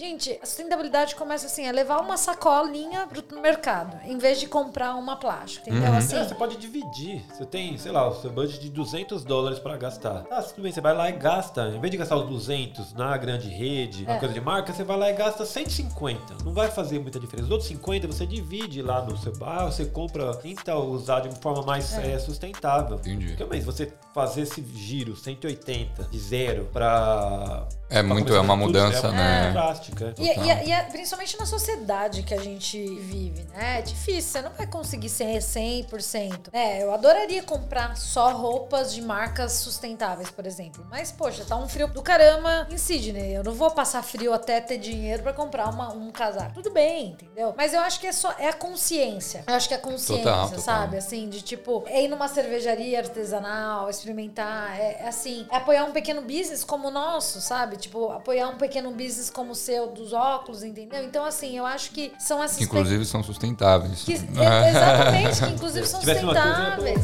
[0.00, 4.94] Gente, a sustentabilidade começa assim, a levar uma sacolinha pro mercado, em vez de comprar
[4.94, 5.90] uma plástica, entendeu?
[5.90, 5.98] Uhum.
[5.98, 7.22] Assim, É, você pode dividir.
[7.30, 10.24] Você tem, sei lá, o seu budget de 200 dólares pra gastar.
[10.30, 11.68] Ah, tudo bem, você vai lá e gasta.
[11.68, 14.12] Em vez de gastar os 200 na grande rede, É.
[14.12, 16.32] uma coisa de marca, você vai lá e gasta 150.
[16.46, 17.44] Não vai fazer muita diferença.
[17.44, 21.36] Os outros 50 você divide lá no seu bar, você compra, tenta usar de uma
[21.36, 22.96] forma mais eh, sustentável.
[22.96, 23.26] Entendi.
[23.36, 27.68] Porque, mas você fazer esse giro 180 de zero pra.
[27.90, 29.42] É pra muito- é uma tudo, mudança, é né?
[29.50, 29.58] muito
[29.94, 30.14] drástica.
[30.22, 33.78] E, e, e é- principalmente na sociedade que a gente vive, né?
[33.78, 36.50] É difícil, você não vai conseguir ser 100%.
[36.52, 36.82] Né?
[36.82, 40.86] Eu adoraria comprar só roupas de marcas sustentáveis, por exemplo.
[40.90, 43.34] Mas, poxa, tá um frio do caramba em Sydney.
[43.34, 46.54] Eu não vou passar frio até ter dinheiro pra comprar uma- um casaco.
[46.54, 47.54] Tudo bem, entendeu?
[47.56, 49.44] Mas eu acho que é só é a consciência.
[49.46, 50.60] Eu acho que é a consciência, Total, total.
[50.64, 50.96] sabe?
[50.96, 54.78] Assim, de tipo, é ir numa cervejaria artesanal, experimentar.
[54.78, 57.76] É, é assim, é apoiar um pequeno business como o nosso, sabe?
[57.76, 61.02] Tipo, apoiar um pequeno business como o seu, dos óculos, entendeu?
[61.04, 64.02] Então, assim, eu acho que são essas Que inclusive são sustentáveis.
[64.04, 64.16] que- e-
[64.70, 67.00] exatamente, que inclusive são sustentáveis.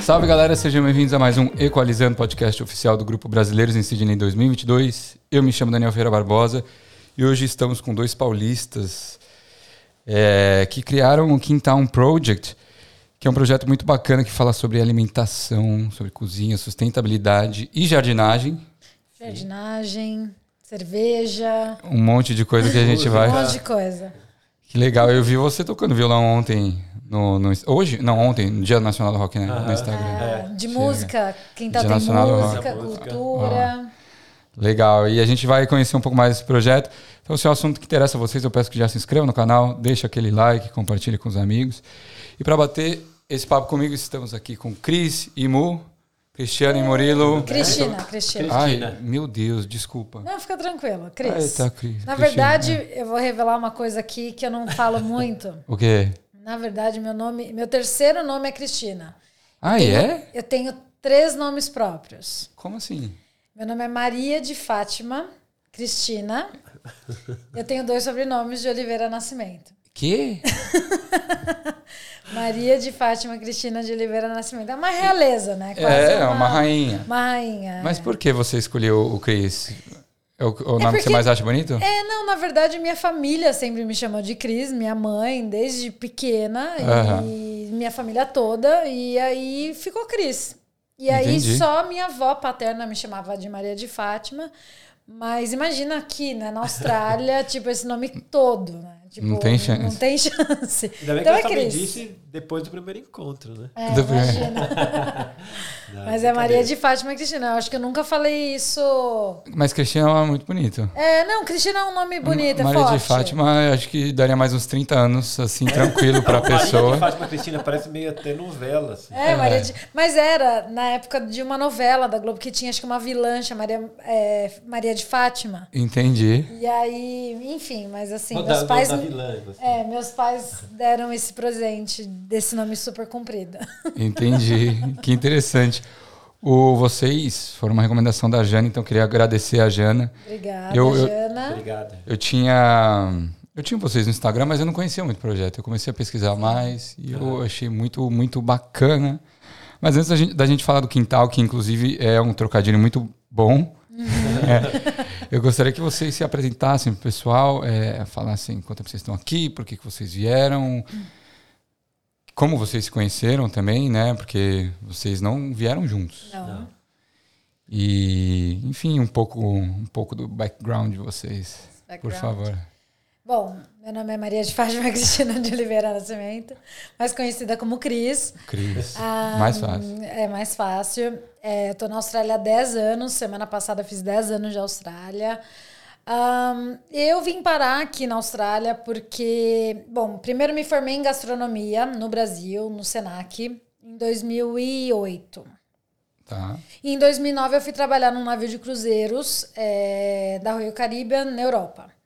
[0.00, 4.16] Salve galera, sejam bem-vindos a mais um Equalizando, podcast oficial do Grupo Brasileiros em Sydney
[4.16, 5.16] 2022.
[5.30, 6.64] Eu me chamo Daniel Ferreira Barbosa
[7.16, 9.20] e hoje estamos com dois paulistas
[10.06, 12.56] é, que criaram o Quintown Project,
[13.20, 18.58] que é um projeto muito bacana que fala sobre alimentação, sobre cozinha, sustentabilidade e jardinagem.
[19.20, 23.28] Jardinagem, cerveja, Um monte de coisa que a gente vai.
[23.28, 24.12] um monte de coisa.
[24.68, 26.82] Que legal, eu vi você tocando violão ontem.
[27.10, 28.00] No, no- hoje?
[28.00, 29.46] Não, ontem, no Dia Nacional do Rock, né?
[29.46, 30.06] No Instagram.
[30.06, 30.78] É, de Chega.
[30.80, 33.90] música, quem tá Dia tem música, cultura.
[34.56, 36.88] Legal, e a gente vai conhecer um pouco mais desse projeto.
[37.22, 39.26] Então, se é um assunto que interessa a vocês, eu peço que já se inscrevam
[39.26, 41.82] no canal, deixe aquele like, compartilhe com os amigos.
[42.38, 45.84] E para bater esse papo comigo, estamos aqui com Cris e Mu,
[46.32, 47.42] Cristiano e Murilo.
[47.44, 48.48] Cristina, Cristina.
[48.52, 50.20] Ai, meu Deus, desculpa.
[50.20, 51.58] Não, fica tranquilo, Cris.
[51.58, 52.04] Eita, Cris.
[52.04, 52.16] Na Cristina.
[52.16, 55.56] verdade, eu vou revelar uma coisa aqui que eu não falo muito.
[55.68, 56.12] O quê?
[56.34, 59.14] Na verdade, meu nome, meu terceiro nome é Cristina.
[59.62, 60.28] Ah, é?
[60.34, 62.50] Eu tenho três nomes próprios.
[62.56, 63.14] Como assim?
[63.54, 65.28] Meu nome é Maria de Fátima
[65.70, 66.48] Cristina.
[67.54, 69.72] Eu tenho dois sobrenomes de Oliveira Nascimento.
[69.94, 70.42] Que?
[72.32, 74.70] Maria de Fátima Cristina de Oliveira Nascimento.
[74.70, 75.74] É uma realeza, né?
[75.76, 77.02] É, é uma rainha.
[77.06, 77.80] Uma rainha.
[77.82, 79.72] Mas por que você escolheu o Cris?
[80.38, 81.74] É o, o nome que você mais acha bonito?
[81.74, 86.76] É, não, na verdade, minha família sempre me chamou de Cris, minha mãe, desde pequena,
[86.80, 87.24] Aham.
[87.26, 90.56] e minha família toda, e aí ficou Cris.
[90.98, 91.58] E aí Entendi.
[91.58, 94.50] só minha avó paterna me chamava de Maria de Fátima.
[95.06, 98.99] Mas imagina aqui, né, na Austrália, tipo, esse nome todo, né?
[99.10, 99.82] Tipo, Não tem chance.
[99.82, 100.90] Não tem chance.
[101.00, 101.72] Ainda bem então que é eu também Cris.
[101.74, 103.68] disse depois do primeiro encontro, né?
[103.74, 104.30] É, Do primeiro.
[104.30, 105.34] imagina.
[105.92, 107.48] Não, Mas é Maria de Fátima Cristina.
[107.48, 108.80] Eu acho que eu nunca falei isso.
[109.52, 110.88] Mas Cristiano é muito bonito.
[110.94, 112.92] É, não, Cristina é um nome bonito, é Maria forte.
[113.00, 116.92] de Fátima, eu acho que daria mais uns 30 anos, assim, tranquilo pra Maria pessoa.
[116.94, 119.12] de Fátima Cristina parece meio até novela, assim.
[119.12, 119.74] É, Maria de...
[119.92, 123.42] Mas era na época de uma novela da Globo que tinha, acho que uma vilã
[123.42, 125.66] chamada Maria, é, Maria de Fátima.
[125.74, 126.46] Entendi.
[126.60, 128.88] E aí, enfim, mas assim, Não, meus pais.
[128.90, 129.62] da vilã, assim.
[129.64, 133.58] É, meus pais deram esse presente desse nome super comprido.
[133.96, 134.76] Entendi.
[135.02, 135.82] que interessante.
[136.42, 140.10] O, vocês foram uma recomendação da Jana, então queria agradecer a Jana.
[140.24, 141.48] Obrigada, Eu- eu- Jana.
[141.50, 141.94] Obrigado.
[142.06, 143.12] Eu tinha.
[143.54, 145.58] Eu tinha vocês no Instagram, mas eu não conhecia muito o projeto.
[145.58, 149.20] Eu comecei a pesquisar mais e eu achei muito, muito bacana.
[149.80, 153.06] Mas antes da gente, da gente falar do quintal, que inclusive é um trocadilho muito
[153.30, 153.74] bom,
[154.46, 159.14] é, eu gostaria que vocês se apresentassem pro pessoal, é, falassem quanto tempo vocês estão
[159.14, 160.84] aqui, por que, que vocês vieram,
[162.34, 164.14] como vocês se conheceram também, né?
[164.14, 166.30] Porque vocês não vieram juntos.
[166.32, 166.46] Não.
[166.46, 166.68] Não.
[167.68, 171.68] E, enfim, um pouco, um pouco do background de vocês,
[172.00, 172.20] por Background.
[172.20, 172.58] favor.
[173.24, 176.54] Bom, meu nome é Maria de Fátima Cristina de Oliveira Nascimento,
[176.98, 178.34] mais conhecida como Cris.
[178.46, 178.94] Cris.
[178.96, 180.02] Ah, Mais fácil.
[180.02, 181.18] É mais fácil.
[181.42, 183.12] É, tô na Austrália há 10 anos.
[183.12, 185.40] Semana passada fiz 10 anos de Austrália.
[186.06, 192.08] Ahn, eu vim parar aqui na Austrália porque, bom, primeiro me formei em gastronomia no
[192.08, 195.46] Brasil, no Senac, em 2008.
[196.26, 196.58] Tá.
[196.82, 201.42] E em 2009 eu fui trabalhar num navio de cruzeiros é, da Royal Caribbean na
[201.42, 201.99] Europa.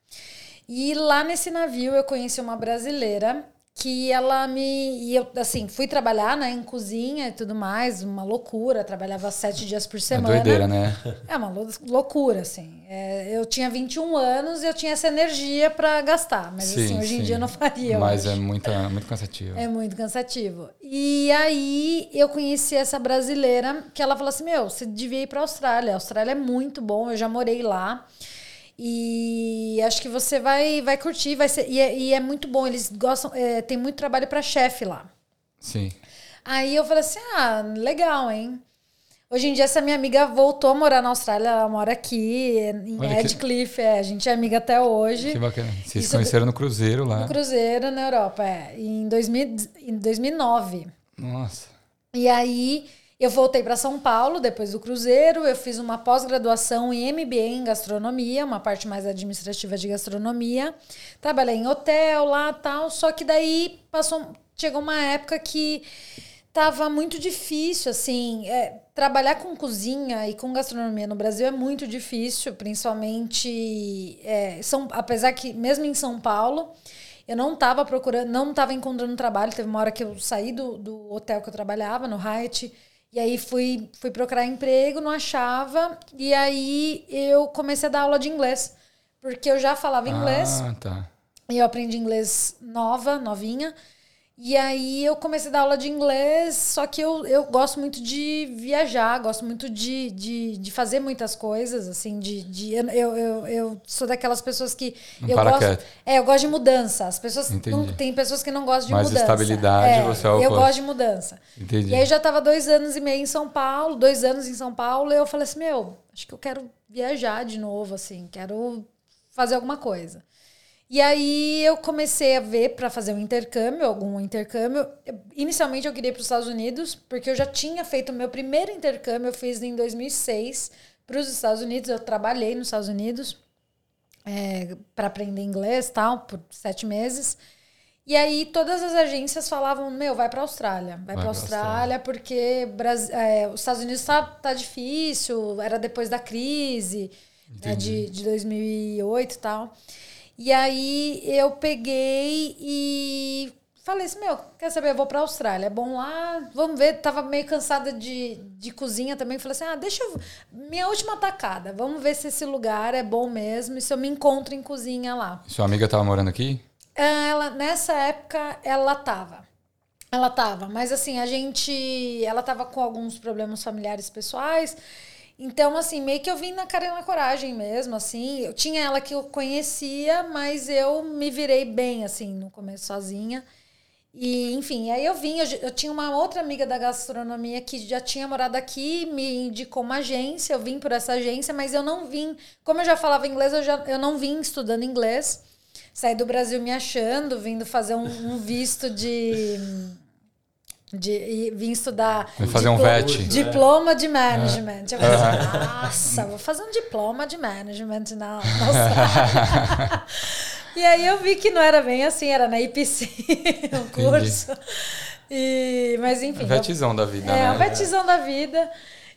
[0.68, 3.44] E lá nesse navio eu conheci uma brasileira
[3.76, 5.00] que ela me.
[5.02, 8.84] E eu, assim, fui trabalhar né, em cozinha e tudo mais, uma loucura.
[8.84, 10.28] Trabalhava sete dias por É semana.
[10.34, 10.96] doideira, né?
[11.26, 12.84] É uma lou- loucura, assim.
[12.88, 16.52] É, eu tinha 21 anos e eu tinha essa energia para gastar.
[16.52, 17.98] Mas, assim, hoje em dia eu não faria.
[17.98, 19.58] Mas é muita, muito cansativo.
[19.58, 20.70] É muito cansativo.
[20.80, 25.40] E aí eu conheci essa brasileira que ela falou assim: Meu, você devia ir pra
[25.40, 25.92] Austrália.
[25.92, 28.06] A Austrália é muito bom, eu já morei lá.
[28.78, 31.68] E acho que você vai, vai curtir, vai ser.
[31.68, 35.08] E é, e é muito bom, eles gostam, é, tem muito trabalho pra chefe lá.
[35.60, 35.90] Sim.
[36.44, 38.60] Aí eu falei assim: ah, legal, hein?
[39.30, 42.98] Hoje em dia, essa minha amiga voltou a morar na Austrália, ela mora aqui, em
[43.00, 45.32] Olha que- é, a gente é amiga até hoje.
[45.32, 45.70] Que bacana.
[45.72, 47.20] Vocês se Isso conheceram no Cruzeiro lá.
[47.20, 50.86] No Cruzeiro, na Europa, é, em, 2000, em 2009.
[51.18, 51.66] Nossa.
[52.12, 52.88] E aí
[53.18, 57.64] eu voltei para São Paulo depois do Cruzeiro, eu fiz uma pós-graduação em MBA em
[57.64, 60.74] gastronomia, uma parte mais administrativa de gastronomia.
[61.20, 65.82] Trabalhei em hotel lá, tal, só que daí passou chegou uma época que
[66.52, 71.86] tava muito difícil assim, é, trabalhar com cozinha e com gastronomia no Brasil é muito
[71.86, 76.72] difícil, principalmente é, são, apesar que mesmo em São Paulo,
[77.26, 79.52] eu não estava procurando, não estava encontrando trabalho.
[79.52, 82.72] Teve uma hora que eu saí do, do hotel que eu trabalhava, no Hyatt,
[83.14, 85.96] e aí fui, fui procurar emprego, não achava.
[86.18, 88.74] E aí eu comecei a dar aula de inglês,
[89.20, 90.60] porque eu já falava inglês.
[90.60, 91.08] Ah, tá.
[91.48, 93.72] E eu aprendi inglês nova, novinha.
[94.36, 98.02] E aí eu comecei a dar aula de inglês, só que eu, eu gosto muito
[98.02, 102.42] de viajar, gosto muito de, de, de fazer muitas coisas, assim, de.
[102.42, 104.96] de eu, eu, eu, sou daquelas pessoas que.
[105.20, 105.84] Não eu gosto, quieto.
[106.04, 107.06] É, eu gosto de mudança.
[107.06, 107.48] As pessoas.
[107.48, 109.24] Não, tem pessoas que não gostam de Mais mudança.
[109.24, 110.60] estabilidade, É, você é o Eu oposto.
[110.60, 111.40] gosto de mudança.
[111.56, 111.90] Entendi.
[111.90, 114.54] E aí eu já estava dois anos e meio em São Paulo, dois anos em
[114.54, 118.28] São Paulo, e eu falei assim, meu, acho que eu quero viajar de novo, assim,
[118.32, 118.84] quero
[119.30, 120.24] fazer alguma coisa.
[120.88, 124.86] E aí eu comecei a ver para fazer um intercâmbio, algum intercâmbio.
[125.06, 128.12] Eu- Inicialmente eu queria ir para os Estados Unidos, porque eu já tinha feito o
[128.14, 130.70] meu primeiro intercâmbio, eu fiz em 2006
[131.06, 131.90] para os Estados Unidos.
[131.90, 133.38] Eu trabalhei nos Estados Unidos
[134.94, 137.36] para aprender inglês tal, por sete meses.
[138.06, 141.98] E aí todas as agências falavam, meu, vai para Austrália, vai, Vai para pra Austrália,
[141.98, 142.68] porque
[143.12, 147.10] é, os Estados Unidos tá, tá difícil, era depois da crise
[147.64, 149.76] né, de, de 2008 e tal.
[150.36, 153.52] E aí eu peguei e
[153.84, 157.22] falei assim, meu, quer saber, eu vou pra Austrália, é bom lá, vamos ver, tava
[157.22, 160.18] meio cansada de, de cozinha também, falei assim, ah, deixa eu,
[160.50, 164.08] minha última tacada, vamos ver se esse lugar é bom mesmo e se eu me
[164.08, 165.42] encontro em cozinha lá.
[165.46, 166.60] Sua amiga tava morando aqui?
[166.94, 169.44] Ela, nessa época, ela tava.
[170.10, 172.24] Ela tava, mas assim, a gente.
[172.24, 174.76] Ela tava com alguns problemas familiares pessoais.
[175.38, 178.40] Então, assim, meio que eu vim na cara e na coragem mesmo, assim.
[178.40, 183.44] Eu tinha ela que eu conhecia, mas eu me virei bem, assim, no começo sozinha.
[184.12, 188.00] E, enfim, aí eu vim, eu, eu tinha uma outra amiga da gastronomia que já
[188.00, 192.06] tinha morado aqui, me indicou uma agência, eu vim por essa agência, mas eu não
[192.06, 195.42] vim, como eu já falava inglês, eu, já, eu não vim estudando inglês.
[195.92, 199.56] Saí do Brasil me achando, vindo fazer um, um visto de.
[200.92, 202.32] De e vim estudar.
[202.38, 203.24] Vim fazer um diploma- VET.
[203.24, 204.84] Diploma de management.
[204.92, 208.40] Eu falei assim, nossa, vou fazer um diploma de management na.
[210.76, 213.08] E aí eu vi que não era bem assim, era na IPC
[213.80, 214.50] o curso.
[215.30, 216.44] E, mas enfim.
[216.46, 217.46] Vetizão da vida, É, né?
[217.46, 218.68] a vetizão da vida.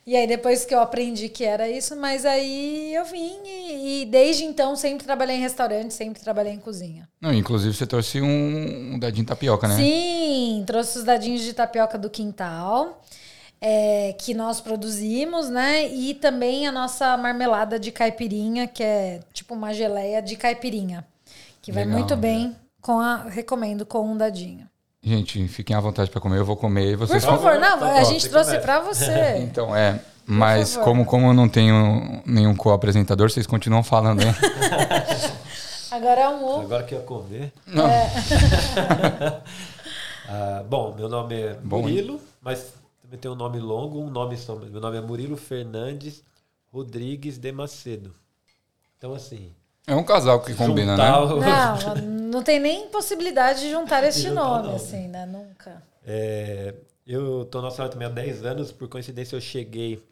[0.08, 4.06] E aí depois que eu aprendi que era isso, mas aí eu vim e, e
[4.06, 7.10] desde então sempre trabalhei em restaurante, sempre trabalhei em cozinha.
[7.20, 9.76] Não, inclusive você trouxe um, um dadinho de tapioca, né?
[9.76, 13.04] Sim, trouxe os dadinhos de tapioca do quintal.
[13.60, 15.88] é, que nós produzimos, né?
[15.88, 21.06] E também a nossa marmelada de caipirinha, que é tipo uma geleia de caipirinha.
[21.62, 23.24] Que vai Legal, muito bem com a.
[23.24, 24.70] Recomendo com um dadinho.
[25.02, 28.00] Gente, fiquem à vontade pra comer, eu vou comer e Por vocês favor, não, Tá
[28.00, 29.38] a gente trouxe pra você.
[29.40, 30.00] Então, é.
[30.26, 34.36] Mas como, como eu não tenho nenhum co-apresentador, vocês continuam falando, hein?
[35.90, 36.62] Agora é um ovo.
[36.64, 37.54] Agora que eu ia comer.
[37.66, 37.86] Não.
[40.30, 44.36] Ah, bom, meu nome é Bom, Murilo, mas também tem um nome longo, um nome
[44.36, 44.56] só.
[44.56, 46.22] Meu nome é Murilo Fernandes
[46.70, 48.14] Rodrigues de Macedo.
[48.98, 49.54] Então, assim.
[49.88, 51.34] É um casal que combina, juntar né?
[51.34, 54.76] o- Não, não tem nem possibilidade de juntar este nome, nome.
[54.76, 55.26] assim, né?
[55.26, 55.82] Nunca.
[56.06, 56.76] É,
[57.06, 60.04] eu tô na Austrália também há 10 anos, por coincidência eu cheguei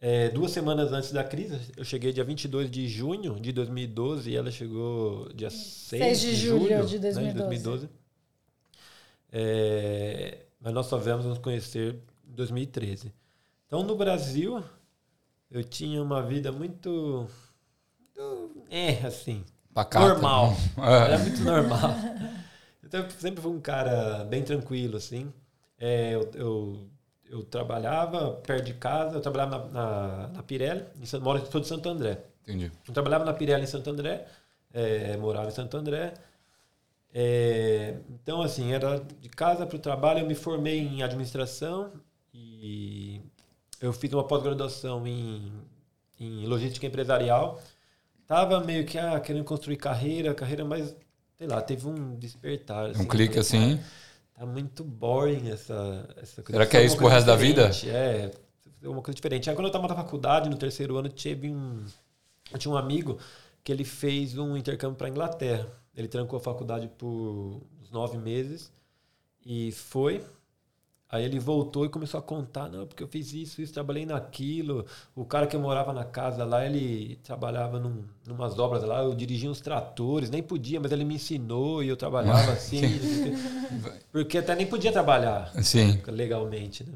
[0.00, 1.58] é, duas semanas antes da crise.
[1.76, 6.34] Eu cheguei dia 22 de junho de 2012 e ela chegou dia 6, 6 de
[6.36, 7.32] julho de né, 2012.
[7.34, 7.88] 2012.
[9.32, 11.94] É, mas nós só viemos nos conhecer
[12.28, 13.12] em 2013.
[13.66, 14.62] Então no Brasil
[15.50, 17.26] eu tinha uma vida muito,
[18.24, 20.06] muito é assim, Pacata.
[20.06, 20.56] normal.
[20.78, 21.04] É.
[21.04, 21.90] Era muito normal.
[22.90, 25.30] Eu sempre fui um cara bem tranquilo, assim.
[25.78, 26.88] É, eu, eu,
[27.28, 31.60] eu, trabalhava perto de casa, eu trabalhava na, na, na Pirelli, em São, moro, sou
[31.60, 32.18] de Santo André.
[32.42, 32.72] Entendi.
[32.86, 34.26] Eu trabalhava na Pirelli em Santo André,
[34.72, 36.14] é, morava em Santo André.
[37.12, 40.20] É, então, assim, era de casa para o trabalho.
[40.20, 41.92] Eu me formei em administração
[42.32, 43.20] e
[43.80, 45.52] eu fiz uma pós-graduação em,
[46.18, 47.60] em logística empresarial.
[48.28, 50.94] Tava meio que ah, querendo construir carreira, carreira, mas
[51.38, 52.90] sei lá, teve um despertar.
[52.90, 53.80] Assim, um clique assim.
[54.38, 56.52] Tá muito boring essa, essa coisa.
[56.52, 57.70] Será que é isso pro resto da vida?
[57.86, 58.30] É,
[58.84, 59.48] uma coisa diferente.
[59.48, 61.84] Aí quando eu estava na faculdade, no terceiro ano, tive um.
[62.52, 63.18] Eu tinha um amigo
[63.64, 65.66] que ele fez um intercâmbio para Inglaterra.
[65.96, 68.70] Ele trancou a faculdade por uns nove meses
[69.44, 70.22] e foi.
[71.10, 74.84] Aí ele voltou e começou a contar, não, porque eu fiz isso, isso, trabalhei naquilo.
[75.16, 79.50] O cara que morava na casa lá, ele trabalhava num, numas obras lá, eu dirigia
[79.50, 82.82] uns tratores, nem podia, mas ele me ensinou e eu trabalhava assim.
[84.12, 86.02] porque até nem podia trabalhar Sim.
[86.08, 86.92] legalmente, né?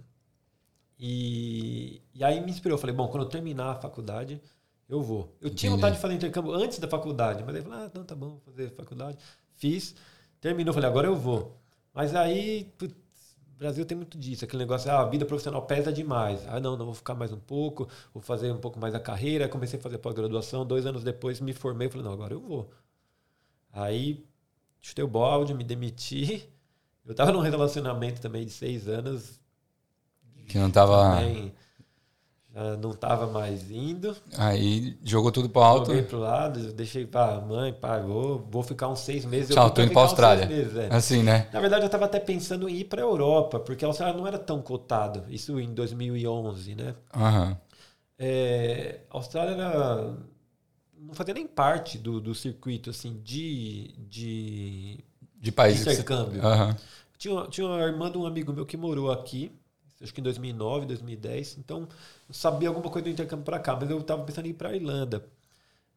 [1.00, 4.42] E, e aí me inspirou, eu falei, bom, quando eu terminar a faculdade,
[4.90, 5.34] eu vou.
[5.40, 8.04] Eu tinha vontade de fazer intercâmbio antes da faculdade, mas aí eu falei, ah, não,
[8.04, 9.16] tá bom, vou fazer faculdade.
[9.56, 9.94] Fiz,
[10.38, 11.56] terminou, falei, agora eu vou.
[11.94, 12.94] Mas aí, putz,
[13.62, 16.44] Brasil tem muito disso, aquele negócio, ah, a vida profissional pesa demais.
[16.48, 19.48] Ah, não, não vou ficar mais um pouco, vou fazer um pouco mais a carreira.
[19.48, 22.70] Comecei a fazer pós-graduação, dois anos depois me formei, falei, não, agora eu vou.
[23.72, 24.26] Aí
[24.80, 26.48] chutei o balde, me demiti.
[27.06, 29.40] Eu estava num relacionamento também de seis anos.
[30.48, 31.20] Que não estava
[32.54, 34.14] já não estava mais indo.
[34.36, 35.86] Aí jogou tudo para alto.
[35.86, 39.54] Joguei pro lado, deixei para mãe, pai, vou, vou ficar uns seis meses.
[39.54, 40.46] Tchau, tô indo para Austrália.
[40.46, 40.88] Meses, é.
[40.94, 41.48] Assim, né?
[41.52, 44.38] Na verdade, eu estava até pensando em ir para Europa, porque a Austrália não era
[44.38, 45.24] tão cotado.
[45.28, 46.94] Isso em 2011, né?
[47.16, 47.56] Uhum.
[48.18, 50.14] É, a Austrália era,
[50.98, 55.02] não fazia nem parte do, do circuito assim de de,
[55.40, 56.42] de países intercâmbio.
[56.42, 56.76] Uhum.
[57.16, 59.50] Tinha, tinha uma irmã de um amigo meu que morou aqui
[60.02, 61.58] acho que em 2009, 2010.
[61.58, 61.88] Então,
[62.28, 64.70] eu sabia alguma coisa do intercâmbio para cá, mas eu estava pensando em ir para
[64.70, 65.24] a Irlanda.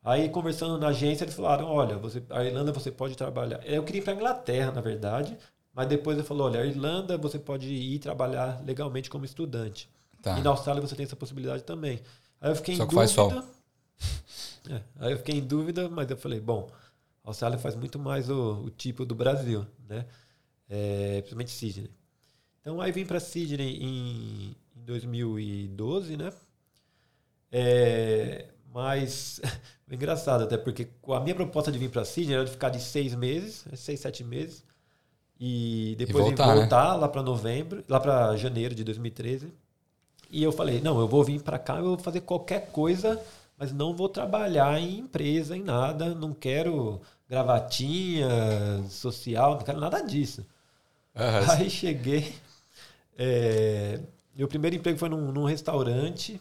[0.03, 3.59] Aí, conversando na agência, eles falaram: olha, você, a Irlanda você pode trabalhar.
[3.65, 5.35] Eu queria ir para a Inglaterra, na verdade,
[5.73, 9.89] mas depois ele falou: olha, a Irlanda você pode ir trabalhar legalmente como estudante.
[10.21, 10.37] Tá.
[10.37, 12.01] E na Austrália você tem essa possibilidade também.
[12.39, 13.07] Aí eu fiquei Só em que dúvida.
[13.07, 13.43] Faz sol.
[14.67, 16.67] É, aí eu fiquei em dúvida, mas eu falei: bom,
[17.23, 20.07] a Austrália faz muito mais o, o tipo do Brasil, né?
[20.67, 21.91] É, principalmente Sydney.
[22.65, 26.33] Então aí vim para Sydney em, em 2012, né?
[27.51, 29.39] É, mas
[29.87, 32.81] é engraçado até porque a minha proposta de vir para Sydney era de ficar de
[32.81, 34.63] seis meses, seis, sete meses,
[35.39, 37.01] e depois e voltar, voltar né?
[37.01, 39.53] lá para novembro, lá para janeiro de 2013.
[40.31, 43.21] E eu falei, não, eu vou vir para cá, eu vou fazer qualquer coisa,
[43.59, 48.27] mas não vou trabalhar em empresa, em nada, não quero gravatinha
[48.89, 50.43] social, não quero nada disso.
[51.15, 51.51] Uhum.
[51.51, 52.33] Aí cheguei,
[53.17, 53.99] é,
[54.35, 56.39] meu primeiro emprego foi num, num, restaurante,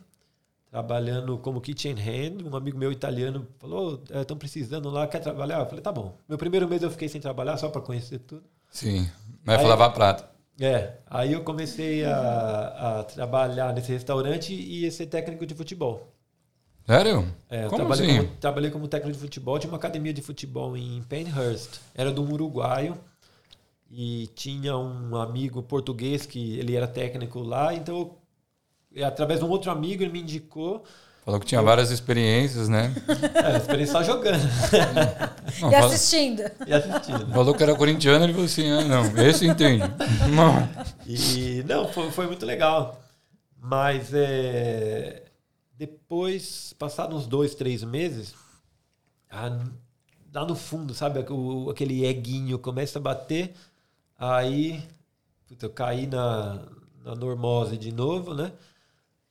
[0.71, 2.45] trabalhando como kitchen hand.
[2.45, 5.61] Um amigo meu italiano falou: estão é, precisando lá, quer trabalhar?
[5.61, 6.17] Eu falei: tá bom.
[6.29, 8.43] Meu primeiro mês eu fiquei sem trabalhar, só para conhecer tudo.
[8.71, 9.09] Sim,
[9.45, 10.35] mas foi lavar prato.
[10.61, 16.13] É, aí eu comecei a, a, trabalhar nesse restaurante e ser técnico de futebol.
[16.87, 17.27] Sério?
[17.49, 18.17] É, como trabalhei, assim?
[18.19, 21.81] como, trabalhei como técnico de futebol, tinha uma academia de futebol em Penhurst.
[21.95, 22.97] Era de um uruguaio
[23.97, 28.17] e tinha um amigo português que ele era técnico lá, então
[29.05, 30.83] através de um outro amigo ele me indicou.
[31.25, 31.65] Falou que tinha eu...
[31.65, 32.93] várias experiências, né?
[33.35, 34.43] É, experiência só jogando.
[35.61, 36.43] Não, e, assistindo.
[36.67, 37.33] e assistindo.
[37.33, 39.85] Falou que era corintiano, ele falou assim, ah, não, esse entende.
[40.35, 40.69] Não.
[41.07, 43.01] E não, foi, foi muito legal.
[43.57, 45.23] Mas é,
[45.77, 48.35] depois, passados uns dois, três meses,
[49.31, 53.55] lá no fundo, sabe, o, aquele eguinho começa a bater
[54.19, 54.83] Aí
[55.61, 56.63] eu caí na,
[57.05, 58.53] na normose de novo, né?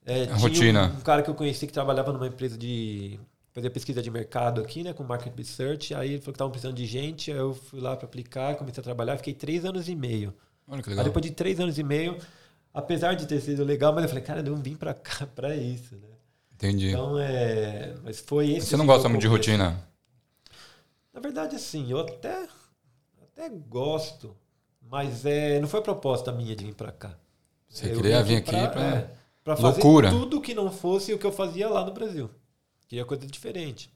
[0.06, 0.92] É, rotina.
[0.94, 3.20] Um, um, cara que eu conheci que trabalhava numa empresa de
[3.54, 5.94] fazer pesquisa de mercado aqui, né, com market research.
[5.94, 8.82] Aí ele falou que estavam precisando de gente, aí eu fui lá para aplicar, comecei
[8.82, 10.34] a trabalhar, fiquei três anos e meio.
[10.68, 11.04] Olha que legal.
[11.04, 12.18] Aí depois de três anos e meio,
[12.74, 15.56] apesar de ter sido legal, mas eu falei, cara, eu não vim para cá para
[15.56, 16.08] isso, né?
[16.54, 16.90] Entendi.
[16.90, 18.68] Então é, mas foi esse.
[18.68, 19.82] Você não gosta muito de rotina?
[21.14, 22.48] Na verdade, assim, eu até
[23.22, 24.36] até gosto,
[24.94, 27.18] mas é, não foi proposta minha de vir para cá.
[27.68, 29.10] Você eu queria vir aqui para é,
[29.44, 30.12] fazer Loucura.
[30.12, 32.30] tudo que não fosse o que eu fazia lá no Brasil.
[32.88, 33.92] Queria coisa diferente.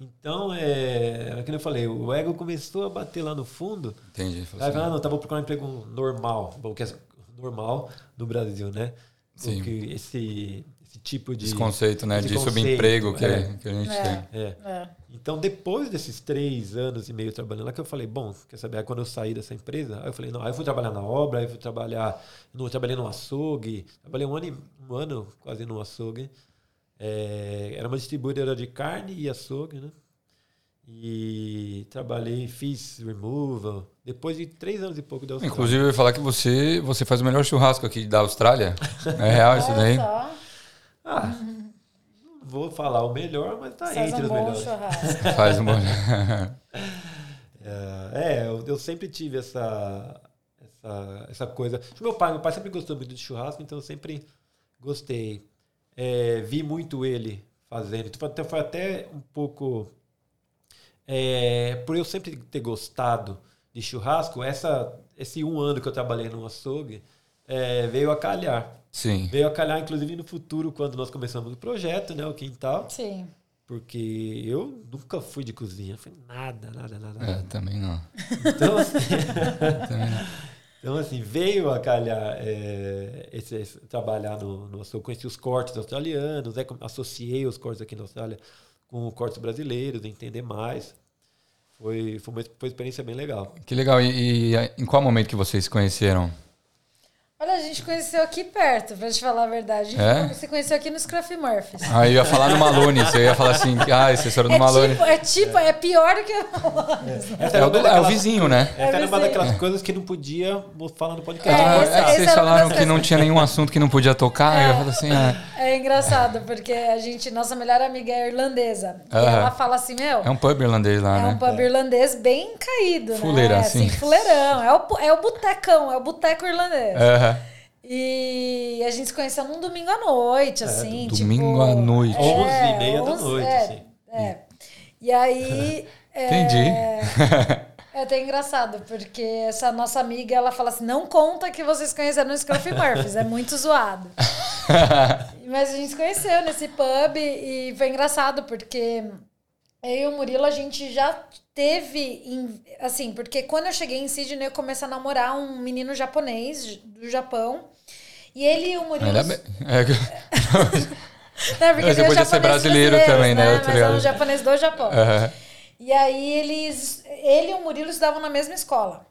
[0.00, 3.92] Então, é, era que eu falei, o ego começou a bater lá no fundo.
[4.10, 4.46] Entendi.
[4.52, 6.96] Aí, assim, ah, não, tava procurando um emprego normal, bom, que é
[7.36, 8.94] normal no Brasil, né?
[9.34, 9.56] Sim.
[9.56, 11.46] Porque esse, esse tipo de.
[11.46, 12.18] Esse conceito, né?
[12.18, 13.54] esse de conceito, subemprego que, é.
[13.54, 14.02] que a gente É.
[14.02, 14.40] tem.
[14.42, 14.56] É.
[14.64, 14.88] É.
[15.10, 18.78] Então, depois desses três anos e meio trabalhando lá, que eu falei, bom, quer saber?
[18.78, 21.00] Aí quando eu saí dessa empresa, aí eu falei, não, aí eu fui trabalhar na
[21.02, 22.22] obra, aí eu fui trabalhar,
[22.52, 24.54] no, trabalhei no açougue, trabalhei um ano, e-
[24.90, 26.30] um ano quase no açougue.
[26.98, 29.90] É, era uma distribuidora de carne e açougue, né?
[30.86, 33.86] E trabalhei, fiz removal.
[34.04, 35.52] Depois de três anos e pouco da Austrália.
[35.54, 38.74] Inclusive, eu ia falar que você, você faz o melhor churrasco aqui da Austrália.
[39.18, 39.96] É real isso daí?
[39.96, 40.30] Só,
[41.04, 41.42] Ah,
[42.42, 44.60] vou falar o melhor, mas tá faz entre um os bom melhores.
[44.60, 45.24] churrasco.
[45.36, 45.72] Faz um bom.
[47.64, 50.20] É, é, eu, eu sempre tive essa,
[50.60, 51.80] essa, essa coisa.
[52.00, 54.26] Meu pai, meu pai sempre gostou muito de churrasco, então eu sempre
[54.80, 55.48] gostei.
[55.96, 58.06] É, vi muito ele fazendo.
[58.08, 59.92] Então, até- foi até um pouco.
[61.06, 63.38] é, por eu sempre ter gostado
[63.72, 67.02] de churrasco, essa, esse um ano que eu trabalhei no açougue
[67.46, 68.78] é, veio a calhar.
[68.90, 69.26] Sim.
[69.32, 73.26] Veio a calhar, inclusive, no futuro, quando nós começamos o projeto, né, o quintal, Sim.
[73.66, 77.24] porque eu nunca fui de cozinha, foi nada, nada, nada.
[77.24, 77.42] É, nada.
[77.48, 78.00] também não.
[78.44, 78.98] Então, assim,
[79.88, 80.26] Também não.
[80.80, 85.74] então, assim, veio a calhar é, esse, esse- trabalhar no, no Eu conheci os cortes
[85.76, 88.38] australianos, né, associei os cortes aqui na Austrália
[88.86, 90.94] com os cortes brasileiros, entender mais.
[91.78, 93.54] Foi, foi, uma, foi uma experiência bem legal.
[93.64, 94.00] Que legal.
[94.02, 96.30] E, e em qual momento que vocês se conheceram?
[97.44, 99.96] Olha, a gente conheceu aqui perto, pra te falar a verdade.
[100.00, 100.34] A gente É?
[100.34, 101.82] se conheceu aqui nos Scruffy Murphys.
[101.92, 103.00] Ah, eu ia falar no Malone.
[103.04, 104.94] Você ia falar assim, ah, vocês foram no É Malone.
[104.94, 106.32] tipo, é tipo, é pior do que
[107.42, 108.68] Essa É era o, do- uma é o vizinho, né?
[108.78, 109.20] Essa era uma vizinho.
[109.22, 110.62] daquelas coisas que não podia
[110.94, 111.60] falar no podcast.
[111.60, 114.68] É, Ah, essa- é vocês falaram que não tinha nenhum assunto que não podia tocar.
[114.68, 119.00] Eu falo assim, ah, É engraçado, porque a gente, nossa melhor amiga é irlandesa.
[119.12, 119.36] E Aham.
[119.38, 121.28] ela fala assim, meu, é um pub irlandês lá, é né?
[121.30, 123.60] um pub irlandês bem caído, Fuleira, né?
[123.62, 123.88] assim.
[123.88, 124.62] fuleirão.
[124.62, 126.96] É o, é o botecão, é o boteco irlandês.
[127.00, 127.31] Aham.
[127.84, 131.04] E a gente se conheceu num domingo à noite, assim.
[131.08, 132.16] tipo, domingo à noite.
[132.16, 133.82] Onze e meia da onze- noite, é, assim.
[134.12, 134.36] É.
[135.00, 135.88] E aí.
[136.14, 136.68] é, Entendi.
[137.94, 142.30] É até engraçado, porque essa nossa amiga, ela fala assim, não conta que vocês conheceram
[142.30, 144.10] no Scruffy Murphys, é muito zoado.
[145.46, 149.04] Mas a gente se conheceu nesse pub e foi engraçado, porque
[149.84, 151.12] eu e o Murilo, a gente já
[151.54, 156.76] teve, assim, porque quando eu cheguei em Sydney, eu comecei a namorar um menino japonês
[156.84, 157.64] do Japão,
[158.34, 159.08] e ele e o Murilo...
[159.08, 159.38] Ainda bem.
[159.66, 163.54] É, Né, porque Você tem os podia ser brasileiro também, né?
[163.54, 163.94] Eu tô Mas é ligado.
[163.94, 164.90] um japonês do Japão.
[164.92, 165.32] Aham.
[165.80, 169.04] E aí eles, ele e o Murilo estudavam na mesma escola.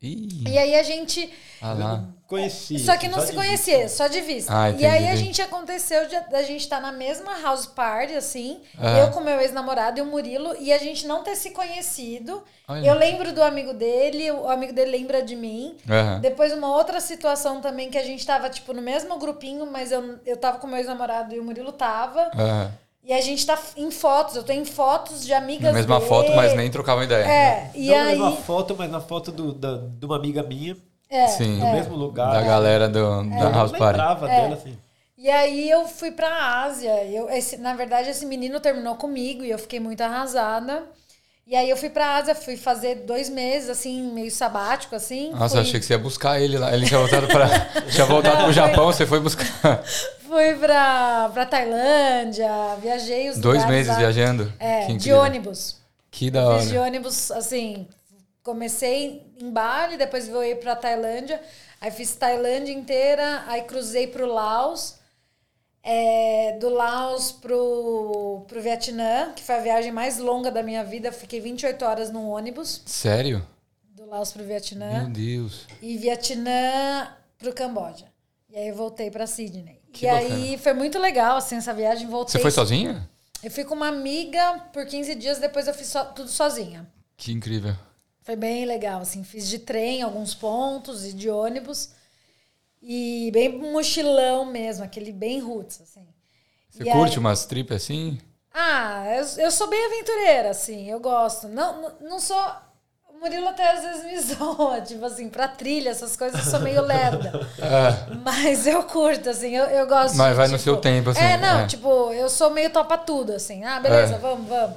[0.00, 1.32] Ih, E aí a gente.
[1.60, 2.04] ah lá.
[2.28, 2.78] Conheci.
[2.78, 4.52] Só que não só se conhecia, só de vista.
[4.54, 8.60] Ah, e aí a gente aconteceu de a gente estar na mesma house party, assim.
[8.78, 8.98] Ah.
[8.98, 12.44] Eu com meu ex-namorado e o Murilo, e a gente não ter se conhecido.
[12.68, 12.86] Olha.
[12.86, 15.76] Eu lembro do amigo dele, o amigo dele lembra de mim.
[16.20, 20.18] Depois, uma outra situação também que a gente tava, tipo, no mesmo grupinho, mas eu,
[20.26, 22.30] eu tava com meu ex-namorado e o Murilo tava.
[22.34, 22.72] Aham.
[23.08, 26.08] E a gente tá em fotos, eu tô em fotos de amigas Na mesma dele.
[26.10, 27.24] foto, mas nem trocavam ideia.
[27.24, 28.00] É, e não aí.
[28.04, 30.76] na mesma foto, mas na foto do, da, de uma amiga minha,
[31.08, 31.56] É, Sim.
[31.58, 32.30] no mesmo lugar.
[32.30, 33.98] Da galera do, da Eu House Party.
[33.98, 34.40] lembrava É.
[34.42, 34.76] dela, assim.
[35.16, 37.02] E aí eu fui pra Ásia.
[37.06, 40.84] Eu, esse, na verdade, esse menino terminou comigo e eu fiquei muito arrasada.
[41.50, 45.30] E aí eu fui pra Ásia, fui fazer dois meses, assim, meio sabático, assim.
[45.30, 46.74] Nossa, fui, achei que você ia buscar ele lá.
[46.74, 47.48] Ele tinha voltado, pra,
[47.90, 49.82] tinha voltado Não, pro foi- Japão, você foi buscar.
[50.26, 52.50] Fui pra, pra Tailândia,
[52.82, 53.98] viajei os Dois meses lá.
[53.98, 54.52] viajando.
[54.60, 55.76] É, de ônibus.
[56.10, 56.86] Que da Fiz de hora.
[56.86, 57.86] ônibus, assim,
[58.42, 61.40] comecei em Bali, depois voei pra Tailândia,
[61.80, 64.96] aí fiz Tailândia inteira, aí cruzei pro Laos,
[65.90, 71.10] é, do Laos pro, pro Vietnã, que foi a viagem mais longa da minha vida,
[71.10, 73.42] fiquei 28 horas num ônibus, Sério?
[73.94, 75.66] do Laos pro Vietnã, Meu Deus.
[75.80, 78.04] e Vietnã pro Camboja.
[78.50, 79.80] E aí eu voltei pra Sydney.
[79.90, 80.34] Que e bacana.
[80.34, 82.32] aí foi muito legal, assim, essa viagem, voltei...
[82.32, 83.08] Você foi sozinha?
[83.42, 86.86] Eu fui com uma amiga por 15 dias, depois eu fiz so- tudo sozinha.
[87.16, 87.74] Que incrível.
[88.22, 91.90] Foi bem legal, assim, fiz de trem alguns pontos e de ônibus.
[92.82, 96.06] E bem mochilão mesmo, aquele bem roots, assim.
[96.70, 98.18] Você E curte aí- umas trip assim?
[98.54, 101.48] Ah, eu, eu sou bem aventureira, assim, eu gosto.
[101.48, 102.36] Não, não, não sou...
[103.08, 106.60] O Murilo até às vezes me zoa, tipo assim, pra trilha, essas coisas, eu sou
[106.60, 107.32] meio lerda.
[107.60, 111.20] Ah, Mas eu curto, assim, eu, eu gosto Mas vai no tipo- seu tempo, assim,
[111.20, 111.66] É, não, é.
[111.66, 113.64] tipo, eu sou meio topa tudo, assim.
[113.64, 114.18] Ah, beleza, É.
[114.18, 114.76] vamos, vamos.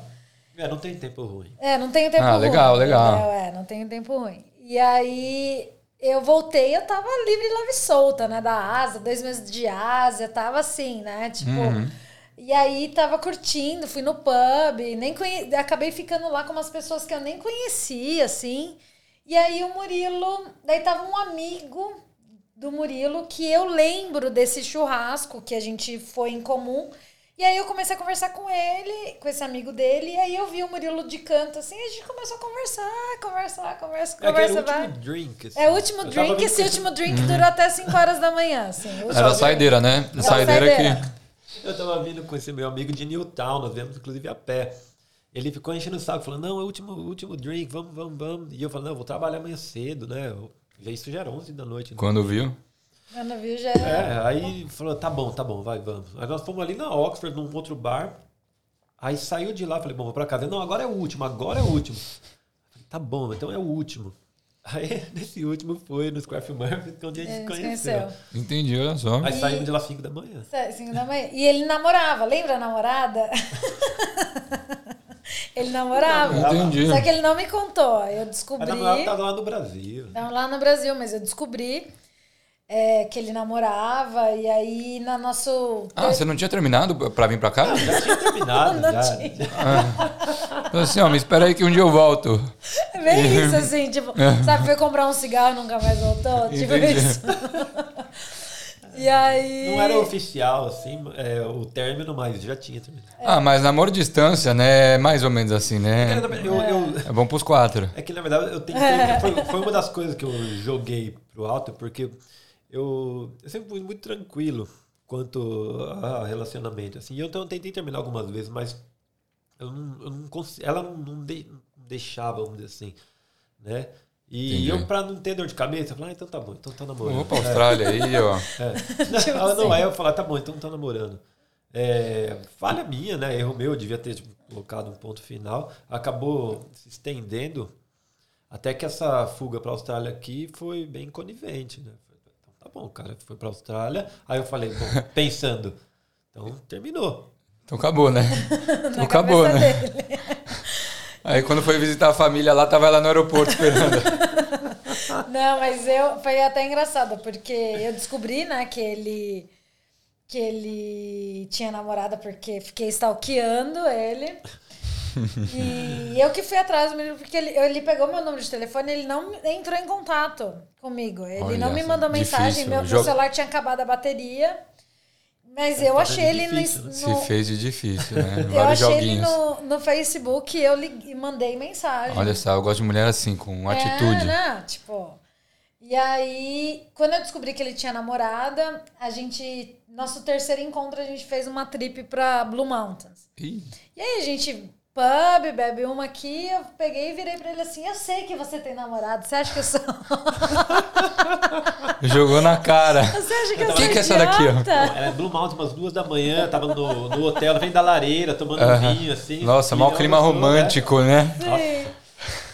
[0.57, 1.53] É, não tem tempo ruim.
[1.59, 2.41] É, não tenho tempo Ah, ruim.
[2.41, 3.13] legal, legal.
[3.15, 3.31] entendeu?
[3.31, 4.43] É, não tenho tempo ruim.
[4.59, 5.69] E aí
[6.01, 8.41] eu voltei, eu tava livre, leve solta, né?
[8.41, 11.29] Da Ásia, dois meses de Ásia, tava assim, né?
[11.29, 11.51] Tipo.
[11.51, 11.89] Uhum.
[12.37, 15.53] E aí tava curtindo, fui no pub, nem conhe...
[15.53, 18.77] acabei ficando lá com umas pessoas que eu nem conhecia, assim.
[19.25, 22.01] E aí o Murilo, daí tava um amigo
[22.55, 26.89] do Murilo que eu lembro desse churrasco que a gente foi em comum.
[27.41, 30.45] E aí eu comecei a conversar com ele, com esse amigo dele, e aí eu
[30.51, 34.27] vi o Murilo de canto, assim, e a gente começou a conversar, conversar, conversa, É
[34.27, 34.81] conversa, o vai.
[34.85, 35.47] último drink.
[35.47, 35.59] assim.
[35.59, 38.89] É o último drink, esse que- último drink durou até 5 horas da manhã, assim.
[39.09, 40.07] Era saideira, né?
[40.13, 41.01] Era Saideira saideira.
[41.63, 41.67] que.
[41.67, 44.77] Eu tava vindo com esse meu amigo de Newtown, nós viemos inclusive a pé.
[45.33, 48.53] Ele ficou enchendo o saco, falando, não, é o último, último drink, vamos, vamos, vamos.
[48.53, 50.27] E eu falei, não, eu vou trabalhar amanhã cedo, né?
[50.27, 50.51] Eu-
[50.91, 51.89] isso já era 11 da noite.
[51.93, 51.97] né?
[51.97, 52.55] Quando viu?
[53.13, 56.07] Quando viu, já É, aí falou, tá bom, tá bom, vai, vamos.
[56.17, 58.19] Aí nós fomos ali na Oxford, num outro bar.
[58.97, 60.47] Aí saiu de lá, falei, bom, vou pra casa.
[60.47, 61.97] Não, agora é o último, agora é o último.
[61.97, 64.13] Falei, tá bom, então é o último.
[64.63, 67.99] Aí, nesse último foi no Square Murphy, que é onde a gente É, se conheceu.
[68.01, 68.17] conheceu.
[68.35, 69.21] Entendi, olha só.
[69.23, 70.43] Aí saímos de lá 5 da manhã.
[70.43, 71.29] Cinco assim, da manhã.
[71.33, 73.29] E ele namorava, lembra a namorada?
[75.55, 76.53] ele namorava.
[76.53, 76.87] Entendi.
[76.87, 78.03] Só que ele não me contou.
[78.05, 78.67] Eu A descobri.
[78.67, 80.07] namorada tava lá no Brasil.
[80.13, 81.87] Não, lá no Brasil, mas eu descobri
[82.73, 84.31] é, que ele namorava.
[84.31, 85.89] E aí, na nosso.
[85.93, 87.75] Ah, você não tinha terminado pra vir pra cá?
[87.75, 89.17] Já tinha terminado, Não já.
[89.17, 89.47] tinha.
[90.71, 92.41] Falei assim, ó, me espera aí que um dia eu volto.
[92.93, 94.13] É bem isso, assim, tipo,
[94.45, 96.47] sabe, foi comprar um cigarro e nunca mais voltou?
[96.47, 96.97] Tipo Entendi.
[96.97, 97.19] isso.
[98.95, 99.71] e aí.
[99.75, 103.11] Não era oficial, assim, é, o término, mas já tinha terminado.
[103.21, 104.93] Ah, mas namoro à distância, né?
[104.93, 106.21] É mais ou menos assim, né?
[106.41, 107.89] Eu, eu, É bom pros quatro.
[107.97, 108.81] É que na verdade eu tentei.
[109.19, 110.31] Foi, foi uma das coisas que eu
[110.63, 112.09] joguei pro alto, porque
[112.71, 114.67] eu, eu sempre fui muito tranquilo
[115.05, 116.97] quanto a relacionamento.
[116.97, 118.81] Assim, e eu então tentei terminar algumas vezes, mas
[119.59, 120.65] eu não, eu não consigo.
[120.67, 122.93] Ela não, não de- não deixava, vamos dizer assim.
[123.59, 123.89] Né?
[124.29, 124.69] E Entendi.
[124.69, 126.85] eu, pra não ter dor de cabeça, eu falei, ah, então tá bom, então tá
[126.85, 127.15] namorando.
[127.17, 128.37] Vou pra Austrália aí, ó.
[128.59, 128.73] É.
[129.19, 129.73] Tipo Ela não, assim.
[129.73, 131.19] aí eu falar, tá bom, então tá namorando.
[131.73, 133.37] É, falha minha, né?
[133.37, 135.71] Erro meu, eu devia ter tipo, colocado um ponto final.
[135.89, 137.69] Acabou se estendendo
[138.49, 141.91] até que essa fuga pra Austrália aqui foi bem conivente, né?
[142.73, 144.07] Bom, o cara foi pra Austrália.
[144.27, 145.73] Aí eu falei, bom, pensando,
[146.29, 147.33] então terminou.
[147.65, 148.23] Então acabou, né?
[148.91, 149.73] Então acabou, né?
[149.73, 150.19] dele.
[151.23, 154.01] Aí quando foi visitar a família lá, tava lá no aeroporto esperando.
[155.29, 159.49] Não, mas eu foi até engraçado, porque eu descobri, né, que ele
[160.27, 164.37] que ele tinha namorada porque fiquei stalkeando ele.
[166.13, 168.91] E eu que fui atrás do menino, porque ele, ele pegou meu número de telefone
[168.91, 171.25] ele não entrou em contato comigo.
[171.25, 174.59] Ele Olha não me mandou mensagem, meu, meu celular tinha acabado a bateria.
[175.53, 176.63] Mas eu tá achei ele no, né?
[176.65, 178.47] Se no- fez de difícil, né?
[178.55, 179.29] eu achei ele joguinhos.
[179.29, 180.77] no, no Facebook e eu
[181.17, 182.17] mandei mensagem.
[182.17, 184.25] Olha só, eu gosto de mulher assim, com É, atitude.
[184.25, 184.63] né?
[184.65, 185.19] Tipo.
[185.81, 189.75] E aí, quando eu descobri que ele tinha namorada, a gente.
[189.89, 193.27] Nosso terceiro encontro, a gente fez uma trip pra Blue Mountains.
[193.37, 193.61] Ih,
[193.97, 194.71] E aí a gente.
[194.93, 198.59] Pub, bebe uma aqui, eu peguei e virei pra ele assim, eu sei que você
[198.59, 199.79] tem namorado, você acha que eu sou...
[202.03, 203.01] jogou na cara.
[203.03, 204.69] Você acha que eu Que sou que é essa daqui, ó?
[204.69, 208.61] Era Blue Mountain, umas duas da manhã, tava no, no hotel, vem da lareira, tomando
[208.61, 208.93] Aham.
[208.93, 209.45] vinho, assim.
[209.45, 211.33] Nossa, mau clima gostou, romântico, né?
[211.39, 211.87] Sim.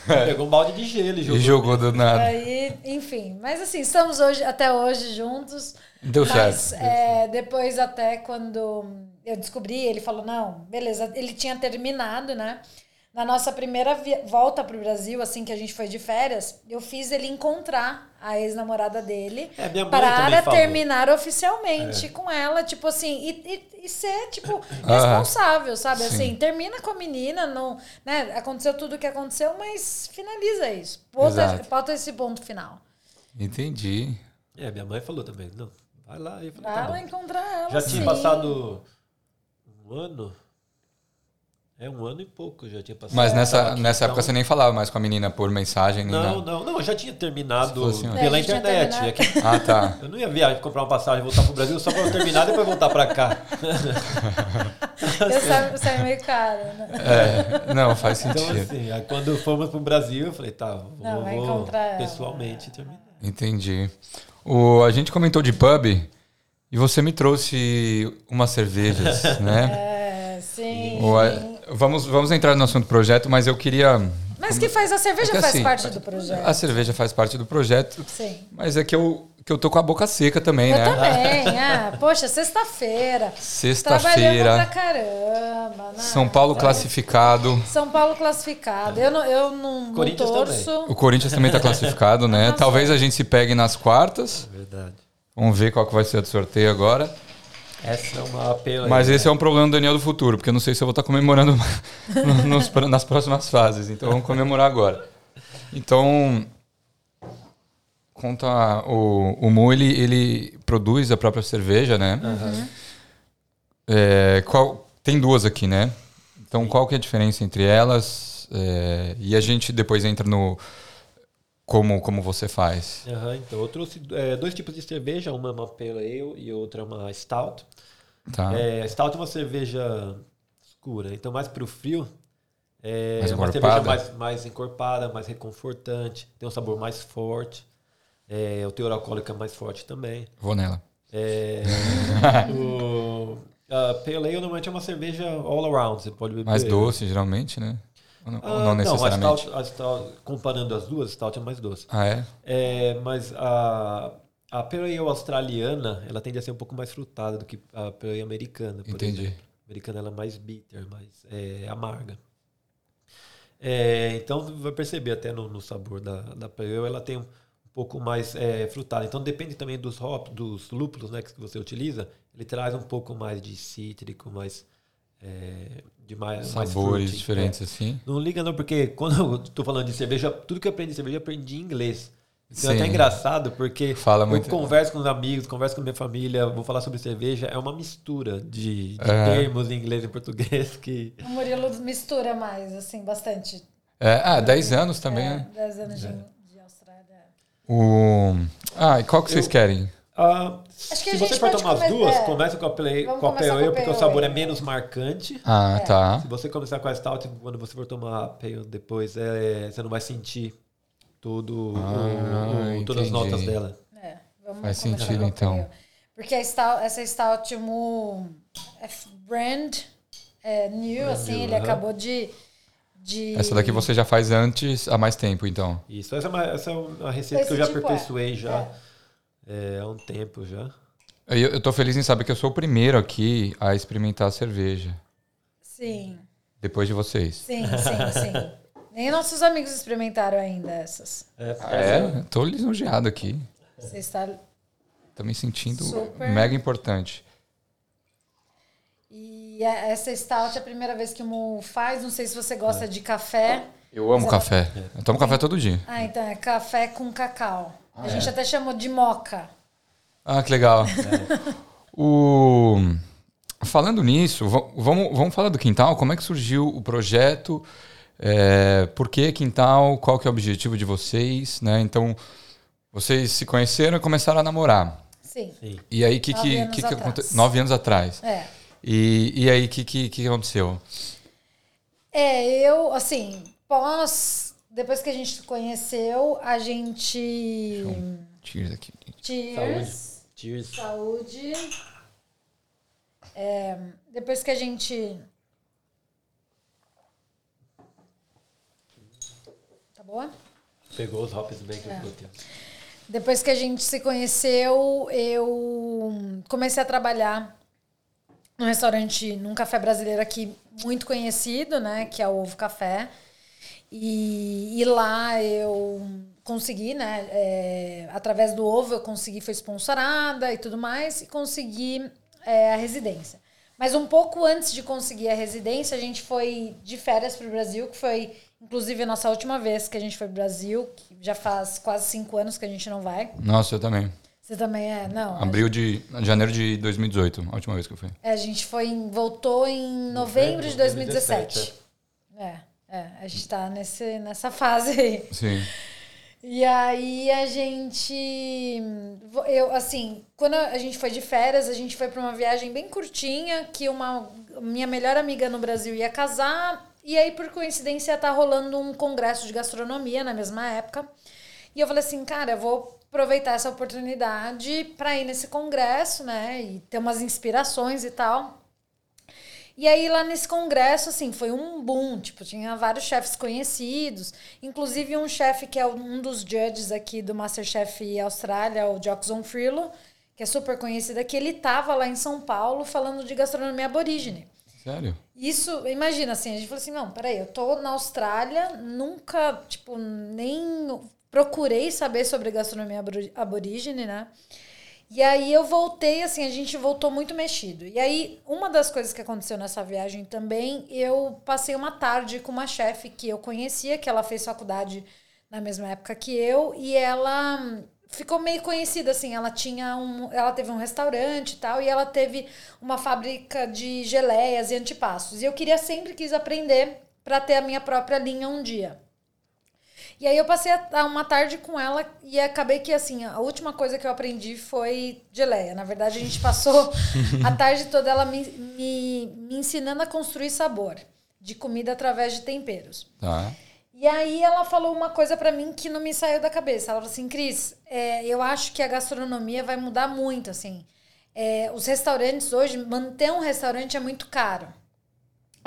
[0.07, 0.25] né?
[0.27, 1.37] Pegou um balde de gelo e jogou.
[1.37, 2.21] E jogou do nada.
[2.21, 5.73] Aí, enfim, mas assim, estamos hoje, até hoje juntos.
[6.01, 6.83] Deu Mas certo.
[6.83, 8.85] é, depois, até quando
[9.27, 12.61] eu descobri, ele falou: não, beleza, ele tinha terminado, né?
[13.13, 17.11] Na nossa primeira volta pro Brasil, assim que a gente foi de férias, eu fiz
[17.11, 23.17] ele encontrar a ex-namorada dele É, minha mãe para terminar oficialmente com ela, tipo assim,
[23.27, 26.01] e, e- e ser, tipo, responsável, sabe?
[26.03, 26.05] Sim.
[26.07, 28.33] Assim, termina com a menina, não, né?
[28.35, 31.03] Aconteceu tudo o que aconteceu, mas finaliza isso.
[31.11, 32.79] Bota, bota esse ponto final.
[33.39, 34.15] Entendi.
[34.55, 35.71] É, minha mãe falou também, não,
[36.05, 36.43] vai lá.
[36.43, 36.97] Eu falei, Vai tá lá bom.
[36.97, 37.69] encontrar ela.
[37.71, 38.05] Já tinha sim.
[38.05, 38.83] passado
[39.89, 40.33] um ano.
[41.79, 43.15] É um ano e pouco já tinha passado.
[43.15, 46.03] Mas nessa, aqui, nessa então- época você nem falava mais com a menina por mensagem,
[46.05, 48.07] nem Não, não, não, eu já tinha terminado assim.
[48.07, 48.95] É, pela tinha internet.
[49.05, 49.97] É que Ah, tá.
[50.01, 52.45] eu não ia viajar, comprar uma passagem e voltar pro Brasil só pra eu terminar
[52.45, 53.37] e depois voltar pra cá.
[55.19, 56.89] Eu saio, saio meio caro, né?
[57.69, 58.61] É, não, faz Então, sentido.
[58.61, 61.97] assim, aí quando fomos pro Brasil, eu falei, tá, vou, Não, vou encontrar ela.
[61.97, 62.99] pessoalmente terminar.
[63.21, 63.89] Entendi.
[64.43, 65.85] O, a gente comentou de pub
[66.71, 69.71] e você me trouxe umas cervejas, né?
[69.71, 70.99] É, sim.
[71.01, 71.31] O, a-
[71.71, 73.99] vamos, vamos entrar no assunto projeto, mas eu queria.
[74.39, 76.45] Mas que faz a cerveja É que faz assim, parte do projeto.
[76.45, 78.37] A cerveja faz parte do projeto, Sim.
[78.51, 80.85] mas é que eu, que eu tô com a boca seca também, Eu né?
[80.85, 83.33] também, ah, poxa, sexta-feira.
[83.33, 85.91] Trabalhando pra Sexta-feira, caramba.
[85.95, 85.99] né?
[86.03, 87.61] São Paulo classificado.
[87.65, 88.99] São Paulo classificado.
[88.99, 90.85] Eu não, eu não, não Corinthians torço.
[90.87, 92.51] O Corinthians também tá classificado, né?
[92.57, 94.47] Talvez a gente se pegue nas quartas.
[94.53, 94.93] Verdade.
[95.37, 97.15] Vamos ver qual que vai ser o sorteio agora.
[97.83, 98.87] Essa é uma apela.
[98.87, 100.87] Mas esse é um problema do Daniel do futuro, porque eu não sei se eu
[100.87, 101.55] vou estar comemorando
[102.25, 103.87] no- nos- nas próximas fases.
[103.91, 105.07] Então vamos comemorar agora.
[105.71, 106.43] Então,
[108.13, 108.47] conta
[108.87, 112.19] o, o Mu, ele, ele produz a própria cerveja, né?
[113.87, 115.91] É, qual, tem duas aqui, né?
[116.47, 118.47] Então, qual que é a diferença entre elas?
[118.51, 120.57] É, e a gente depois entra no
[121.67, 123.03] como, como você faz.
[123.07, 126.51] Aham, então, eu trouxe é, dois tipos de cerveja, uma é uma Pale Ale e
[126.53, 127.65] outra é uma Stout.
[128.31, 128.57] Tá?
[128.57, 130.15] É, Stout é uma cerveja
[130.61, 132.07] escura, então mais pro frio.
[132.81, 133.51] É Mais uma encorpada?
[133.51, 137.67] cerveja mais, mais encorpada, mais reconfortante, tem um sabor mais forte.
[138.29, 140.25] É, o teor alcoólico é mais forte também.
[140.39, 140.81] Vou nela.
[141.11, 141.63] É,
[142.55, 143.37] o,
[143.69, 146.45] a Pale Ale normalmente é uma cerveja all around, você pode beber.
[146.45, 147.77] Mais doce, geralmente, né?
[148.31, 149.25] Não, Ah, não necessariamente?
[149.25, 151.85] a Stout, a Stout, comparando as duas, a Stout é mais doce.
[151.89, 152.25] Ah, é?
[152.43, 154.13] É, mas a,
[154.51, 157.91] a Pale Ale australiana, ela tende a ser um pouco mais frutada do que a
[157.91, 159.21] Pale Ale americana, por Entendi.
[159.23, 159.43] exemplo.
[159.63, 162.17] A americana ela é mais bitter, mais é, amarga.
[163.59, 167.25] É, então, vai perceber até no, no sabor da, da Pale Ale, ela tem um
[167.73, 169.05] pouco mais é, frutada.
[169.05, 172.07] Então, depende também dos hops, dos lúpulos né, que você utiliza.
[172.35, 174.65] Ele traz um pouco mais de cítrico, mais...
[175.21, 177.63] É, de mais, mais Sabores fruity, diferentes é.
[177.63, 177.99] assim.
[178.05, 180.95] Não liga não, porque quando eu tô falando de cerveja, tudo que eu aprendi de
[180.95, 182.11] cerveja eu aprendi em inglês.
[182.49, 184.47] Então é até engraçado, porque Fala eu muito.
[184.49, 188.39] converso com os amigos, converso com minha família, vou falar sobre cerveja, é uma mistura
[188.39, 189.25] de, de É.
[189.35, 191.13] termos em inglês e português que...
[191.25, 193.61] O Murilo mistura mais, assim, bastante.
[193.99, 195.47] É, ah, 10 anos também, é, né?
[195.53, 196.07] 10 anos de,
[196.53, 197.25] de Austrália.
[197.67, 198.33] O...
[198.77, 199.91] Ah, e qual que vocês Eu- querem?
[200.17, 200.59] Ah,
[200.91, 202.23] Acho que a se você for tomar as duas, é.
[202.23, 204.59] começa com a Play, Vamos com a Pale Ale, porque o Pale sabor é menos
[204.61, 205.39] marcante.
[205.45, 206.19] Ah, tá.
[206.21, 209.83] Se você começar com a Stout, quando você for tomar a Pale depois, é, você
[209.83, 210.55] não vai sentir
[211.21, 213.77] todo o- Ah, o- todas as notas dela.
[214.01, 215.67] É, vamos Faz sentido, então.
[216.15, 217.59] Porque a stout, essa Stout é
[219.27, 219.75] brand
[220.43, 221.63] é new, Brand assim, new, ele aham.
[221.63, 222.29] acabou de,
[222.95, 223.35] de...
[223.35, 225.79] Essa daqui você já faz antes, há mais tempo, então.
[225.87, 227.81] Isso, essa é uma, essa é uma receita Esse que eu já tipo é.
[227.83, 228.67] aperfeiçoei já
[229.47, 230.69] é, há um tempo já.
[231.27, 234.31] Eu, eu tô feliz em saber que eu sou o primeiro aqui a experimentar a
[234.31, 234.95] cerveja.
[235.61, 236.17] Sim,
[236.61, 237.35] Depois de vocês.
[237.35, 238.51] sim, sim, sim.
[238.93, 241.25] Nem nossos amigos experimentaram ainda essas.
[241.37, 242.23] É, Ah, é?
[242.31, 243.39] Tô lisonjeado aqui.
[243.77, 244.27] Você está...
[245.13, 246.29] Tô me sentindo Super.
[246.31, 247.23] mega importante.
[249.09, 252.01] E a- essa Stout é a primeira vez que o Mu faz.
[252.03, 253.65] Não sei se você gosta de café.
[253.93, 254.71] Eu amo café.
[254.95, 255.79] Eu tomo café todo dia.
[255.87, 257.73] Ah, então é café com cacau.
[257.97, 259.49] A gente até chamou de moca.
[260.23, 260.85] Ah, que legal.
[261.95, 262.77] O...
[263.63, 265.95] Falando nisso, va- vamos, vamos falar do Quintal.
[265.95, 267.63] Como é que surgiu o projeto?
[268.19, 269.97] É, por que Quintal?
[269.97, 271.59] Qual que é o objetivo de vocês?
[271.61, 271.79] Né?
[271.81, 272.15] Então,
[272.91, 275.03] vocês se conheceram e começaram a namorar.
[275.21, 275.53] Sim.
[275.59, 275.79] Sim.
[275.89, 277.37] E aí, o que, Nove que, anos que, que aconteceu?
[277.37, 278.23] Nove anos atrás.
[278.23, 278.45] É.
[278.83, 280.79] E, e aí, o que, que, que aconteceu?
[282.11, 284.46] É, eu, assim, pós.
[284.77, 287.83] Depois que a gente se conheceu, a gente.
[288.43, 288.93] Cheers aqui.
[289.19, 290.23] Cheers.
[290.35, 290.67] Cheers.
[290.75, 291.51] Saúde.
[293.33, 293.75] É,
[294.13, 295.19] depois que a gente.
[299.95, 300.29] Tá boa?
[300.95, 301.81] Pegou os hops bem É.
[301.81, 302.27] que eu botei.
[303.09, 307.57] Depois que a gente se conheceu, eu comecei a trabalhar
[308.59, 312.05] num restaurante, num café brasileiro aqui muito conhecido, né?
[312.05, 313.09] Que é o Ovo Café.
[313.91, 316.01] E, e lá eu
[316.43, 317.27] consegui, né?
[317.29, 322.09] é, através do Ovo eu consegui, foi sponsorada e tudo mais, e consegui
[322.45, 323.39] é, a residência.
[323.77, 327.49] Mas um pouco antes de conseguir a residência, a gente foi de férias para o
[327.51, 330.89] Brasil, que foi inclusive a nossa última vez que a gente foi para o Brasil,
[330.95, 333.29] que já faz quase cinco anos que a gente não vai.
[333.39, 334.11] Nossa, eu também.
[334.41, 335.07] Você também é?
[335.09, 335.41] Não.
[335.43, 338.09] Abril de janeiro de 2018, a última vez que eu fui.
[338.23, 341.73] É, a gente foi em- voltou em novembro de 2017.
[342.39, 342.55] É,
[342.89, 345.27] é, a gente tá nesse, nessa fase aí.
[345.31, 345.61] Sim.
[346.43, 348.13] E aí a gente.
[349.47, 352.87] Eu, assim, quando a gente foi de férias, a gente foi para uma viagem bem
[352.87, 356.85] curtinha, que uma minha melhor amiga no Brasil ia casar.
[357.03, 361.07] E aí, por coincidência, tá rolando um congresso de gastronomia na mesma época.
[361.75, 366.61] E eu falei assim, cara, eu vou aproveitar essa oportunidade para ir nesse congresso, né?
[366.61, 368.61] E ter umas inspirações e tal.
[369.77, 372.19] E aí, lá nesse congresso, assim, foi um boom.
[372.19, 374.33] Tipo, tinha vários chefes conhecidos.
[374.61, 379.91] Inclusive, um chefe que é um dos judges aqui do Masterchef Austrália, o Jackson Frillo,
[380.35, 381.37] que é super conhecido aqui.
[381.37, 384.47] Ele tava lá em São Paulo falando de gastronomia aborígene.
[384.83, 385.15] Sério?
[385.35, 389.97] Isso, imagina assim, a gente falou assim, não, peraí, eu tô na Austrália, nunca, tipo,
[389.97, 394.27] nem procurei saber sobre gastronomia abor- aborígene, né?
[395.09, 397.85] E aí eu voltei, assim, a gente voltou muito mexido.
[397.85, 402.51] E aí, uma das coisas que aconteceu nessa viagem também, eu passei uma tarde com
[402.51, 405.05] uma chefe que eu conhecia, que ela fez faculdade
[405.49, 409.33] na mesma época que eu, e ela ficou meio conhecida assim.
[409.33, 412.47] Ela tinha um, ela teve um restaurante e tal, e ela teve
[412.81, 415.41] uma fábrica de geleias e antipastos.
[415.41, 418.99] E eu queria sempre quis aprender para ter a minha própria linha um dia.
[420.19, 423.71] E aí eu passei a, uma tarde com ela e acabei que assim, a última
[423.71, 425.75] coisa que eu aprendi foi geleia.
[425.75, 426.91] Na verdade, a gente passou
[427.45, 430.95] a tarde toda ela me, me, me ensinando a construir sabor
[431.39, 433.07] de comida através de temperos.
[433.19, 433.51] Tá.
[433.93, 436.91] E aí ela falou uma coisa para mim que não me saiu da cabeça.
[436.91, 440.85] Ela falou assim, Cris, é, eu acho que a gastronomia vai mudar muito, assim.
[441.33, 444.67] É, os restaurantes hoje, manter um restaurante é muito caro.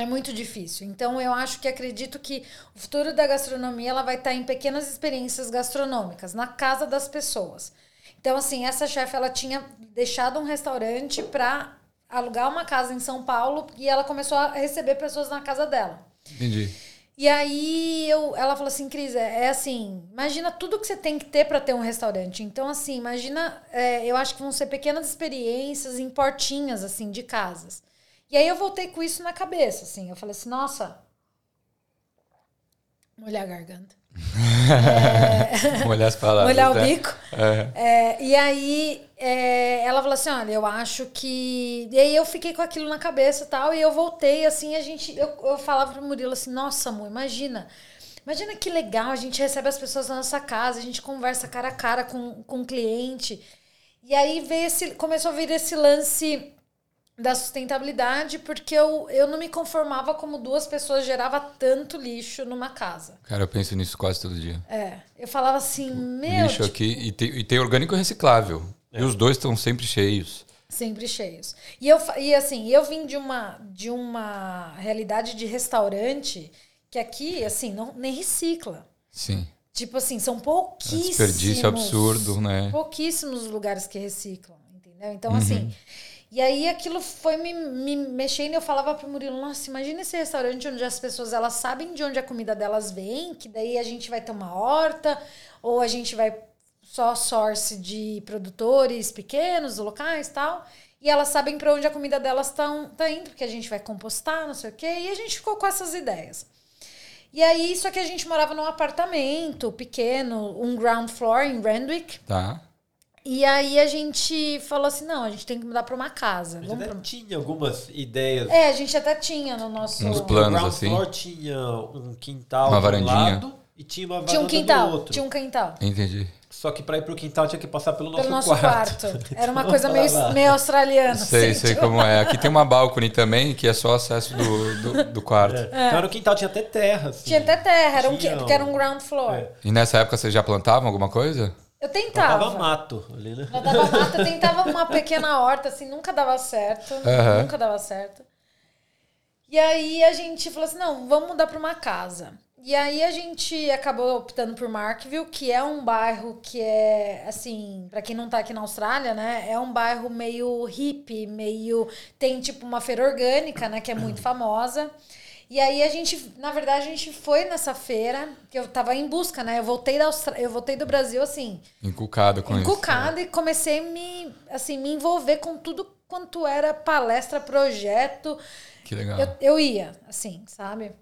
[0.00, 0.86] É muito difícil.
[0.86, 4.90] Então eu acho que acredito que o futuro da gastronomia ela vai estar em pequenas
[4.90, 7.72] experiências gastronômicas, na casa das pessoas.
[8.20, 11.76] Então assim, essa chefe ela tinha deixado um restaurante para
[12.08, 16.04] alugar uma casa em São Paulo e ela começou a receber pessoas na casa dela.
[16.32, 16.70] Entendi.
[17.20, 21.18] E aí eu, ela falou assim, Cris, é, é assim, imagina tudo que você tem
[21.18, 22.42] que ter para ter um restaurante.
[22.42, 27.22] Então, assim, imagina, é, eu acho que vão ser pequenas experiências em portinhas, assim, de
[27.22, 27.82] casas.
[28.30, 30.08] E aí eu voltei com isso na cabeça, assim.
[30.08, 31.02] Eu falei assim, nossa,
[33.16, 33.96] molhar a garganta.
[34.70, 36.48] é, molhar as palavras.
[36.48, 36.80] Molhar né?
[36.80, 37.14] o bico.
[37.32, 37.80] É.
[37.80, 41.88] É, e aí é, ela falou assim: olha, eu acho que.
[41.90, 43.74] E aí eu fiquei com aquilo na cabeça e tal.
[43.74, 45.16] E eu voltei, assim, a gente.
[45.16, 47.68] Eu, eu falava pro Murilo assim: nossa, amor, imagina.
[48.24, 51.68] Imagina que legal, a gente recebe as pessoas na nossa casa, a gente conversa cara
[51.68, 53.44] a cara com, com o cliente.
[54.02, 56.54] E aí veio esse, começou a vir esse lance
[57.20, 62.70] da sustentabilidade, porque eu, eu não me conformava como duas pessoas gerava tanto lixo numa
[62.70, 63.18] casa.
[63.24, 64.60] Cara, eu penso nisso quase todo dia.
[64.68, 65.00] É.
[65.18, 66.44] Eu falava assim, meu.
[66.44, 68.62] Lixo tipo, aqui e tem, e tem orgânico reciclável.
[68.92, 69.00] É.
[69.00, 70.46] E os dois estão sempre cheios.
[70.68, 71.54] Sempre cheios.
[71.80, 76.50] E, eu, e assim, eu vim de uma, de uma realidade de restaurante
[76.90, 78.88] que aqui, assim, não, nem recicla.
[79.10, 79.46] Sim.
[79.72, 81.20] Tipo assim, são pouquíssimos.
[81.20, 82.70] É desperdício absurdo, né?
[82.70, 85.12] Pouquíssimos lugares que reciclam, entendeu?
[85.12, 85.38] Então, uhum.
[85.38, 85.72] assim
[86.30, 90.68] e aí aquilo foi me, me mexendo eu falava pro Murilo, nossa, imagina esse restaurante
[90.68, 94.08] onde as pessoas elas sabem de onde a comida delas vem, que daí a gente
[94.08, 95.20] vai ter uma horta,
[95.60, 96.32] ou a gente vai
[96.82, 100.66] só source de produtores pequenos, locais tal.
[101.00, 103.80] E elas sabem para onde a comida delas está tá indo, porque a gente vai
[103.80, 104.86] compostar, não sei o quê.
[104.86, 106.46] E a gente ficou com essas ideias.
[107.32, 112.18] E aí, só que a gente morava num apartamento pequeno, um ground floor em Randwick.
[112.20, 112.60] Tá.
[113.24, 116.58] E aí a gente falou assim, não, a gente tem que mudar para uma casa.
[116.58, 117.00] A gente até pra...
[117.00, 118.48] tinha algumas ideias.
[118.48, 120.06] É, a gente até tinha no nosso...
[120.06, 120.88] Uns planos, assim.
[120.88, 123.14] floor tinha um quintal uma varandinha.
[123.14, 125.12] lado e tinha uma varanda tinha um quintal, do outro.
[125.12, 125.74] Tinha um quintal.
[125.80, 126.26] Entendi.
[126.50, 129.08] Só que para ir pro quintal tinha que passar pelo nosso, pelo nosso quarto.
[129.08, 129.34] quarto.
[129.36, 131.14] Era uma coisa meio, meio australiana.
[131.14, 131.86] Sei, assim, sei tipo...
[131.86, 132.20] como é.
[132.20, 135.56] Aqui tem uma balcone também, que é só acesso do, do, do quarto.
[135.56, 135.68] É.
[135.72, 135.88] É.
[135.88, 137.10] Então no quintal tinha até terra.
[137.10, 137.24] Assim.
[137.24, 139.34] Tinha até terra, era um, porque era um ground floor.
[139.34, 139.48] É.
[139.64, 141.54] E nessa época vocês já plantavam alguma coisa?
[141.80, 142.38] Eu tentava.
[142.38, 143.46] Plantava mato ali, né?
[143.46, 146.92] Plantava mato, eu tentava uma pequena horta, assim, nunca dava certo.
[146.94, 147.42] Uhum.
[147.42, 148.22] Nunca dava certo.
[149.48, 152.32] E aí a gente falou assim: não, vamos mudar para uma casa.
[152.62, 157.88] E aí a gente acabou optando por Markville, que é um bairro que é, assim,
[157.90, 159.46] para quem não tá aqui na Austrália, né?
[159.48, 161.88] É um bairro meio hippie, meio.
[162.18, 163.80] Tem tipo uma feira orgânica, né?
[163.80, 164.90] Que é muito famosa.
[165.50, 169.08] E aí a gente, na verdade, a gente foi nessa feira, que eu tava em
[169.08, 169.58] busca, né?
[169.58, 170.40] Eu voltei da Austra...
[170.40, 173.26] eu voltei do Brasil assim, encucado com encucado isso.
[173.26, 178.38] e comecei a me assim, me envolver com tudo quanto era palestra, projeto.
[178.84, 179.18] Que legal.
[179.18, 180.92] Eu, eu ia, assim, sabe?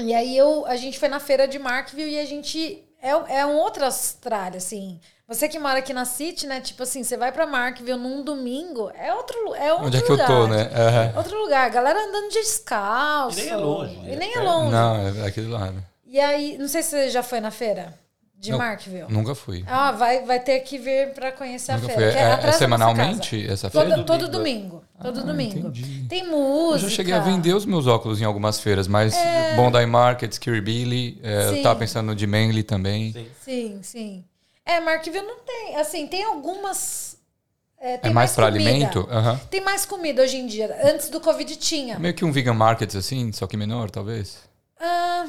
[0.00, 3.46] E aí eu, a gente foi na feira de Markville e a gente é, é
[3.46, 5.00] um outro Austrália, assim.
[5.28, 6.60] Você que mora aqui na City, né?
[6.60, 10.10] Tipo assim, você vai pra Markville num domingo, é outro, é outro Onde é que
[10.12, 10.30] lugar.
[10.30, 10.62] eu tô, né?
[10.62, 11.18] Uhum.
[11.18, 11.68] Outro lugar.
[11.68, 13.40] Galera andando de descalço.
[13.40, 13.98] E nem é longe.
[14.06, 14.70] E nem é, é longe.
[14.70, 15.84] Não, é aqui do lado.
[16.06, 17.92] E aí, não sei se você já foi na feira
[18.38, 19.06] de não, Markville.
[19.08, 19.64] Nunca fui.
[19.66, 22.12] Ah, vai, vai ter que vir para conhecer nunca a feira.
[22.12, 23.96] É, é, é semanalmente essa feira?
[23.96, 24.84] Todo, todo domingo.
[25.02, 25.58] Todo ah, domingo.
[25.58, 26.06] Entendi.
[26.08, 26.86] Tem música.
[26.86, 29.56] Eu já cheguei a vender os meus óculos em algumas feiras, mas é...
[29.56, 33.12] Bondi Market, Kirribilli, é, eu tava pensando no de Manly também.
[33.12, 33.78] Sim, sim.
[33.82, 34.24] sim.
[34.66, 35.76] É, Markville não tem.
[35.76, 37.16] Assim, tem algumas.
[37.78, 39.00] É, tem é mais, mais para alimento?
[39.00, 39.38] Uhum.
[39.48, 40.76] Tem mais comida hoje em dia.
[40.82, 41.98] Antes do Covid tinha.
[42.00, 44.38] Meio que um vegan market, assim, só que menor, talvez.
[44.80, 45.24] Ah,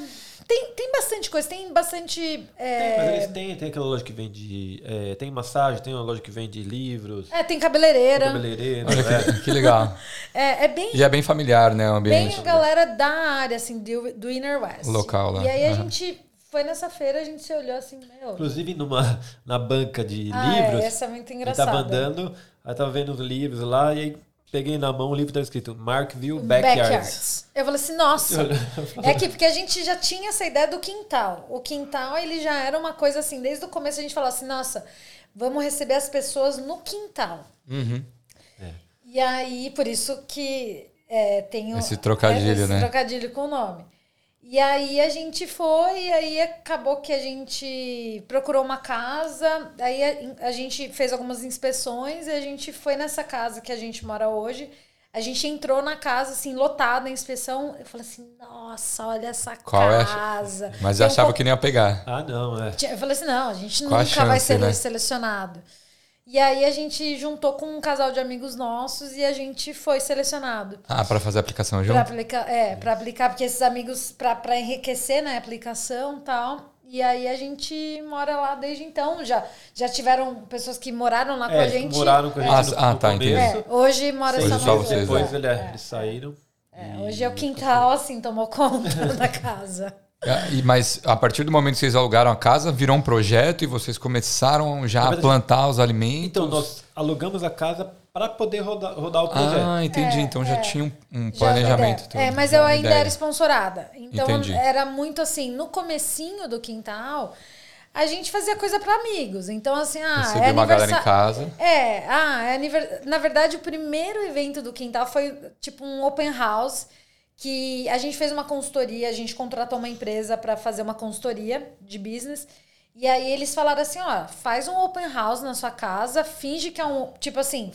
[0.48, 2.48] tem, tem bastante coisa, tem bastante.
[2.58, 2.80] É...
[2.80, 4.82] Tem, mas eles têm, tem aquela loja que vende.
[4.84, 7.28] É, tem massagem, tem uma loja que vende livros.
[7.32, 8.26] É, tem cabeleireira.
[8.26, 8.90] Tem cabeleireira.
[8.90, 9.24] Olha é.
[9.24, 9.96] que, que, legal.
[10.34, 10.92] É, é bem.
[10.96, 11.92] E é bem familiar, né?
[11.92, 12.32] O ambiente.
[12.32, 14.86] Bem a galera da área, assim, do, do Inner West.
[14.86, 15.44] Local lá.
[15.44, 18.34] E aí a gente foi nessa feira, a gente se olhou assim, meu.
[18.34, 20.84] Inclusive numa, na banca de ah, livros.
[20.84, 21.72] É, essa é muito engraçada.
[21.72, 24.18] Tava andando, aí tava vendo os livros lá, e aí
[24.52, 26.82] peguei na mão o livro tá escrito Markville Backyards.
[26.82, 27.46] Backyards.
[27.54, 28.48] Eu falei assim, nossa.
[29.04, 31.46] é que porque a gente já tinha essa ideia do quintal.
[31.50, 34.46] O quintal, ele já era uma coisa assim, desde o começo a gente falou assim,
[34.46, 34.86] nossa,
[35.36, 37.46] vamos receber as pessoas no quintal.
[37.70, 38.04] Uhum.
[39.10, 42.80] E aí, por isso que é, tem o- Esse trocadilho, esse né?
[42.80, 43.86] trocadilho com o nome.
[44.50, 50.02] E aí a gente foi, e aí acabou que a gente procurou uma casa, aí
[50.42, 54.06] a, a gente fez algumas inspeções e a gente foi nessa casa que a gente
[54.06, 54.70] mora hoje.
[55.12, 57.76] A gente entrou na casa, assim, lotada a inspeção.
[57.78, 60.72] Eu falei assim, nossa, olha essa Qual é a- casa.
[60.80, 62.04] Mas um achava pouco- que nem ia pegar.
[62.06, 62.70] Ah, não, é.
[62.92, 64.72] Eu falei assim, não, a gente Qual a nunca vai chance, ser né?
[64.72, 65.62] selecionado.
[66.30, 70.02] E aí a gente juntou com um casal de amigos nossos e a gente foi
[70.02, 70.78] selecionado.
[70.88, 71.98] Ah, pra fazer a aplicação Pra junto?
[72.00, 76.74] aplicar, é, pra aplicar, porque esses amigos, pra, pra enriquecer né, a aplicação e tal.
[76.90, 79.24] E aí a gente mora lá desde então.
[79.24, 81.96] Já, já tiveram pessoas que moraram lá com É, a eles gente.
[81.96, 83.32] moraram com a gente Ah, no, ah, no tá, começo.
[83.32, 83.58] entendi.
[83.60, 85.30] É, hoje mora Hoje só vocês, dois.
[85.30, 85.36] Depois é.
[85.54, 86.36] ele- eles saíram.
[86.74, 89.94] É, hoje é o quintal, assim, tomou conta da casa.
[90.24, 93.64] É, e- mas a partir do momento que vocês alugaram a casa, virou um projeto
[93.64, 96.28] e vocês começaram já a plantar os alimentos?
[96.28, 99.64] Então, nós alugamos a casa para poder rodar, rodar o projeto.
[99.64, 100.20] Ah, entendi.
[100.22, 102.00] então já tinha um, um planejamento.
[102.00, 103.02] foi tudo, É, mas eu ainda ideia.
[103.02, 103.92] era sponsorada.
[103.94, 104.54] Então Entendi.
[104.54, 107.36] era muito assim, no comecinho do quintal,
[107.94, 109.50] a gente fazia coisa para amigos.
[109.50, 111.48] Então assim, ah, Recebia é uma galera em casa.
[111.60, 113.02] É, ah, é aniver...
[113.06, 116.88] na verdade o primeiro evento do quintal foi tipo um open house
[117.38, 121.72] que a gente fez uma consultoria, a gente contratou uma empresa para fazer uma consultoria
[121.80, 122.48] de business.
[122.96, 126.82] E aí eles falaram assim, ó, faz um open house na sua casa, finge que
[126.82, 127.72] é um, tipo assim,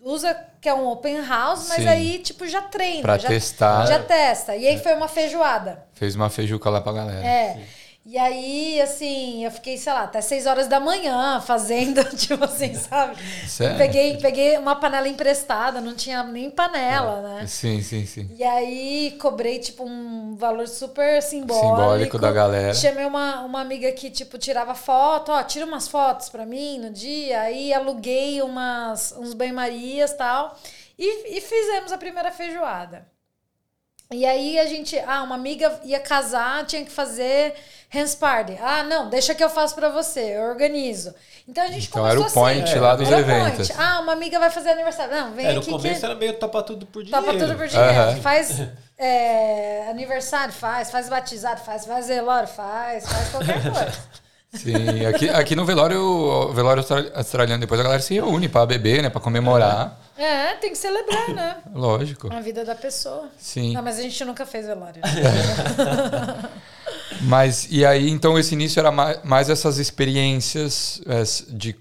[0.00, 1.88] usa que é um open house, mas Sim.
[1.88, 3.86] aí tipo já treina, Pra já, testar.
[3.86, 4.56] já testa.
[4.56, 5.86] E aí foi uma feijoada.
[5.92, 7.24] Fez uma feijuca lá pra galera.
[7.24, 7.64] É.
[8.08, 12.72] E aí, assim, eu fiquei, sei lá, até 6 horas da manhã fazendo, tipo assim,
[12.72, 13.16] sabe?
[13.48, 13.76] Sério?
[13.76, 17.46] Peguei, peguei uma panela emprestada, não tinha nem panela, né?
[17.48, 18.30] Sim, sim, sim.
[18.38, 21.66] E aí cobrei, tipo, um valor super simbólico.
[21.66, 22.72] Simbólico da galera.
[22.74, 26.90] Chamei uma, uma amiga que, tipo, tirava foto, ó, tira umas fotos pra mim no
[26.90, 27.40] dia.
[27.40, 30.56] Aí aluguei umas, uns banho-marias e tal.
[30.96, 33.15] E, e fizemos a primeira feijoada.
[34.12, 37.54] E aí a gente, ah, uma amiga ia casar, tinha que fazer
[37.90, 38.56] hands party.
[38.62, 41.12] Ah, não, deixa que eu faço pra você, eu organizo.
[41.48, 42.78] Então a gente Então começou era o point assim.
[42.78, 43.68] lá dos era eventos.
[43.68, 43.72] point.
[43.76, 45.12] Ah, uma amiga vai fazer aniversário.
[45.14, 47.26] Não, vem no aqui começo que era meio topa tudo por dinheiro.
[47.26, 47.92] topa tudo por dinheiro.
[47.92, 48.16] Aham.
[48.20, 48.60] Faz
[48.98, 53.92] é, aniversário, faz, faz batizado, faz, faz velório, faz, faz qualquer coisa.
[54.54, 58.64] Sim, aqui, aqui no velório, o velório austra- australiano, depois a galera se reúne pra
[58.64, 59.10] beber, né?
[59.10, 59.98] Pra comemorar.
[60.16, 61.56] É, tem que celebrar, né?
[61.74, 62.32] Lógico.
[62.32, 63.28] A vida da pessoa.
[63.38, 63.74] Sim.
[63.74, 65.02] Não, mas a gente nunca fez velório.
[67.22, 71.22] Mas, e aí, então, esse início era mais, mais essas experiências é,
[71.52, 71.74] de...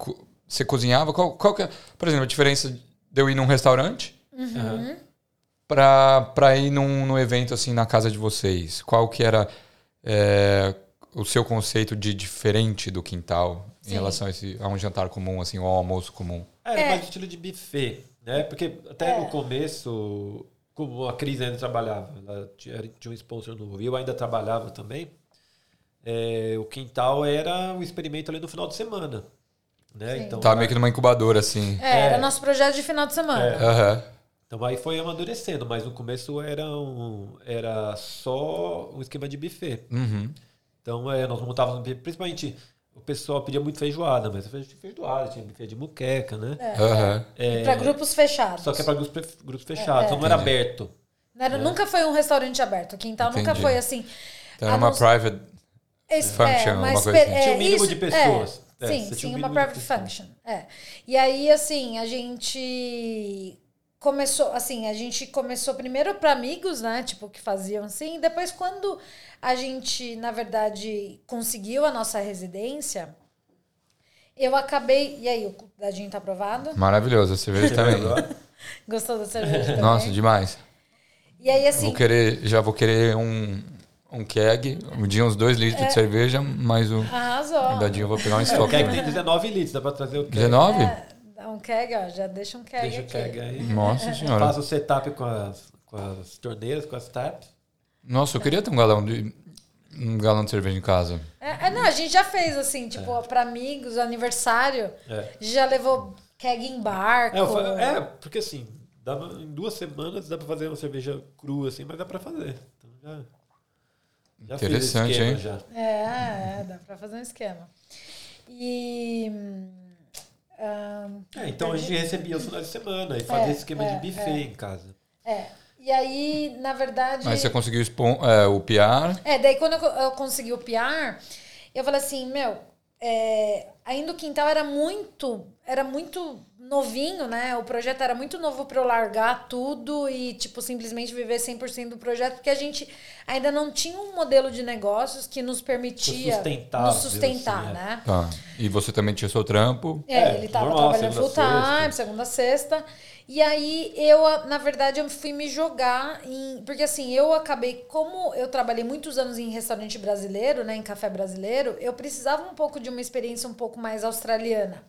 [0.47, 1.11] Você cozinhava?
[1.11, 4.95] Qual, qual que é, por exemplo, a diferença de eu ir num restaurante Aham.
[5.67, 8.81] pra, pra ir num, num evento, assim, na casa de vocês?
[8.83, 9.47] Qual que era
[10.03, 10.73] é,
[11.15, 13.93] o seu conceito de diferente do quintal em Sim.
[13.95, 16.45] relação a, esse, a um jantar comum, assim, ou um almoço comum?
[16.63, 16.89] Era É.
[16.89, 18.43] mais estilo de buffet, né?
[18.43, 19.19] Porque até É.
[19.19, 23.95] no começo, como a Cris ainda trabalhava, ela tinha, tinha um sponsor no Rio, eu
[23.95, 25.09] ainda trabalhava também,
[26.05, 29.23] é, o quintal era o experimento ali no final de semana.
[29.93, 30.17] Né?
[30.17, 30.23] Sim.
[30.23, 31.79] Então, Tava meio que numa incubadora, assim.
[31.81, 32.19] É, era É.
[32.19, 33.45] nosso projeto de final de semana.
[33.45, 33.55] É.
[33.63, 34.03] Aham.
[34.45, 39.83] então aí foi amadurecendo, mas no começo era, um, era só um esquema de buffet.
[39.89, 40.29] Uhum.
[40.85, 42.55] Então é, nós montávamos, principalmente,
[42.93, 44.45] o pessoal pedia muito feijoada, mas
[44.79, 46.55] feijoada, tinha buffet de muqueca, né?
[46.79, 47.25] Aham.
[47.35, 48.63] É, Pra grupos fechados.
[48.63, 50.51] Só que é para grupos, grupos fechados, então não era Entendi.
[50.51, 50.91] aberto.
[51.33, 52.93] Não era- Nunca foi um restaurante aberto.
[52.93, 53.61] O quintal nunca Entendi.
[53.61, 54.05] foi assim.
[54.55, 55.41] Então era uma não- private.
[56.07, 57.19] Esse- Function, é, uma coisa assim.
[57.31, 58.61] é, Tinha um mínimo isso- de pessoas.
[58.79, 60.25] é, É, sim, sim, um uma private function.
[60.45, 60.65] É.
[61.07, 63.57] E aí, assim, a gente
[64.05, 68.19] começou, assim, a gente começou primeiro para amigos, né, tipo que faziam assim.
[68.19, 68.99] Depois, quando
[69.41, 73.15] a gente, na verdade, conseguiu a nossa residência,
[74.37, 75.17] eu acabei.
[75.19, 76.69] E aí, o dadinho tá aprovado?
[76.77, 77.97] Maravilhoso, a cerveja também.
[78.87, 79.81] Gostou da cerveja também?
[79.81, 80.59] Nossa, demais.
[81.39, 83.59] E aí, assim, Vou querer, já vou querer um,
[84.11, 85.87] um keg, um dia uns dois litros É.
[85.87, 87.01] de cerveja, mais um.
[87.01, 87.79] arrasou.
[87.79, 88.69] Dadinho eu vou pegar um É, o estoque.
[88.71, 90.35] keg tem 19 litros, dá pra trazer o keg.
[90.35, 90.83] 19?
[90.83, 91.14] É, dá
[91.47, 93.11] um keg, ó, já deixa um keg Deixa o aqui.
[93.11, 93.63] keg aí.
[93.73, 94.45] Nossa senhora.
[94.45, 97.49] Faz o setup com as, com as torneiras, com as taps.
[98.03, 99.33] Nossa, eu queria ter um galão de.
[99.97, 101.21] Um galão de cerveja em casa.
[101.39, 105.31] É, é, não, a gente já fez assim, tipo, pra amigos, aniversário, É.
[105.39, 107.37] já levou keg em barco.
[107.77, 108.67] É, é, porque assim,
[109.01, 112.57] dá em duas semanas dá pra fazer uma cerveja crua assim, mas dá pra fazer.
[112.77, 113.19] Então já,
[114.47, 115.37] já Interessante, esquema hein?
[115.37, 115.59] Já.
[115.73, 117.69] É, é, dá pra fazer um esquema.
[118.49, 119.31] E.
[120.59, 123.83] ah, É, então a gente recebia os finais de semana e fazia É, esse esquema
[123.83, 124.95] é, de buffet em casa.
[125.23, 125.45] É.
[125.79, 127.25] E aí, na verdade.
[127.25, 129.19] Mas você conseguiu expon, é, o PR.
[129.23, 131.19] É, daí quando eu, eu consegui o PR,
[131.75, 132.57] eu falei assim, meu,
[132.99, 137.55] é, ainda o quintal era muito, era muito novinho, né?
[137.57, 141.97] O projeto era muito novo para eu largar tudo e, tipo, simplesmente viver 100% do
[141.97, 142.87] projeto, porque a gente
[143.27, 146.41] ainda não tinha um modelo de negócios que nos permitia
[146.73, 147.73] nos sustentar, assim, é.
[147.73, 148.01] né?
[148.05, 148.29] Tá.
[148.57, 150.03] E você também tinha seu trampo?
[150.07, 152.83] É, é ele estava trabalhando full time, segunda a sexta.
[153.27, 156.61] E aí eu, na verdade, eu fui me jogar em.
[156.63, 160.75] Porque assim, eu acabei, como eu trabalhei muitos anos em restaurante brasileiro, né?
[160.75, 164.83] Em café brasileiro, eu precisava um pouco de uma experiência um pouco mais australiana.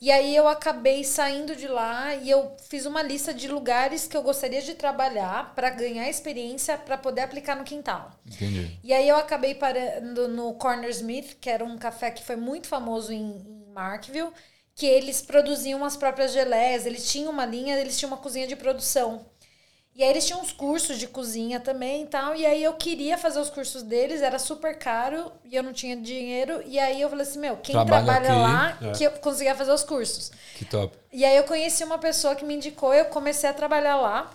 [0.00, 4.16] E aí eu acabei saindo de lá e eu fiz uma lista de lugares que
[4.16, 8.12] eu gostaria de trabalhar para ganhar experiência para poder aplicar no quintal.
[8.26, 8.78] Entendi.
[8.82, 12.66] E aí eu acabei parando no Corner Smith, que era um café que foi muito
[12.66, 14.32] famoso em, em Markville
[14.76, 18.54] que eles produziam as próprias geleias, eles tinham uma linha, eles tinham uma cozinha de
[18.54, 19.24] produção.
[19.96, 22.36] E aí eles tinham uns cursos de cozinha também e tal.
[22.36, 25.96] E aí eu queria fazer os cursos deles, era super caro e eu não tinha
[25.96, 26.62] dinheiro.
[26.66, 28.92] E aí eu falei assim, meu, quem Trabalha trabalha aqui, lá é.
[28.92, 30.30] que eu conseguia fazer os cursos.
[30.54, 30.94] Que top.
[31.10, 34.30] E aí eu conheci uma pessoa que me indicou, eu comecei a trabalhar lá.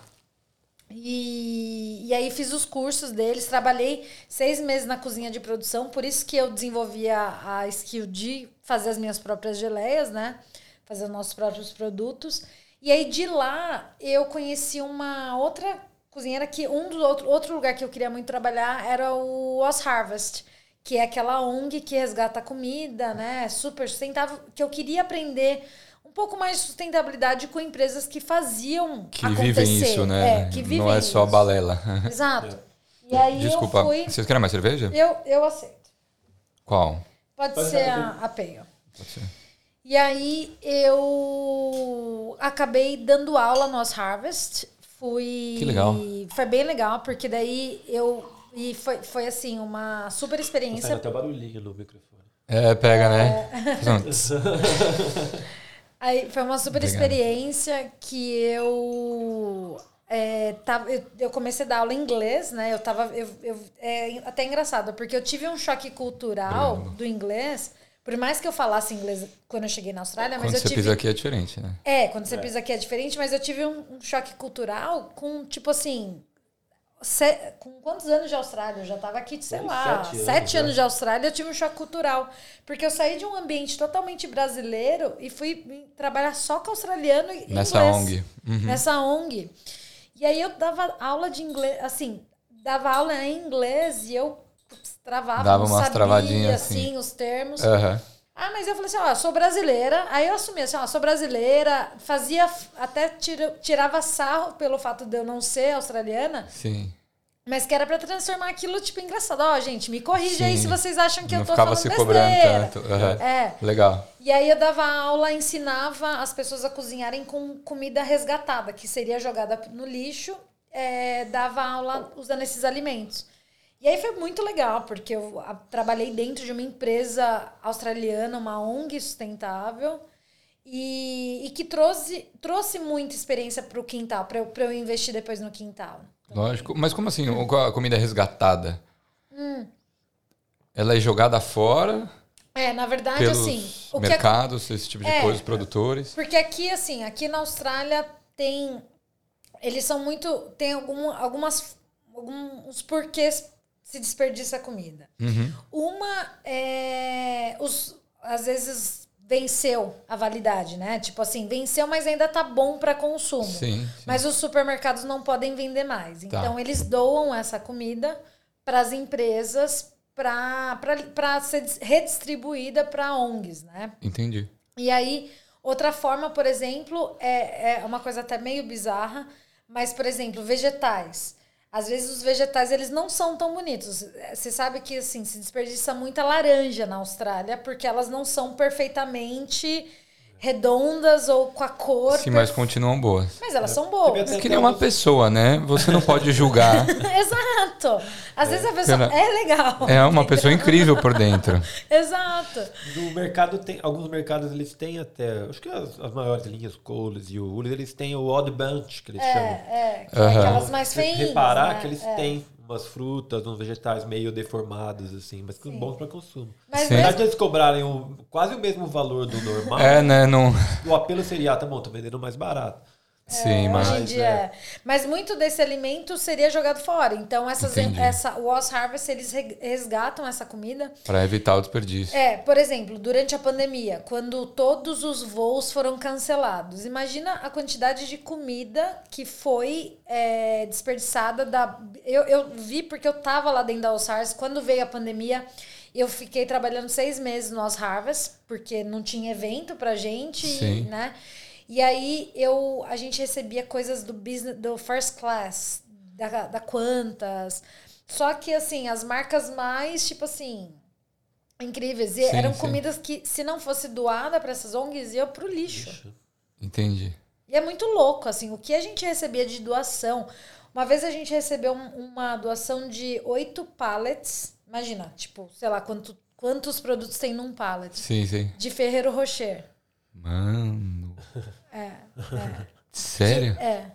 [0.90, 6.04] E, e aí fiz os cursos deles, trabalhei seis meses na cozinha de produção, por
[6.04, 10.40] isso que eu desenvolvi a, a skill de fazer as minhas próprias geleias, né?
[10.84, 12.42] Fazer os nossos próprios produtos.
[12.82, 15.78] E aí de lá eu conheci uma outra
[16.10, 19.86] cozinheira que um dos outro, outro lugar que eu queria muito trabalhar era o Os
[19.86, 20.44] Harvest,
[20.82, 23.48] que é aquela ONG que resgata comida, né?
[23.48, 25.64] Super sustentável, que eu queria aprender
[26.04, 29.44] um pouco mais de sustentabilidade com empresas que faziam que acontecer.
[29.52, 30.42] vivem isso, né?
[30.42, 31.30] É, que vivem Não é só isso.
[31.32, 31.80] balela.
[32.04, 32.58] Exato.
[33.08, 34.04] E aí Desculpa, eu fui...
[34.08, 34.90] vocês querem mais cerveja?
[34.92, 35.90] Eu, eu aceito.
[36.64, 37.00] Qual?
[37.36, 38.60] Pode, Pode ser a, a Pale.
[38.96, 39.22] Pode ser.
[39.84, 44.68] E aí eu acabei dando aula no Os Harvest.
[44.98, 45.56] Fui.
[45.58, 45.96] Que legal.
[46.30, 48.24] Foi bem legal, porque daí eu.
[48.54, 50.90] E foi, foi assim, uma super experiência.
[50.90, 52.22] Tá até barulhinho no microfone.
[52.46, 53.50] É, pega, né?
[53.52, 53.82] é...
[53.82, 55.44] né?
[55.98, 56.92] Aí foi uma super Obrigado.
[56.92, 62.70] experiência que eu é, tava, eu, eu, comecei a dar aula em inglês, né?
[62.72, 63.06] Eu tava.
[63.16, 67.74] Eu, eu, é até engraçado, porque eu tive um choque cultural do inglês.
[68.04, 70.74] Por mais que eu falasse inglês quando eu cheguei na Austrália, mas quando eu você
[70.74, 71.72] pisa aqui é diferente, né?
[71.84, 72.38] É, quando você é.
[72.38, 76.20] pisa aqui é diferente, mas eu tive um, um choque cultural com, tipo assim,
[77.00, 78.82] Se, com quantos anos de Austrália?
[78.82, 81.54] Eu já estava aqui, sei lá, sete, sete anos, anos de Austrália, eu tive um
[81.54, 82.28] choque cultural.
[82.66, 85.64] Porque eu saí de um ambiente totalmente brasileiro e fui
[85.96, 87.96] trabalhar só com australiano e Nessa inglês.
[87.96, 88.24] ONG.
[88.48, 88.66] Uhum.
[88.66, 89.50] Nessa ONG.
[90.20, 94.38] E aí eu dava aula de inglês, assim, dava aula em inglês e eu
[95.04, 97.62] travava, dava umas sabia, travadinhas assim, assim, os termos.
[97.62, 97.98] Uhum.
[98.34, 100.06] Ah, mas eu falei assim, ó, sou brasileira.
[100.10, 101.92] Aí eu assumi assim, ó, sou brasileira.
[101.98, 102.48] Fazia,
[102.78, 106.46] até tira, tirava sarro pelo fato de eu não ser australiana.
[106.48, 106.92] Sim.
[107.46, 109.40] Mas que era pra transformar aquilo, tipo, engraçado.
[109.40, 110.44] Ó, gente, me corrija Sim.
[110.44, 112.78] aí se vocês acham que não eu tô ficava falando se cobrando tanto.
[112.78, 113.22] Uhum.
[113.22, 113.54] É.
[113.60, 114.08] Legal.
[114.20, 119.18] E aí eu dava aula, ensinava as pessoas a cozinharem com comida resgatada, que seria
[119.18, 120.36] jogada no lixo.
[120.70, 123.26] É, dava aula usando esses alimentos.
[123.82, 129.00] E aí foi muito legal, porque eu trabalhei dentro de uma empresa australiana, uma ONG
[129.00, 129.98] sustentável,
[130.64, 135.40] e, e que trouxe, trouxe muita experiência para o quintal, para eu, eu investir depois
[135.40, 136.00] no quintal.
[136.30, 136.78] Lógico.
[136.78, 137.26] Mas como assim?
[137.28, 138.80] A comida resgatada?
[139.32, 139.66] Hum.
[140.72, 142.08] Ela é jogada fora?
[142.54, 143.68] É, na verdade, pelos assim.
[143.92, 144.74] O mercados, que...
[144.74, 146.14] esse tipo de é, coisa, produtores.
[146.14, 148.06] Porque aqui, assim, aqui na Austrália
[148.36, 148.80] tem.
[149.60, 150.28] Eles são muito.
[150.56, 151.76] Tem algum, algumas.
[152.14, 153.50] Alguns porquês
[153.92, 155.06] se desperdiça a comida.
[155.20, 155.52] Uhum.
[155.70, 157.56] Uma é.
[157.60, 160.98] Os, às vezes venceu a validade, né?
[160.98, 163.44] Tipo assim, venceu, mas ainda tá bom para consumo.
[163.44, 166.20] Sim, sim, Mas os supermercados não podem vender mais.
[166.20, 166.26] Tá.
[166.26, 168.18] Então eles doam essa comida
[168.64, 173.92] para as empresas para ser redistribuída para ONGs, né?
[174.00, 174.48] Entendi.
[174.78, 175.30] E aí,
[175.62, 179.28] outra forma, por exemplo, é, é uma coisa até meio bizarra,
[179.68, 181.36] mas, por exemplo, vegetais.
[181.72, 184.04] Às vezes os vegetais eles não são tão bonitos.
[184.34, 189.90] Você sabe que assim se desperdiça muita laranja na Austrália porque elas não são perfeitamente
[190.42, 192.18] redondas ou com a cor.
[192.18, 193.38] Sim, mas continuam boas.
[193.40, 194.32] Mas elas são boas.
[194.32, 195.62] É que nem uma pessoa, né?
[195.68, 196.84] Você não pode julgar.
[196.90, 198.04] Exato.
[198.34, 198.50] Às é.
[198.50, 199.88] vezes a pessoa é legal.
[199.88, 201.62] É uma pessoa incrível por dentro.
[201.88, 202.60] Exato.
[202.96, 207.26] No mercado tem alguns mercados eles têm até, acho que as, as maiores linhas Coles
[207.30, 209.48] e o Woolies, eles têm o Odd Bunch que eles é, chamam.
[209.48, 210.28] É, que uhum.
[210.28, 211.18] é aquelas mais feias.
[211.18, 211.80] Reparar né?
[211.80, 212.14] que eles é.
[212.16, 215.78] têm umas frutas, uns vegetais meio deformados, assim, mas Sim.
[215.78, 216.54] bons para consumo.
[216.70, 220.52] Mas Na verdade, eles cobrarem o, quase o mesmo valor do normal, é, né, não...
[220.86, 222.82] o apelo seria, ah, tá bom, tô vendendo mais barato.
[223.26, 223.88] Sim, É, mas.
[223.90, 224.28] hoje em dia é.
[224.28, 224.52] é.
[224.84, 227.14] Mas muito desse alimento seria jogado fora.
[227.14, 227.98] Então, essas, Entendi.
[227.98, 230.92] essa, o Oz Harvest, eles re- resgatam essa comida.
[231.04, 232.14] Para evitar o desperdício.
[232.16, 238.06] É, por exemplo, durante a pandemia, quando todos os voos foram cancelados, imagina a quantidade
[238.06, 241.78] de comida que foi é, desperdiçada da.
[242.04, 245.44] Eu, eu vi porque eu tava lá dentro da Oz Harvest, quando veio a pandemia.
[245.94, 250.82] Eu fiquei trabalhando seis meses no Oz Harvest, porque não tinha evento pra gente, Sim.
[250.88, 251.12] né?
[251.72, 255.82] E aí eu, a gente recebia coisas do business, do first class,
[256.14, 257.62] da, da Quantas.
[258.06, 260.70] Só que assim, as marcas mais, tipo assim,
[261.58, 262.18] incríveis.
[262.18, 262.60] E Sim, eram sim.
[262.60, 266.12] comidas que, se não fosse doada para essas ONGs, ia pro lixo.
[266.60, 267.14] Entendi.
[267.48, 270.28] E é muito louco, assim, o que a gente recebia de doação.
[270.74, 274.54] Uma vez a gente recebeu um- uma doação de oito pallets.
[274.68, 277.98] Imagina, tipo, sei lá, quanto, quantos produtos tem num pallet.
[277.98, 278.50] Sim, sim.
[278.58, 279.64] De Ferreiro Rocher.
[280.14, 281.01] Mano.
[281.72, 281.90] É,
[282.92, 283.52] Sério?
[283.58, 283.86] é.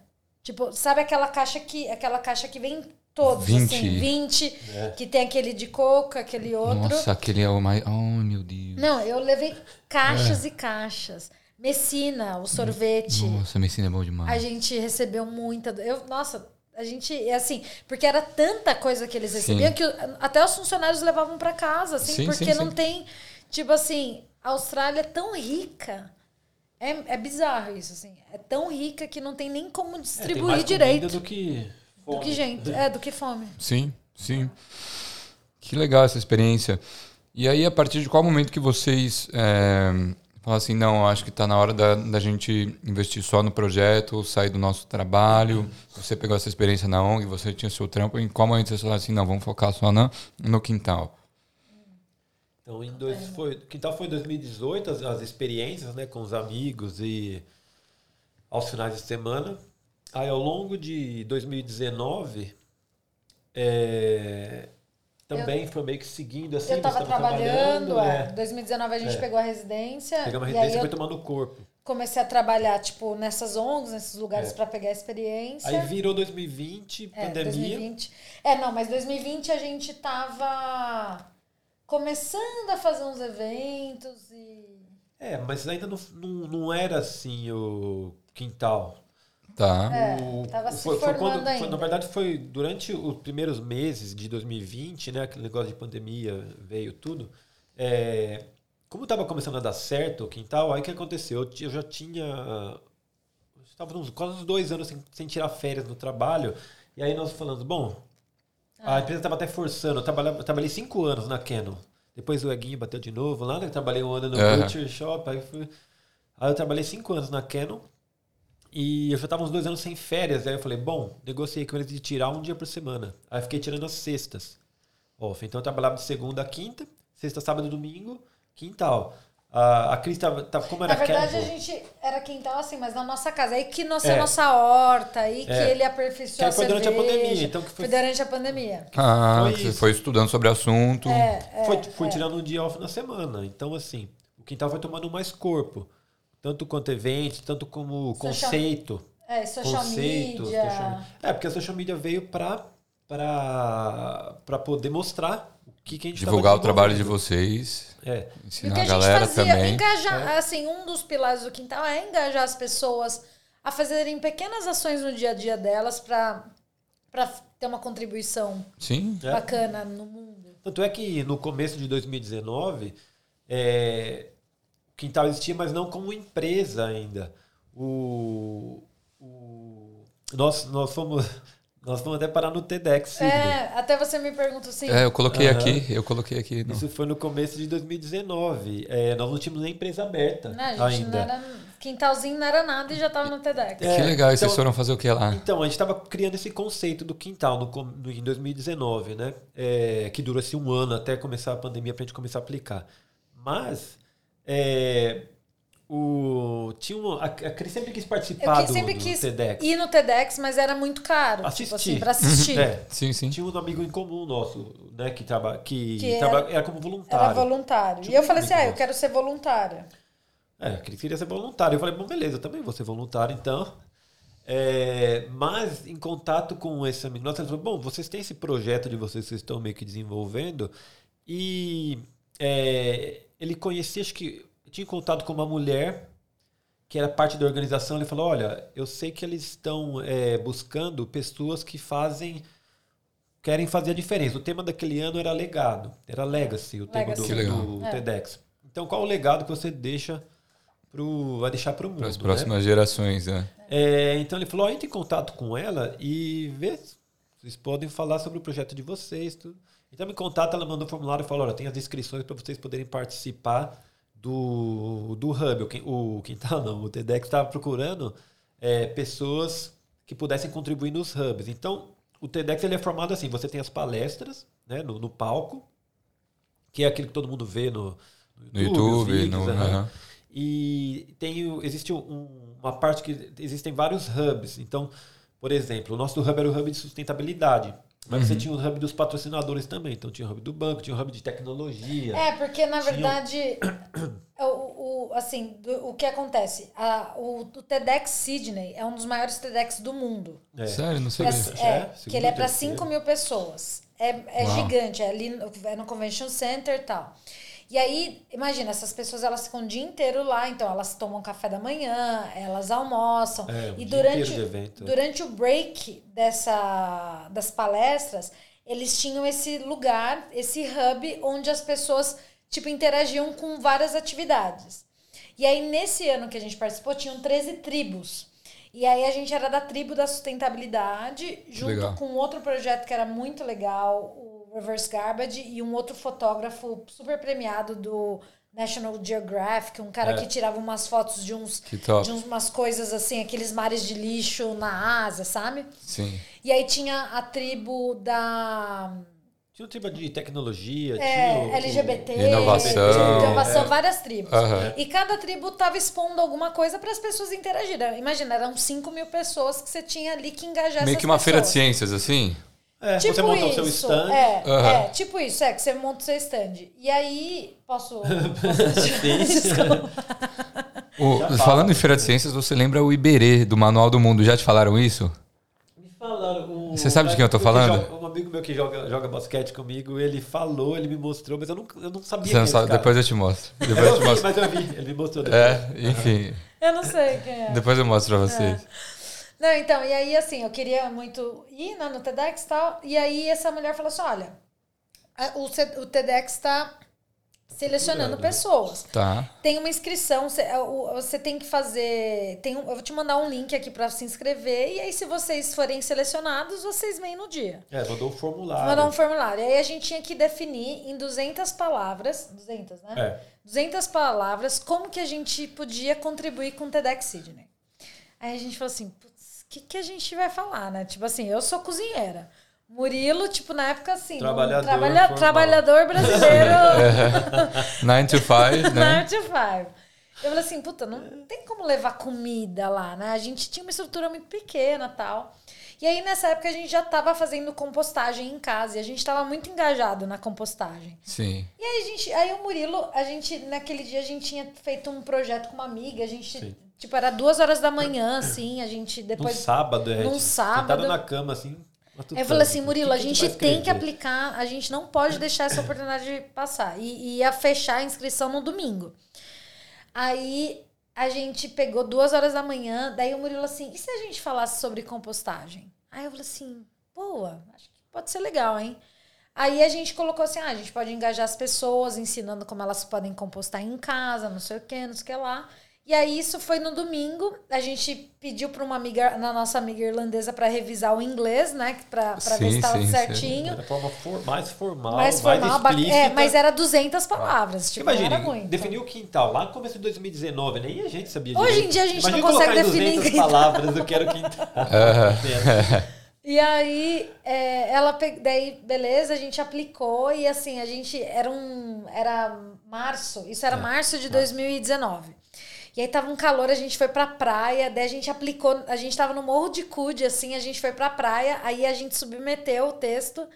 [0.43, 3.75] Tipo, sabe aquela caixa que, aquela caixa que vem todos, 20.
[3.75, 4.89] assim, 20, É.
[4.95, 6.89] que tem aquele de coco, aquele outro.
[6.89, 7.83] Nossa, aquele é o mais.
[7.85, 8.75] Oh, meu Deus.
[8.77, 9.55] Não, eu levei
[9.89, 10.47] caixas É.
[10.47, 11.31] e caixas.
[11.59, 13.25] Messina, o sorvete.
[13.25, 14.31] Nossa, medicina é bom demais.
[14.31, 15.71] A gente recebeu muita.
[15.81, 16.47] Eu, nossa,
[16.77, 17.13] a gente.
[17.27, 19.73] É assim, porque era tanta coisa que eles recebiam Sim.
[19.73, 19.83] que
[20.19, 22.75] até os funcionários levavam para casa, assim, Sim, porque sim, não sim.
[22.75, 23.05] tem.
[23.49, 26.09] Tipo assim, a Austrália é tão rica.
[26.79, 28.15] É, é bizarro isso, assim.
[28.31, 31.07] É tão rica que não tem nem como É, tem distribuir mais direito.
[31.07, 31.67] do que.
[31.97, 32.23] Do fome.
[32.23, 32.71] que gente.
[32.71, 33.47] É, do que fome.
[33.57, 34.49] Sim, sim.
[35.59, 36.79] Que legal essa experiência.
[37.33, 39.91] E aí, a partir de qual momento que vocês é,
[40.41, 44.23] falam assim, não, acho que está na hora da, da gente investir só no projeto,
[44.23, 45.69] sair do nosso trabalho.
[45.95, 48.97] Você pegou essa experiência na ONG, você tinha seu trampo, em qual momento vocês falaram
[48.97, 50.09] assim, não, vamos focar só na,
[50.41, 51.17] no quintal?
[52.67, 57.41] Então, em dois, foi, quintal foi 2018, as, as experiências né, com os amigos e
[58.51, 59.57] aos finais de semana.
[60.11, 62.53] Aí, ao longo de 2019,
[63.55, 64.67] é,
[65.29, 66.73] também foi meio que seguindo assim.
[66.73, 68.23] eu tava nós tava trabalhando, é.
[68.23, 68.31] é.
[68.33, 69.19] 2019 a gente É.
[69.21, 70.21] pegou a residência.
[70.25, 71.61] Pegamos a residência e foi eu tomando corpo.
[71.85, 74.53] comecei a trabalhar, tipo, nessas ONGs, nesses lugares É.
[74.53, 75.69] pra pegar a experiência.
[75.69, 77.43] Aí virou 2020, É, pandemia.
[77.45, 78.11] 2020.
[78.43, 81.31] É, não, mas 2020 a gente tava
[81.87, 84.77] começando a fazer uns eventos e.
[85.19, 89.03] É, mas ainda não, não, não era assim o quintal.
[89.55, 89.91] Tá.
[89.95, 91.69] É, O- tava se foi, foi formando quando, foi- ainda.
[91.69, 95.21] na verdade, foi durante os primeiros meses de 2020, né?
[95.23, 97.31] Aquele negócio de pandemia veio tudo.
[97.75, 98.45] É,
[98.89, 101.43] como estava começando a dar certo o quintal, aí o que aconteceu?
[101.43, 102.79] Eu, eu já tinha.
[103.65, 106.55] Estava uns quase uns dois anos sem, sem tirar férias no trabalho.
[106.95, 108.06] E aí nós falamos, bom,
[108.79, 108.95] Ah.
[108.95, 109.99] a empresa estava até forçando.
[109.99, 111.75] Eu trabalhava- eu trabalhei cinco anos na Canon.
[112.15, 113.65] Depois o Eguinho bateu de novo lá, né?
[113.67, 114.61] Eu trabalhei um ano no Aham.
[114.61, 115.29] Butcher Shop.
[115.29, 115.69] Aí, fui,
[116.37, 117.79] aí eu trabalhei cinco anos na Canon.
[118.71, 120.45] E eu já estava uns dois anos sem férias.
[120.45, 123.15] Aí eu falei, bom, negociei com eles de tirar um dia por semana.
[123.29, 124.59] Aí eu fiquei tirando as sextas.
[125.19, 125.43] Off.
[125.45, 128.21] Então eu trabalhava de segunda a quinta, sexta, sábado e domingo,
[128.53, 129.17] quintal.
[129.59, 131.41] A, a Cris tava, tava como era Na verdade, casual.
[131.41, 133.55] a gente era quintal assim, mas na nossa casa.
[133.55, 134.15] Aí que nasceu É.
[134.15, 135.71] a nossa horta, aí que É.
[135.71, 137.13] ele aperfeiçoou Que a foi durante a cerveja.
[137.17, 138.85] pandemia, então que foi- Foi durante a pandemia.
[138.95, 139.79] Ah, Foi você isso.
[139.79, 141.09] foi estudando sobre o assunto.
[141.09, 143.43] É, foi, fui tirando um dia off na semana.
[143.45, 145.87] Então, assim, o quintal foi tomando mais corpo.
[146.41, 149.05] Tanto quanto evento, tanto como Social- conceito.
[149.27, 150.43] É, social conceito.
[150.43, 150.69] media.
[150.69, 152.63] social- É, porque a social media veio para
[153.07, 158.29] para poder mostrar o que, que a gente tava Divulgar o trabalho de vocês, É.
[158.43, 159.73] E o ensinar que a a gente galera fazia, também.
[159.73, 163.23] engajar, assim, um dos pilares do quintal é engajar as pessoas
[163.63, 166.43] a fazerem pequenas ações no dia a dia delas para
[167.59, 169.19] ter uma contribuição Sim.
[169.23, 169.31] É.
[169.31, 170.55] bacana no mundo.
[170.63, 172.93] Tanto é que no começo de 2019,
[173.49, 174.27] é,
[174.89, 177.33] o Quintal existia, mas não como empresa ainda.
[177.75, 178.83] O,
[179.19, 180.03] o-
[180.33, 181.25] nós, nós, fomos,
[181.87, 183.09] nós fomos até parar no TEDx.
[183.11, 183.31] Sydney.
[183.31, 184.89] É, até você me pergunta assim.
[184.89, 185.57] É, eu coloquei Aham.
[185.57, 186.63] aqui, eu coloquei aqui.
[186.63, 188.85] no- Isso foi no começo de 2019.
[188.89, 191.17] É, nós não tínhamos nem empresa aberta a gente ainda.
[191.17, 191.43] não era,
[191.79, 193.81] quintalzinho não era nada e já tava no TEDx.
[193.81, 195.33] É, que legal, e vocês então- foram fazer o que lá?
[195.33, 199.33] Então, a gente estava criando esse conceito do quintal no, no- em 2019, né?
[199.55, 202.41] É, que durou assim, um ano até começar a pandemia para a gente começar a
[202.41, 202.85] aplicar.
[203.33, 203.97] Mas
[204.45, 205.23] é,
[205.89, 209.19] o, tinha uma, a, a Cris sempre quis Eu participar que- do, sempre do quis
[209.21, 209.63] TEDx.
[209.63, 211.37] ir no TEDx, mas era muito caro.
[211.37, 211.73] Tipo Assistir.
[211.75, 212.59] assim, pra assistir.
[212.59, 213.29] É, Sim, sim.
[213.29, 215.09] tinha um amigo em comum nosso, né?
[215.11, 217.25] Que, traba, que, Que traba- era- era, como voluntário.
[217.25, 218.01] Era voluntário.
[218.01, 218.77] Tipo e eu falei assim: ah, eu bom.
[218.77, 219.87] quero ser voluntária.
[220.59, 221.75] É, que ele queria ser voluntário.
[221.75, 223.73] Eu falei, bom, beleza, eu também vou ser voluntário, então.
[224.45, 228.89] É, mas em contato com esse amigo nosso, ele falou, bom, vocês têm esse projeto
[228.89, 230.71] de vocês que vocês estão meio que desenvolvendo
[231.27, 231.99] e
[232.39, 236.09] é, ele conhecia, acho que tinha contato com uma mulher
[236.89, 241.05] que era parte da organização, ele falou: olha, eu sei que eles estão é, buscando
[241.05, 242.41] pessoas que fazem.
[243.41, 244.37] querem fazer a diferença.
[244.37, 247.27] O tema daquele ano era legado, era legacy, o Legacy.
[247.27, 247.91] tema do, do É.
[247.91, 248.39] TEDx.
[248.65, 250.23] Então, qual o legado que você deixa
[250.91, 251.99] pro, vai deixar para o mundo?
[251.99, 252.23] Para as né?
[252.23, 253.49] próximas gerações, né?
[253.69, 256.97] É, então ele falou: ó, entre em contato com ela e vê se
[257.37, 259.35] vocês podem falar sobre o projeto de vocês.
[259.35, 259.57] Tudo.
[259.91, 262.57] Então me contata, ela mandou um formulário e falou: olha, tem as inscrições para vocês
[262.57, 263.83] poderem participar
[264.21, 265.63] do, do Hub.
[265.85, 268.13] O, o Quintal não, o TEDx estava procurando
[268.59, 271.47] é, pessoas que pudessem contribuir nos hubs.
[271.47, 275.67] Então, o TEDx ele é formado assim: você tem as palestras né, no, no palco,
[276.71, 277.97] que é aquilo que todo mundo vê no,
[278.53, 279.89] No YouTube, os vídeos, no.
[280.29, 284.59] E tem, existe um- uma parte que existem vários hubs.
[284.59, 284.89] Então,
[285.39, 287.73] por exemplo, o nosso hub era o hub de sustentabilidade.
[288.09, 289.93] Mas você tinha o hub dos patrocinadores também.
[289.93, 292.15] Então tinha o hub do banco, tinha o hub de tecnologia.
[292.15, 293.57] É, porque na Tinha- verdade,
[294.39, 294.43] o,
[295.09, 296.71] o, assim, do- o que acontece?
[296.75, 300.39] A, o, o TEDx Sydney é um dos maiores TEDx do mundo.
[300.57, 300.65] É.
[300.67, 301.25] Sério, não sei.
[301.25, 302.75] É, é, é, que ele é para terceiro.
[302.75, 303.83] 5 mil pessoas.
[303.99, 304.09] É,
[304.41, 304.55] é Uau.
[304.55, 307.15] gigante, é ali no, é no Convention Center e tal.
[307.69, 311.49] E aí, imagina, essas pessoas elas ficam o dia inteiro lá, então elas tomam café
[311.49, 313.45] da manhã, elas almoçam.
[313.49, 314.31] É, e durante,
[314.79, 318.31] durante o break dessa, das palestras,
[318.65, 322.17] eles tinham esse lugar, esse hub, onde as pessoas
[322.49, 324.85] tipo, interagiam com várias atividades.
[325.37, 328.27] E aí, nesse ano que a gente participou, tinham 13 tribos.
[328.73, 331.95] E aí a gente era da tribo da sustentabilidade, junto Legal.
[331.95, 334.15] com outro projeto que era muito legal,
[334.53, 338.19] Reverse Garbage, e um outro fotógrafo super premiado do
[338.53, 340.13] National Geographic, um cara É.
[340.15, 341.61] que tirava umas fotos de uns
[342.03, 345.65] de umas coisas assim, aqueles mares de lixo na Ásia, sabe?
[345.79, 346.19] Sim.
[346.43, 348.91] E aí tinha a tribo da
[349.53, 353.19] Tinha um tipo de tecnologia, é, tinha o- LGBT, Inovação.
[353.23, 353.65] inovação, É.
[353.65, 354.31] várias tribos.
[354.31, 354.73] Aham.
[354.77, 357.97] E cada tribo tava expondo alguma coisa para as pessoas interagirem.
[357.97, 361.17] Imagina, eram 5 mil pessoas que você tinha ali que engajar Meio essas que uma
[361.19, 361.53] feira de pessoas.
[361.63, 362.35] ciências, assim?
[362.79, 363.47] É, Tipo você monta isso.
[363.49, 364.11] o seu stand.
[364.13, 364.69] É, Aham.
[364.69, 366.53] é, tipo isso, é, que você monta o seu stand.
[366.77, 368.01] E aí, posso.
[369.01, 369.17] Sim.
[370.99, 374.23] O- falando em feira de ciências, você lembra o Iberê, do Manual do Mundo?
[374.23, 375.11] Já te falaram isso?
[375.77, 376.45] Me falaram.
[376.51, 377.73] um- Você sabe de quem eu tô que falando?
[377.81, 381.49] joga- um amigo meu que joga, joga basquete comigo, ele falou, ele me mostrou, mas
[381.49, 383.51] eu não, eu não sabia Você quem não é sabe, depois eu te mostro.
[383.59, 384.23] Depois eu Eu te vi, mostro.
[384.27, 385.39] mas eu vi, ele me mostrou depois.
[385.43, 386.33] É, enfim.
[386.59, 387.51] Eu não sei quem é.
[387.51, 388.61] Depois eu mostro pra vocês.
[389.39, 392.79] Não, então, e aí assim, eu queria muito ir né, no TEDx e tal.
[392.83, 394.33] E aí essa mulher falou assim: olha,
[395.35, 396.77] o, C- o TEDx está
[397.47, 398.83] selecionando pessoas.
[398.91, 399.27] Tá.
[399.41, 400.57] Tem uma inscrição, você, é,
[400.93, 402.39] você tem que fazer.
[402.41, 404.73] Tem um, eu vou te mandar um link aqui para se inscrever.
[404.75, 407.65] E aí, se vocês forem selecionados, vocês vêm no dia.
[407.71, 408.65] É, mandou um formulário.
[408.65, 409.43] Mandar um formulário.
[409.43, 412.29] Aí a gente tinha que definir em 200 palavras.
[412.31, 412.93] 200, né?
[412.97, 413.37] É.
[413.45, 417.47] 200 palavras, como que a gente podia contribuir com o TEDx Sydney.
[418.19, 418.93] Aí a gente falou assim,
[419.49, 420.85] que, que a gente vai falar, né?
[420.85, 422.29] Tipo assim, eu sou cozinheira.
[422.69, 426.53] Murilo, tipo, na época assim, Trabalhador um trabalha- trabalhador brasileiro,
[427.83, 429.03] 9 to 5, né?
[429.03, 429.33] 9 to 5.
[430.23, 433.11] Eu falei assim, puta, não tem como levar comida lá, né?
[433.11, 435.33] A gente tinha uma estrutura muito pequena tal.
[435.79, 439.05] E aí, nessa época, a gente já tava fazendo compostagem em casa e a gente
[439.05, 440.97] tava muito engajado na compostagem.
[441.03, 441.47] Sim.
[441.57, 444.89] E aí, a gente, aí o Murilo, a gente, naquele dia, a gente tinha feito
[444.89, 446.55] um projeto com uma amiga, a gente, Sim.
[446.77, 449.35] Tipo, era duas horas da manhã, assim, a gente Num depois.
[449.37, 450.03] sábado, é.
[450.03, 450.61] Num tipo, sábado.
[450.61, 451.57] Sentado na cama, assim.
[451.95, 452.21] matutando.
[452.21, 455.45] Eu falei assim, O Murilo, a gente tem que aplicar, a gente não pode deixar
[455.45, 456.79] essa oportunidade passar.
[456.79, 458.93] E, e ia fechar a inscrição no domingo.
[459.93, 460.63] Aí
[460.95, 464.21] a gente pegou duas horas da manhã, daí o Murilo assim, e se a gente
[464.21, 465.71] falasse sobre compostagem?
[465.91, 466.65] Aí eu falei assim,
[466.95, 468.77] boa, acho que pode ser legal, hein?
[469.35, 472.83] Aí a gente colocou assim, ah, a gente pode engajar as pessoas, ensinando como elas
[472.83, 475.47] podem compostar em casa, não sei o que, não sei o que lá.
[475.87, 479.81] E aí isso foi no domingo, a gente pediu para uma amiga, na nossa amiga
[479.85, 482.91] irlandesa, para revisar o inglês, né, para ver se estava sim, sim.
[482.91, 483.53] certinho.
[483.53, 485.95] Era forma for- mais formal, Mais mais, formal, ba- explícita.
[485.95, 488.47] é, mas era 200 palavras, tipo, Imagine, não era muito.
[488.49, 491.67] definir o quintal lá no começo de 2019, nem a gente sabia Hoje direito.
[491.67, 493.27] em dia a gente não Imagina consegue colocar em definir 200 quintal.
[493.29, 494.47] palavras, eu quero quintal.
[496.29, 498.19] E aí, é, ela pe...
[498.19, 502.37] daí, beleza, a gente aplicou e assim, a gente era um era
[502.69, 505.15] março, isso era É, março de 2019.
[505.77, 508.75] E aí tava um calor, a gente foi pra praia, daí a gente aplicou, a
[508.75, 511.95] gente tava no Morro de Cude, assim, a gente foi pra praia, aí a gente
[511.95, 513.27] submeteu o texto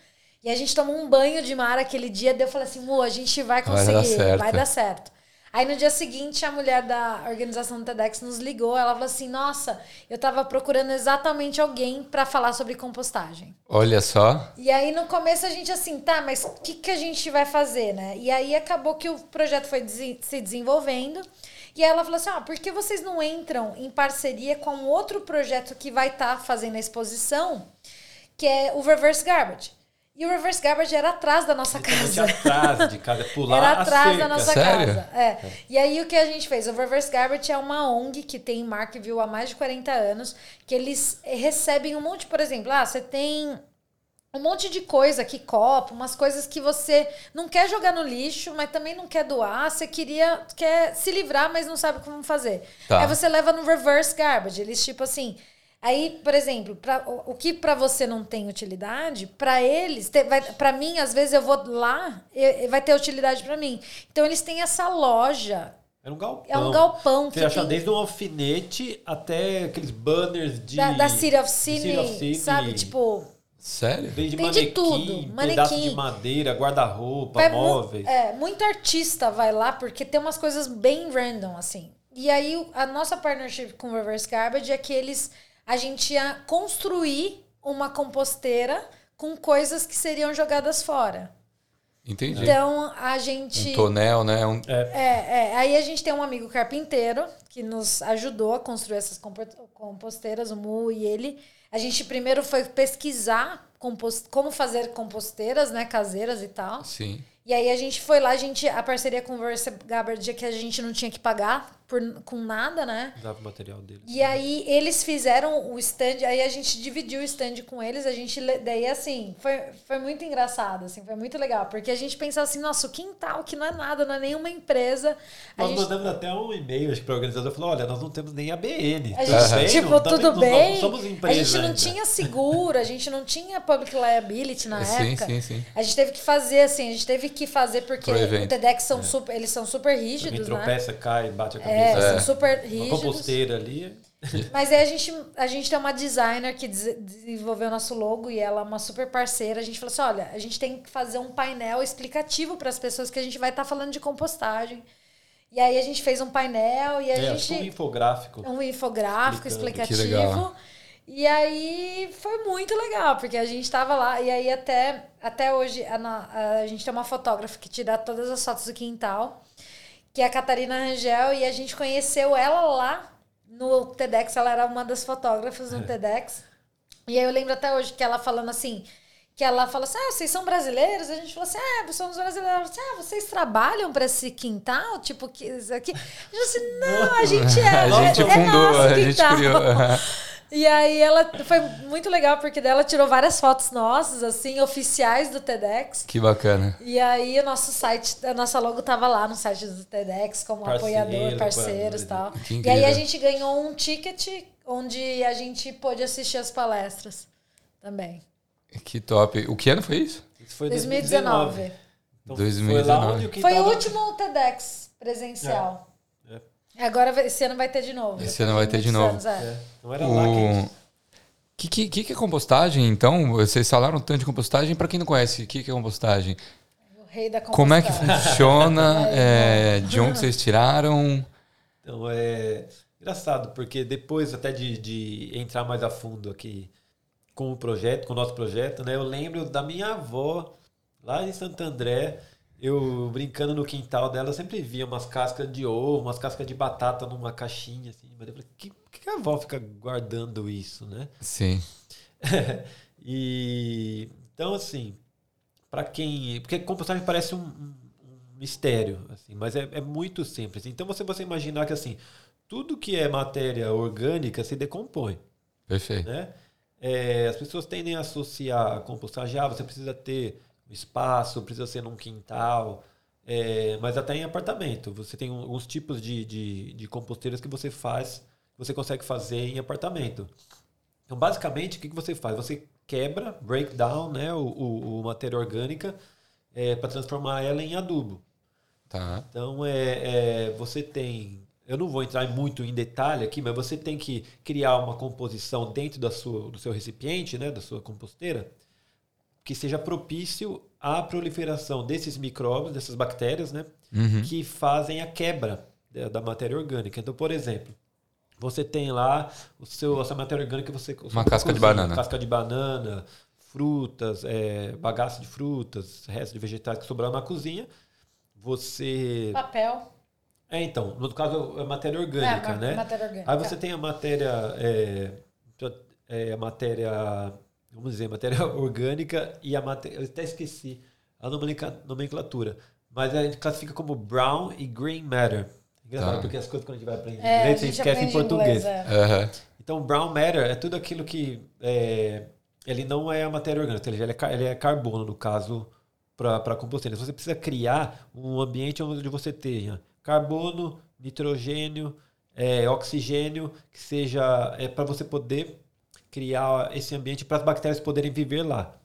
[0.43, 2.99] e a gente tomou um banho de mar aquele dia, daí eu falei assim, Mu,
[3.03, 5.11] a gente vai Vai dar conseguir, certo." vai dar certo.
[5.53, 8.77] Aí no dia seguinte, a mulher da organização do TEDx nos ligou.
[8.77, 13.53] Ela falou assim: Nossa, eu tava procurando exatamente alguém para falar sobre compostagem.
[13.67, 14.49] Olha só.
[14.57, 17.45] E aí no começo a gente assim, tá, mas o que, que a gente vai
[17.45, 18.15] fazer, né?
[18.17, 21.21] E aí acabou que o projeto foi se desenvolvendo.
[21.76, 25.22] E aí ela falou assim: ah, por que vocês não entram em parceria com outro
[25.22, 27.67] projeto que vai estar tá fazendo a exposição,
[28.38, 29.72] que é o Reverse Garbage?
[30.13, 32.26] E o Reverse Garbage era atrás da nossa casa.
[32.26, 34.28] atrás de casa, pular Era atrás da cerca.
[34.28, 34.95] nossa Sério?
[34.95, 35.09] casa.
[35.15, 35.38] É.
[35.69, 36.67] E aí o que a gente fez?
[36.67, 40.36] O Reverse Garbage é uma ONG que tem em Markville há mais de 40 anos,
[40.67, 43.57] que eles recebem um monte, por exemplo, ah, você tem
[44.34, 48.53] um monte de coisa aqui, copo, umas coisas que você não quer jogar no lixo,
[48.55, 52.61] mas também não quer doar, você queria quer se livrar, mas não sabe como fazer.
[52.88, 53.01] Tá.
[53.01, 55.38] Aí você leva no reverse garbage, eles tipo assim,
[55.84, 60.11] Aí, por exemplo, pra, o, o que para você não tem utilidade, para eles,
[60.55, 63.82] para mim, às vezes eu vou lá, e, e vai ter utilidade para mim.
[64.11, 65.73] Então eles têm essa loja.
[66.03, 66.45] É um galpão.
[66.47, 70.75] É um galpão Você que acha tem- desde um alfinete até aqueles banners de.
[70.75, 72.73] Da, da City of Cine, City of Cine, sabe?
[72.73, 73.25] Tipo,
[73.64, 74.09] Sério?
[74.09, 75.89] Desde tem de manequim, tudo, pedaço manequim.
[75.89, 78.07] de madeira, guarda-roupa, mu- móveis.
[78.07, 81.91] é, muito artista vai lá porque tem umas coisas bem random, assim.
[82.12, 85.30] E aí, a nossa partnership com o Reverse Garbage é que eles.
[85.66, 88.84] A gente ia construir uma composteira
[89.16, 91.32] com coisas que seriam jogadas fora.
[92.03, 92.41] Entendi.
[92.41, 93.70] Então, a gente.
[93.70, 94.43] Um tonel, né?
[94.45, 94.59] Um...
[94.68, 95.55] É, é.
[95.55, 100.49] Aí a gente tem um amigo carpinteiro que nos ajudou a construir essas compo- composteiras,
[100.49, 101.38] o Mu e ele.
[101.72, 106.84] A gente primeiro foi pesquisar compos- como fazer composteiras, né, caseiras e tal.
[106.84, 107.24] Sim.
[107.45, 110.45] E aí a gente foi lá, a gente a parceria com o Versa Gabbard que
[110.45, 113.13] a gente não tinha que pagar por, com nada, né?
[113.21, 114.01] Dava o material deles.
[114.07, 118.13] E aí eles fizeram o stand, aí a gente dividiu o stand com eles, a
[118.13, 122.45] gente daí assim, foi, foi muito engraçado, assim, foi muito legal, porque a gente pensava
[122.45, 125.17] assim, nossa, o quintal que não é nada, não é nenhuma empresa.
[125.57, 128.01] A Nós gente, mandamos até um e-mail acho que para o organizador falou: olha, nós
[128.01, 129.13] não temos nem ABN.
[129.13, 129.67] a tudo gente bem?
[129.67, 130.79] tipo, Não tá- tudo nós não bem.
[130.79, 131.73] somos a empresa gente não ainda.
[131.75, 135.25] tinha seguro, a gente não tinha public liability na Sim, época.
[135.25, 135.65] sim, sim.
[135.75, 138.47] A gente teve que fazer assim, a gente teve que fazer porque o.
[138.47, 140.45] TEDx são super, eles são super Alguém rígidos, né?
[140.45, 142.19] tropeça, cai, bate a É, cabeça.
[142.19, 142.89] são super Uma rígidos.
[142.89, 143.97] composteira ali.
[144.53, 148.29] Mas aí a gente, a gente tem uma designer que des- desenvolveu o nosso logo
[148.29, 149.59] e ela é uma super parceira.
[149.59, 152.77] A gente falou assim: olha, a gente tem que fazer um painel explicativo para as
[152.77, 154.84] pessoas que a gente vai estar falando de compostagem.
[155.51, 157.67] E aí a gente fez um painel e a É, tipo um gente.
[157.67, 158.41] infográfico.
[158.49, 160.53] Um infográfico explicativo.
[161.07, 165.84] E aí foi muito legal, porque a gente tava lá, e aí até, até hoje
[165.86, 169.43] a, a gente tem uma fotógrafa que tira todas as fotos do quintal,
[170.14, 173.12] que é a Catarina Rangel, e a gente conheceu ela lá
[173.47, 176.43] no TEDx, ela era uma das fotógrafas no TEDx.
[177.07, 178.86] E aí eu lembro até hoje que ela falando assim,
[179.36, 181.09] que ela fala assim, ah, vocês são brasileiros?
[181.09, 182.51] A gente falou assim, ah, somos brasileiros.
[182.51, 184.99] Falou assim, ah, vocês trabalham para esse quintal?
[184.99, 185.91] Tipo, que aqui?
[185.91, 185.97] Eu
[186.30, 189.36] falei assim, não, a gente é, A gente é, é fundou, nosso a gente quintal.
[189.36, 189.53] criou.
[190.52, 195.39] E aí ela foi muito legal, porque dela tirou várias fotos nossas, assim, oficiais do
[195.39, 196.04] TEDx.
[196.06, 196.78] que bacana.
[196.82, 200.66] E aí o nosso site, a nossa logo tava lá no site do TEDx como
[200.66, 202.32] Parceiro, apoiador, parceiros e tal.
[202.34, 207.28] Que E aí a gente ganhou um ticket onde a gente pôde assistir as palestras
[207.82, 208.22] também.
[208.84, 209.45] Que top.
[209.47, 210.26] O que ano foi isso?
[210.39, 211.62] Isso foi 2019.
[211.62, 211.82] 2019.
[212.26, 212.84] Então, 2019.
[212.84, 215.88] Foi lá onde o quintal Foi o último TEDx presencial.
[215.88, 215.90] É.
[216.86, 218.21] Agora esse ano vai ter de novo.
[218.23, 219.09] Esse ano vai ter de novo.
[219.11, 219.29] anos, é.
[219.29, 220.71] É, Não era lá que a O gente...
[221.57, 223.32] que, que, que que é compostagem, então?
[223.34, 224.75] Vocês falaram tanto de compostagem.
[224.75, 226.36] Para quem não conhece, o que, que é compostagem?
[226.97, 228.21] O rei da Como é que compostagem.
[228.23, 229.07] funciona?
[229.13, 231.25] É, de onde vocês tiraram?
[231.82, 232.67] Então é
[232.99, 236.69] engraçado, porque depois até de, de entrar mais a fundo aqui
[237.34, 238.95] com o projeto, com o nosso projeto, né?
[238.95, 240.53] Eu lembro da minha avó
[241.03, 242.19] lá em Santo André,
[242.62, 246.53] eu brincando no quintal dela, eu sempre via umas cascas de ovo, umas cascas de
[246.53, 248.07] batata numa caixinha, assim.
[248.20, 251.09] Mas eu falei, que, por que a avó fica guardando isso, né?
[251.20, 251.62] Sim.
[253.03, 254.95] e então assim,
[255.70, 260.66] para quem, porque compostagem parece um, um- um mistério, assim, mas é, é muito simples.
[260.66, 261.97] Então você você imaginar que assim,
[262.47, 265.18] tudo que é matéria orgânica se decompõe,
[265.68, 266.09] Perfeito.
[266.09, 266.34] né?
[266.80, 270.41] É, as pessoas tendem a associar a compostagem, ah, você precisa ter
[270.72, 272.84] um espaço, precisa ser num quintal,
[273.26, 274.93] é, mas até em apartamento.
[274.93, 278.26] Você tem alguns tipos de, de, de composteiras que você faz,
[278.57, 280.28] você consegue fazer em apartamento.
[281.05, 282.36] Então, basicamente, o que, que você faz?
[282.38, 285.95] Você quebra, break down né, o, o, o matéria orgânica
[286.80, 288.22] para transformar ela em adubo.
[288.89, 289.24] Tá.
[289.30, 291.47] Então, é, é, você tem.
[291.65, 295.72] Eu não vou entrar muito em detalhe aqui, mas você tem que criar uma composição
[295.72, 298.51] dentro da sua, do seu recipiente, né, da sua composteira,
[299.43, 304.21] que seja propício à proliferação desses micróbios, dessas bactérias, né, Uhum.
[304.21, 306.99] que fazem a quebra da, da matéria orgânica.
[306.99, 307.73] Então, por exemplo,
[308.39, 309.29] você tem lá
[309.59, 311.93] o seu, a sua matéria orgânica, você Uma casca de banana.
[311.95, 313.05] casca de banana,
[313.37, 317.67] frutas, é, bagaço de frutas, restos de vegetais que sobraram na cozinha.
[318.35, 319.91] Você Papel.
[320.49, 322.75] É, então, no caso é matéria orgânica, É, né?
[322.75, 323.31] matéria orgânica.
[323.31, 325.11] Aí você tem a matéria, é,
[326.07, 327.33] é, a matéria,
[327.72, 330.82] vamos dizer, matéria orgânica e a matéria, eu até esqueci
[331.19, 332.57] a nomencla- nomenclatura,
[332.89, 335.47] mas a gente classifica como brown e green matter.
[335.86, 336.22] Engraçado, Tá.
[336.22, 338.11] porque as coisas quando a gente vai aprender É, a inglês, você gente esquece em
[338.11, 338.59] português.
[338.63, 338.95] inglês, é.
[339.03, 339.30] Aham.
[339.59, 342.28] Então, brown matter é tudo aquilo que é,
[342.65, 345.67] ele não é a matéria orgânica, ele é, ele é carbono, no caso,
[346.17, 346.95] para a composteira.
[346.97, 351.95] Você precisa criar um ambiente onde você tenha carbono, nitrogênio,
[352.36, 355.61] é, oxigênio, que seja é, para você poder
[356.12, 358.76] criar esse ambiente para as bactérias poderem viver lá.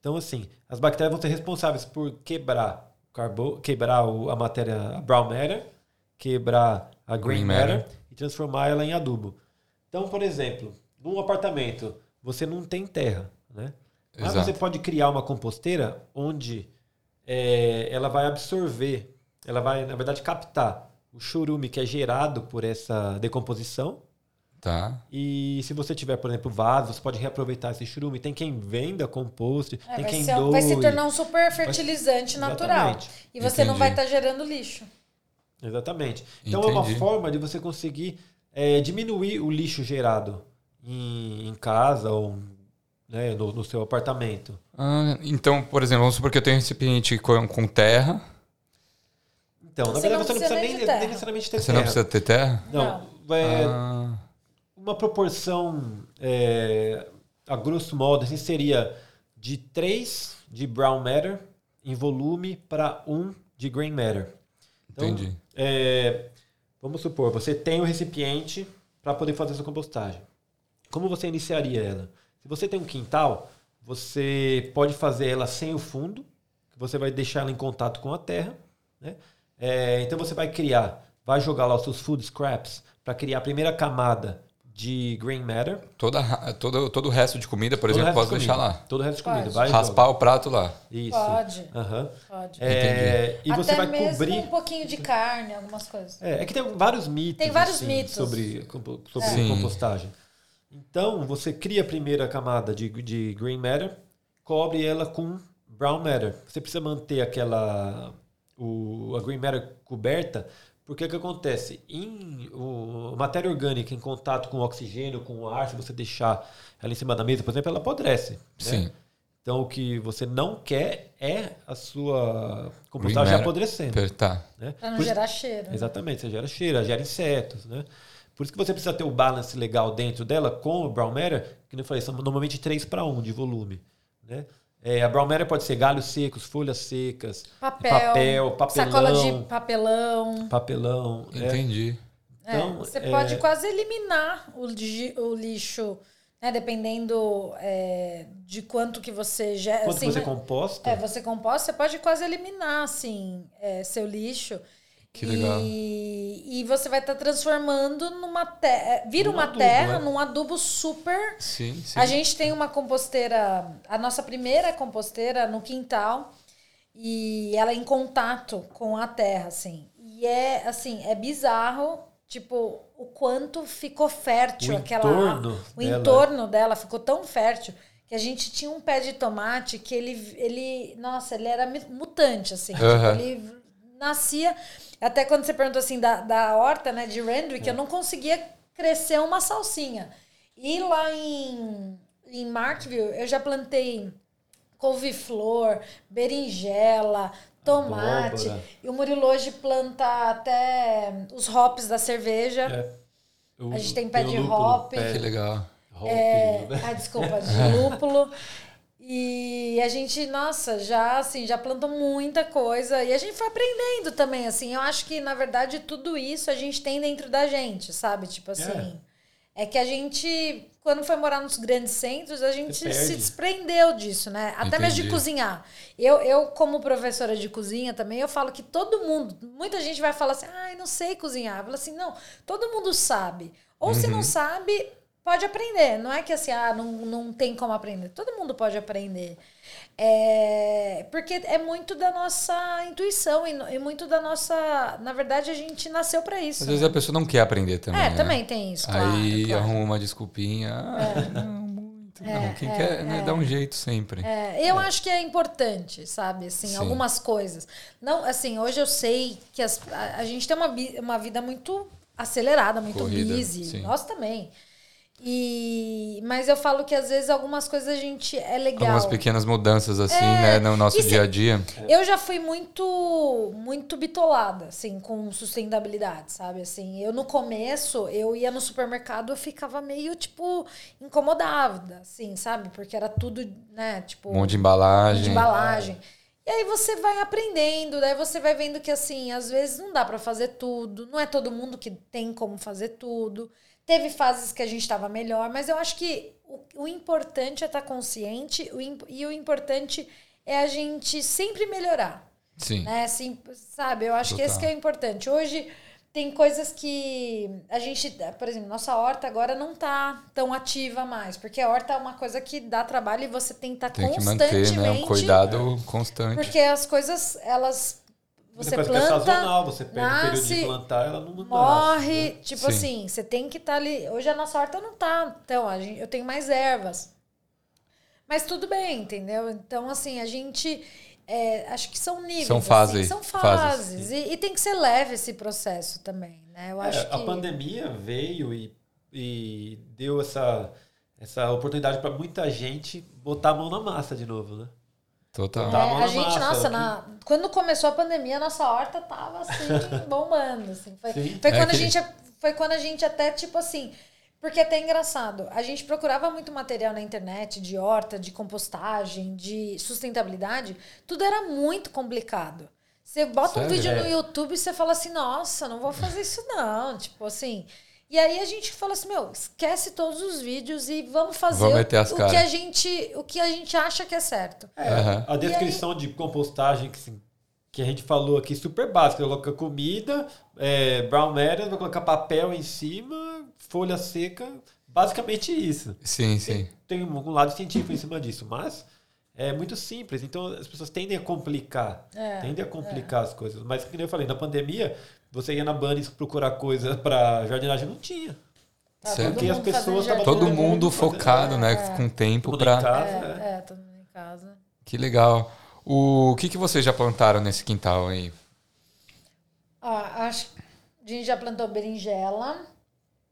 [0.00, 5.00] Então, assim, as bactérias vão ser responsáveis por quebrar, carbo, quebrar o- a matéria a
[5.00, 5.66] brown matter,
[6.18, 7.96] quebrar a green, Green matter, matter.
[8.10, 9.36] e transformar ela em adubo.
[9.88, 13.72] Então, por exemplo, num apartamento, você não tem terra, né?
[14.18, 14.46] Mas Exato.
[14.46, 16.68] você pode criar uma composteira onde
[17.26, 19.14] é, ela vai absorver,
[19.46, 24.02] ela vai, na verdade, captar o churume que é gerado por essa decomposição.
[24.60, 24.92] Tá.
[25.12, 28.18] E se você tiver, por exemplo, vaso, você pode reaproveitar esse churume.
[28.18, 30.50] Tem quem venda compost, É, tem vai, quem ser- doe.
[30.50, 32.76] vai se tornar um super fertilizante natural.
[32.90, 33.10] Exatamente.
[33.32, 33.78] E você não Entendi.
[33.78, 34.84] vai estar gerando lixo.
[35.62, 36.24] Exatamente.
[36.44, 36.98] Então é uma Entendi.
[36.98, 38.18] forma de você conseguir
[38.52, 40.42] é, diminuir o lixo gerado
[40.82, 42.36] em, em casa ou
[43.08, 44.58] né, no, no seu apartamento.
[44.76, 48.20] Ah, então, por exemplo, vamos supor que eu tenho um recipiente com, com terra.
[49.62, 51.92] Então, na Você verdade, não você não precisa nem nem, necessariamente ter Você não terra.
[51.92, 52.64] precisa ter terra?
[52.72, 53.97] Não, é, Ah,
[54.88, 57.06] uma proporção, é,
[57.46, 58.96] a grosso modo, assim, seria
[59.36, 61.40] de 3 de brown matter
[61.84, 64.34] em volume para 1 de green matter.
[64.90, 65.36] Então, entendi.
[65.54, 66.30] é,
[66.80, 68.66] vamos supor, você tem um recipiente
[69.02, 70.20] para poder fazer sua compostagem.
[70.90, 72.10] Como você iniciaria ela?
[72.40, 73.50] Se você tem um quintal,
[73.82, 76.24] você pode fazer ela sem o fundo,
[76.76, 78.56] você vai deixar ela em contato com a terra.
[79.00, 79.16] Né?
[79.58, 83.42] É, então você vai criar, vai jogar lá os seus food scraps para criar a
[83.42, 84.47] primeira camada
[84.78, 85.80] de green matter.
[85.98, 86.22] Toda,
[86.54, 88.74] todo, todo o resto de comida, por Todo exemplo, posso de deixar lá.
[88.88, 89.42] Todo o resto de comida.
[89.42, 89.54] Pode.
[89.56, 90.16] Vai Raspar joga.
[90.16, 90.72] o prato lá.
[90.88, 91.18] Isso.
[91.18, 91.64] Pode.
[91.74, 92.10] Aham.
[92.28, 92.62] Pode.
[92.62, 94.38] É, e você Até vai mesmo cobrir.
[94.38, 96.22] um pouquinho de carne, algumas coisas.
[96.22, 97.38] É, é que tem vários mitos.
[97.44, 98.14] Tem vários assim, mitos.
[98.14, 98.64] sobre,
[99.12, 99.48] sobre Sim.
[99.48, 100.12] compostagem.
[100.70, 103.96] Então, você cria a primeira camada de, de green matter,
[104.44, 106.36] cobre ela com brown matter.
[106.46, 108.14] Você precisa manter aquela
[108.56, 110.46] o, a green matter coberta,
[110.88, 111.80] porque o que acontece?
[111.86, 116.50] Em o, matéria orgânica em contato com o oxigênio, com o ar, se você deixar
[116.82, 118.32] ela em cima da mesa, por exemplo, ela apodrece.
[118.32, 118.38] né?
[118.56, 118.90] Sim.
[119.42, 124.10] Então, o que você não quer é a sua compostagem apodrecendo.
[124.12, 124.42] Tá.
[124.56, 124.72] Né?
[124.80, 125.68] Pra não isso- gerar cheiro.
[125.74, 127.84] Exatamente, você gera cheiro, gera insetos, né?
[128.34, 131.58] Por isso que você precisa ter o balance legal dentro dela com o brown matter,
[131.68, 133.78] que não falei, são normalmente 3 para 1 de volume,
[134.26, 134.46] né?
[134.82, 139.44] É, a brown matter pode ser galhos secos, folhas secas, Papel, papel, papelão, sacola de
[139.46, 140.48] papelão.
[140.48, 141.26] papelão.
[141.34, 141.38] é.
[141.46, 141.96] Entendi.
[142.46, 145.98] É, Então, você é- pode quase eliminar o, o lixo,
[146.40, 149.80] né, dependendo é, de quanto que você gera.
[149.84, 150.24] Quanto assim, você né?
[150.24, 154.60] composta, É, você composta, você pode quase eliminar, assim, é, seu lixo.
[155.18, 155.60] Que legal.
[155.60, 159.02] E, e você vai estar transformando numa terra.
[159.10, 160.04] Vira Num uma adubo, terra né?
[160.04, 161.36] num adubo super.
[161.38, 161.98] Sim, sim.
[161.98, 166.32] A gente tem uma composteira, a nossa primeira composteira no quintal,
[166.94, 169.88] e ela é em contato com a terra, assim.
[169.98, 175.04] E é, assim, é bizarro, tipo, o quanto ficou fértil O aquela.
[175.10, 175.98] entorno o dela.
[176.00, 177.74] entorno dela ficou tão fértil
[178.06, 182.54] que a gente tinha um pé de tomate que ele, ele nossa, ele era mutante,
[182.54, 182.74] assim.
[182.74, 183.16] Aham.
[183.16, 183.62] Tipo, ele
[183.98, 184.56] nascia.
[185.00, 188.42] Até quando você perguntou assim da, da horta, né, de Randwick, eu não conseguia
[188.74, 190.10] crescer uma salsinha.
[190.56, 194.12] E lá em, em Markville, eu já plantei
[194.76, 197.32] couve-flor, berinjela,
[197.64, 198.46] tomate.
[198.48, 198.64] Abóbora.
[198.82, 202.62] E o Murilo hoje planta até os hops da cerveja.
[202.64, 204.90] é, o- A gente tem pé de lúpulo, hop.
[204.90, 205.66] pé- Que legal.
[205.94, 208.30] hop, É, ah, desculpa, de lúpulo.
[209.10, 214.12] E a gente, nossa, já assim, já plantou muita coisa e a gente foi aprendendo
[214.12, 214.74] também, assim.
[214.74, 218.26] Eu acho que na verdade tudo isso a gente tem dentro da gente, sabe?
[218.26, 219.00] Tipo assim,
[219.54, 224.30] é, que a gente quando foi morar nos grandes centros, a gente se desprendeu disso,
[224.30, 224.54] né?
[224.56, 225.10] Até mesmo de Entendi.
[225.14, 225.66] cozinhar.
[225.98, 230.14] Eu, eu, como professora de cozinha também, eu falo que todo mundo, muita gente vai
[230.14, 231.58] falar assim, ai, não sei cozinhar.
[231.58, 232.14] Eu falo assim, não,
[232.46, 233.52] todo mundo sabe.
[233.78, 234.12] Ou se Uhum.
[234.12, 234.90] não sabe,
[235.28, 235.98] pode aprender.
[235.98, 238.08] Não é que assim, ah, não, não tem como aprender.
[238.08, 239.36] Todo mundo pode aprender.
[239.98, 244.98] É, porque é muito da nossa intuição e, e muito da nossa.
[245.02, 246.62] Na verdade, a gente nasceu para isso.
[246.62, 246.88] Às vezes né?
[246.88, 248.00] a pessoa não quer aprender também.
[248.00, 248.16] É, né?
[248.16, 248.90] também tem isso.
[248.90, 249.64] Aí claro.
[249.64, 250.72] arruma uma desculpinha.
[250.72, 252.24] Ah, não, muito.
[252.24, 254.24] não, quem quer né, dá um jeito sempre.
[254.24, 256.46] É, eu acho que é importante, sabe?
[256.46, 256.76] Assim, Sim.
[256.76, 257.68] algumas coisas.
[258.00, 261.86] Não, assim, hoje eu sei que as- a, a gente tem uma, uma vida muito
[262.16, 263.64] acelerada, muito Corrida, busy.
[263.66, 263.82] sim.
[263.82, 264.50] Nós também.
[265.20, 268.82] E, mas eu falo que às vezes algumas coisas a gente é legal.
[268.88, 271.60] Algumas pequenas mudanças assim, É, né, no nosso dia a dia.
[271.88, 276.60] Eu já fui muito muito bitolada, assim, com sustentabilidade, sabe?
[276.62, 280.64] Assim, eu no começo, eu ia no supermercado, eu ficava meio, tipo,
[281.00, 282.68] incomodada, assim, sabe?
[282.70, 284.30] Porque era tudo, né, tipo...
[284.30, 285.22] Um monte de embalagem.
[285.24, 285.98] de embalagem.
[286.46, 290.04] E aí você vai aprendendo, daí você vai vendo que, assim, às vezes não dá
[290.04, 293.50] pra fazer tudo, não é todo mundo que tem como fazer tudo.
[293.88, 297.66] Teve fases que a gente estava melhor, mas eu acho que o, o importante é
[297.66, 300.06] estar consciente o, e o importante
[300.44, 302.82] é a gente sempre melhorar Sim.
[302.82, 303.04] né?
[303.04, 304.04] Assim, sabe?
[304.06, 304.60] Eu acho que esse Total.
[304.60, 305.30] que é o importante.
[305.30, 305.72] Hoje
[306.12, 311.36] tem coisas que a gente, por exemplo, nossa horta agora não tá tão ativa mais,
[311.36, 314.08] porque a horta é uma coisa que dá trabalho e você tem que estar Tem
[314.08, 316.34] que constantemente, manter, né, um cuidado constante.
[316.34, 318.02] porque as coisas elas
[318.58, 321.34] você coisa que é planta, sazonal, você pega o período de nasce, plantar, ela não
[321.34, 322.42] nasce, morre, né?
[322.42, 322.66] tipo Sim.
[322.68, 324.08] assim, você tem que estar ali.
[324.10, 327.14] Hoje a nossa horta não tá, então a gente, eu tenho mais ervas.
[328.26, 329.48] Mas tudo bem, entendeu?
[329.50, 330.84] Então assim, a gente
[331.26, 332.46] é, acho que são níveis.
[332.46, 333.88] São assim, fases, são fases.
[334.00, 334.10] fases.
[334.10, 336.72] E, e tem que ser leve esse processo também, né?
[336.72, 338.74] Eu acho É, que A pandemia veio e,
[339.12, 340.72] e deu essa,
[341.18, 344.68] essa oportunidade para muita gente botar a mão na massa de novo, né?
[345.38, 345.70] Total.
[345.70, 345.78] Tá.
[345.86, 349.68] É, a gente, massa, nossa, na- quando começou a pandemia, a nossa horta tava assim,
[350.08, 350.72] bombando.
[350.72, 350.98] Assim.
[351.00, 351.38] Foi, Sim.
[351.40, 351.98] foi É quando que- a gente,
[352.40, 353.94] foi quando a gente até, tipo assim.
[354.40, 355.48] Porque é até engraçado.
[355.52, 360.76] A gente procurava muito material na internet de horta, de compostagem, de sustentabilidade.
[361.06, 362.68] Tudo era muito complicado.
[363.04, 363.70] Você bota um Sério?
[363.70, 364.02] vídeo É.
[364.02, 366.98] no YouTube e você fala assim, nossa, não vou fazer isso não.
[366.98, 367.66] Tipo assim.
[368.10, 371.74] E aí a gente fala assim, meu, esquece todos os vídeos e vamos fazer Vamos
[371.74, 374.68] o- meter as o, que a gente, o que a gente acha que é certo.
[374.74, 375.24] É, Aham.
[375.28, 377.20] A descrição de compostagem que, assim,
[377.70, 379.22] que a gente falou aqui, super básica.
[379.22, 384.48] Coloca comida, é, brown matter, vai colocar papel em cima, folha seca.
[384.86, 385.94] Basicamente isso.
[386.02, 386.66] Sim, sim.
[386.86, 388.86] Tem um lado científico em cima disso, mas
[389.34, 390.22] é muito simples.
[390.22, 392.08] Então as pessoas tendem a complicar.
[392.14, 393.62] É, tendem a complicar as coisas.
[393.62, 394.96] Mas, como eu falei, na pandemia,
[395.30, 398.36] você ia na Bunnies procurar coisa para jardinagem, não tinha.
[399.04, 399.34] Certo.
[399.34, 401.96] Porque as pessoas estavam Todo todo mundo focado, fazendo- né?
[401.96, 402.82] Com tempo pra.
[402.82, 403.40] casa, né?
[403.40, 404.58] É, é, todo mundo em casa.
[404.84, 405.50] Que legal.
[405.84, 408.32] O que, que vocês já plantaram nesse quintal aí?
[409.80, 410.62] Ah, acho que
[411.04, 412.60] a gente já plantou berinjela,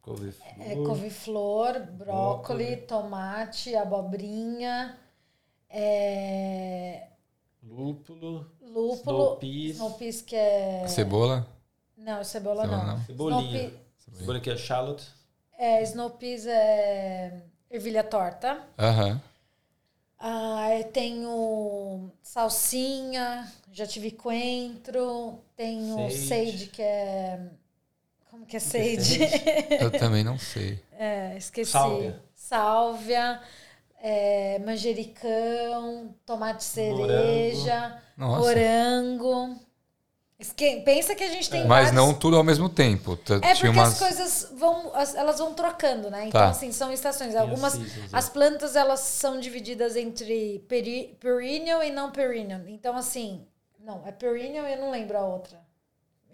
[0.00, 0.54] Couve-flor.
[0.60, 2.76] é, couve-flor, brócolis, Brócoli.
[2.86, 4.96] tomate, abobrinha,
[5.68, 7.08] é,
[7.62, 8.46] Lúpulo.
[8.62, 9.74] lúpulo, Snow peas.
[9.76, 10.86] snow peas que é...
[10.88, 11.46] Cebola?
[12.06, 12.96] Não, cebola, Cebola não.
[12.98, 13.04] não.
[13.04, 13.60] Cebolinha.
[13.68, 13.80] Snow
[14.18, 15.02] Cebola que é shallot.
[15.58, 18.62] é, snow peas é ervilha torta.
[18.78, 19.20] Aham.
[20.18, 26.26] Ah, eu tenho salsinha, já tive coentro, tenho Sage.
[26.28, 27.50] sage, que é...
[28.30, 29.22] Como que é sage?
[29.22, 29.82] é sage?
[29.82, 30.80] Eu também não sei.
[30.92, 31.72] É, esqueci.
[31.72, 32.22] Sálvia.
[32.34, 33.40] Sálvia,
[34.00, 38.40] é, manjericão, tomate cereja, Nossa.
[38.40, 39.65] morango.
[40.84, 43.14] Pensa que a gente tem Mas vários- não tudo ao mesmo tempo.
[43.14, 43.88] É Tinha porque umas...
[43.94, 46.26] as coisas vão, as- elas vão trocando, né?
[46.28, 46.50] Então, Tá.
[46.50, 47.32] assim, são estações.
[47.32, 48.30] Tem Algumas, as seasons, as é.
[48.32, 52.60] plantas, elas são divididas entre peri, perennial e não perennial.
[52.68, 53.46] Então, assim,
[53.80, 55.58] não, é perennial e eu não lembro a outra.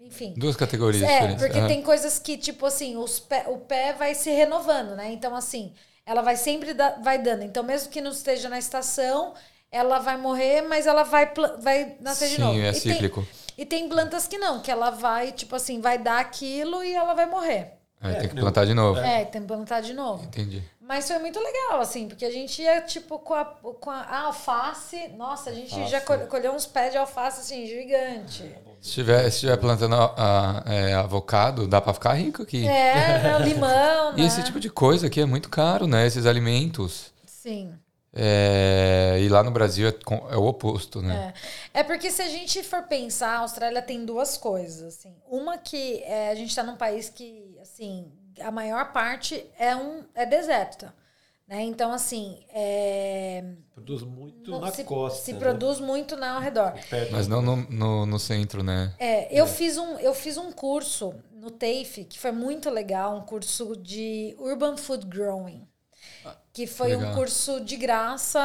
[0.01, 0.33] Enfim.
[0.35, 1.41] Duas categorias É, diferentes.
[1.41, 1.67] porque Aham.
[1.69, 5.13] tem coisas que, tipo assim, os pé, o pé vai se renovando, né?
[5.13, 5.73] Então, assim,
[6.05, 7.43] ela vai sempre da- vai dando.
[7.43, 9.33] Então, mesmo que não esteja na estação,
[9.71, 12.59] ela vai morrer, mas ela vai, vai nascer de Sim, novo.
[12.59, 13.25] é e, tem, cíclico.
[13.57, 17.13] E tem plantas que não, que ela vai, tipo assim, vai dar aquilo e ela
[17.13, 17.73] vai morrer.
[18.01, 18.99] Aí É, tem que plantar de novo.
[18.99, 20.25] É, tem que plantar de novo.
[20.25, 20.61] Entendi.
[20.81, 24.19] Mas foi muito legal, assim, porque a gente ia, tipo, com a, com a, a
[24.25, 25.07] alface.
[25.15, 26.05] Nossa, a gente já Alface.
[26.05, 28.43] col- colheu uns pés de alface, assim, gigante.
[28.81, 32.67] Se estiver, se estiver plantando ah, é, avocado, dá pra ficar rico aqui.
[32.67, 34.21] É, né, limão, né?
[34.21, 36.05] E esse tipo de coisa aqui é muito caro, né?
[36.05, 37.13] Esses alimentos.
[37.25, 37.73] Sim.
[38.15, 39.93] É, E lá no Brasil é,
[40.31, 41.33] é o oposto, né?
[41.73, 41.79] É.
[41.79, 45.15] é porque se a gente for pensar, a Austrália tem duas coisas, assim.
[45.27, 50.03] Uma que é, a gente está num país que, assim, a maior parte é um
[50.13, 50.93] é deserta,
[51.47, 51.61] né?
[51.63, 53.43] Então, assim, é,
[53.73, 55.19] Produz muito não- na se, costa.
[55.23, 55.39] se né?
[55.39, 56.73] produz muito na ao redor.
[57.11, 58.93] Mas não no, no, no centro, né?
[58.99, 63.21] É, eu fiz um eu fiz um curso no TAFE que foi muito legal, um
[63.21, 65.67] curso de Urban Food Growing.
[66.53, 67.15] Que foi um legal.
[67.15, 68.39] curso de graça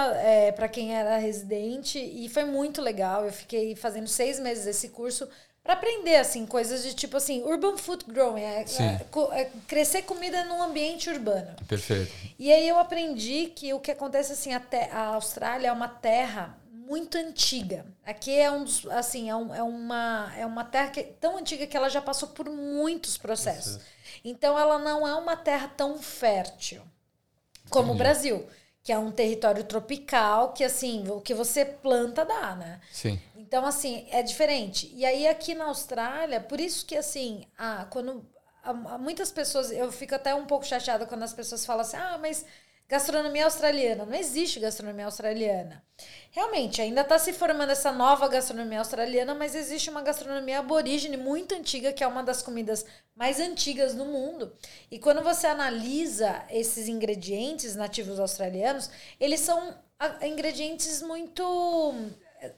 [0.56, 3.26] para quem era residente e foi muito legal.
[3.26, 5.28] Eu fiquei fazendo seis meses esse curso
[5.68, 10.43] para aprender assim coisas de tipo assim urban food growing é, é, é, crescer comida
[10.44, 15.06] num ambiente urbano perfeito e aí eu aprendi que o que acontece assim a, a
[15.09, 20.32] Austrália é uma terra muito antiga aqui é um dos, assim é, um, é uma
[20.39, 23.85] é uma terra que, tão antiga que ela já passou por muitos processos Isso.
[24.24, 26.80] então ela não é uma terra tão fértil
[27.69, 27.97] como Entendi.
[27.97, 28.47] o Brasil
[28.82, 33.19] que é um território tropical que assim o que você planta dá né sim
[33.49, 34.93] então, assim, é diferente.
[34.95, 38.23] E aí, aqui na Austrália, por isso que, assim, ah, quando.
[39.01, 39.70] muitas pessoas.
[39.70, 42.45] Eu fico até um pouco chateada quando as pessoas falam assim: ah, mas
[42.89, 44.05] gastronomia australiana.
[44.05, 45.85] Não existe gastronomia australiana.
[46.31, 51.55] Realmente, ainda está se formando essa nova gastronomia australiana, mas existe uma gastronomia aborígene muito
[51.55, 54.56] antiga, que é uma das comidas mais antigas do mundo.
[54.90, 58.90] E quando você analisa esses ingredientes nativos australianos,
[59.20, 59.74] eles são
[60.23, 61.94] ingredientes muito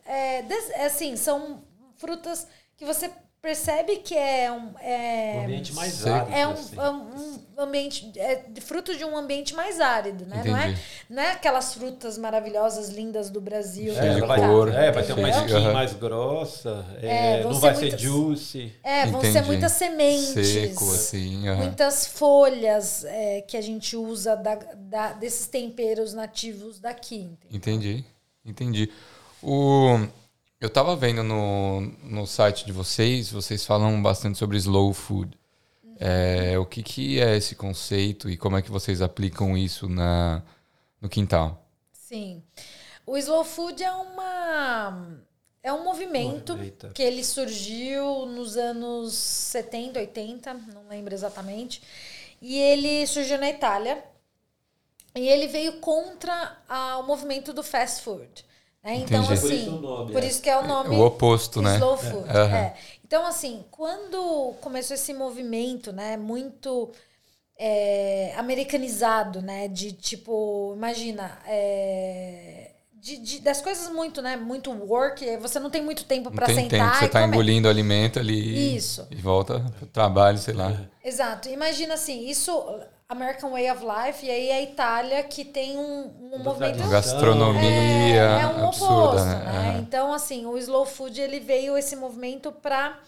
[0.05, 1.65] é, é, assim, são
[1.97, 2.47] frutas
[2.77, 3.11] que você
[3.43, 6.33] percebe que é um, é, um ambiente mais árido.
[6.33, 6.77] É um, assim.
[6.77, 10.43] É um ambiente, é fruto de um ambiente mais árido, né?
[10.45, 13.93] Não é, não é aquelas frutas maravilhosas, lindas do Brasil.
[13.95, 14.69] É, de vai, cor.
[14.73, 15.73] É, vai ter uma skin uhum.
[15.73, 18.73] mais grossa, é, não vai muitas, ser juicy.
[18.83, 19.33] É, vão Entendi.
[19.33, 20.47] ser muitas sementes.
[20.47, 21.49] Seco, assim.
[21.49, 21.57] Uhum.
[21.57, 27.31] Muitas folhas é, que a gente usa da, da, desses temperos nativos daqui.
[27.51, 28.05] Entendi,
[28.45, 28.91] entendi.
[29.43, 29.99] O,
[30.61, 35.39] eu estava vendo no, no site de vocês, vocês falam bastante sobre slow food.
[35.99, 40.43] É, o que, que é esse conceito e como é que vocês aplicam isso na,
[41.01, 41.67] no quintal?
[41.93, 42.43] Sim.
[43.07, 45.19] O slow food é uma
[45.63, 46.59] é um movimento
[46.95, 51.83] que ele surgiu nos anos 70, 80, não lembro exatamente.
[52.41, 54.03] E ele surgiu na Itália.
[55.15, 58.45] E ele veio contra a, o movimento do fast food.
[58.83, 58.97] Né?
[58.97, 60.27] Então, assim, por isso, nome, por é.
[60.27, 60.97] isso que é o nome.
[60.97, 61.75] O oposto, né?
[61.75, 62.29] Slow food.
[62.29, 62.57] É.
[62.57, 62.75] É.
[63.05, 66.91] Então, assim, quando começou esse movimento, né, muito
[67.59, 75.37] é, americanizado, né, de tipo, imagina, é, de, de, das coisas muito, né, muito work,
[75.39, 76.69] você não tem muito tempo para sentar.
[76.69, 78.77] Tempo, você está engolindo alimento ali.
[78.77, 79.07] Isso.
[79.11, 80.89] E volta para o trabalho, sei lá.
[81.05, 81.49] Exato.
[81.49, 82.53] Imagina assim, isso
[83.11, 86.89] American Way of Life, e aí a Itália que tem um, um movimento...
[86.89, 89.45] Gastronomia é, é um absurda, oposto, né?
[89.45, 89.79] né?
[89.81, 92.99] Então, assim, o slow food, ele veio esse movimento para...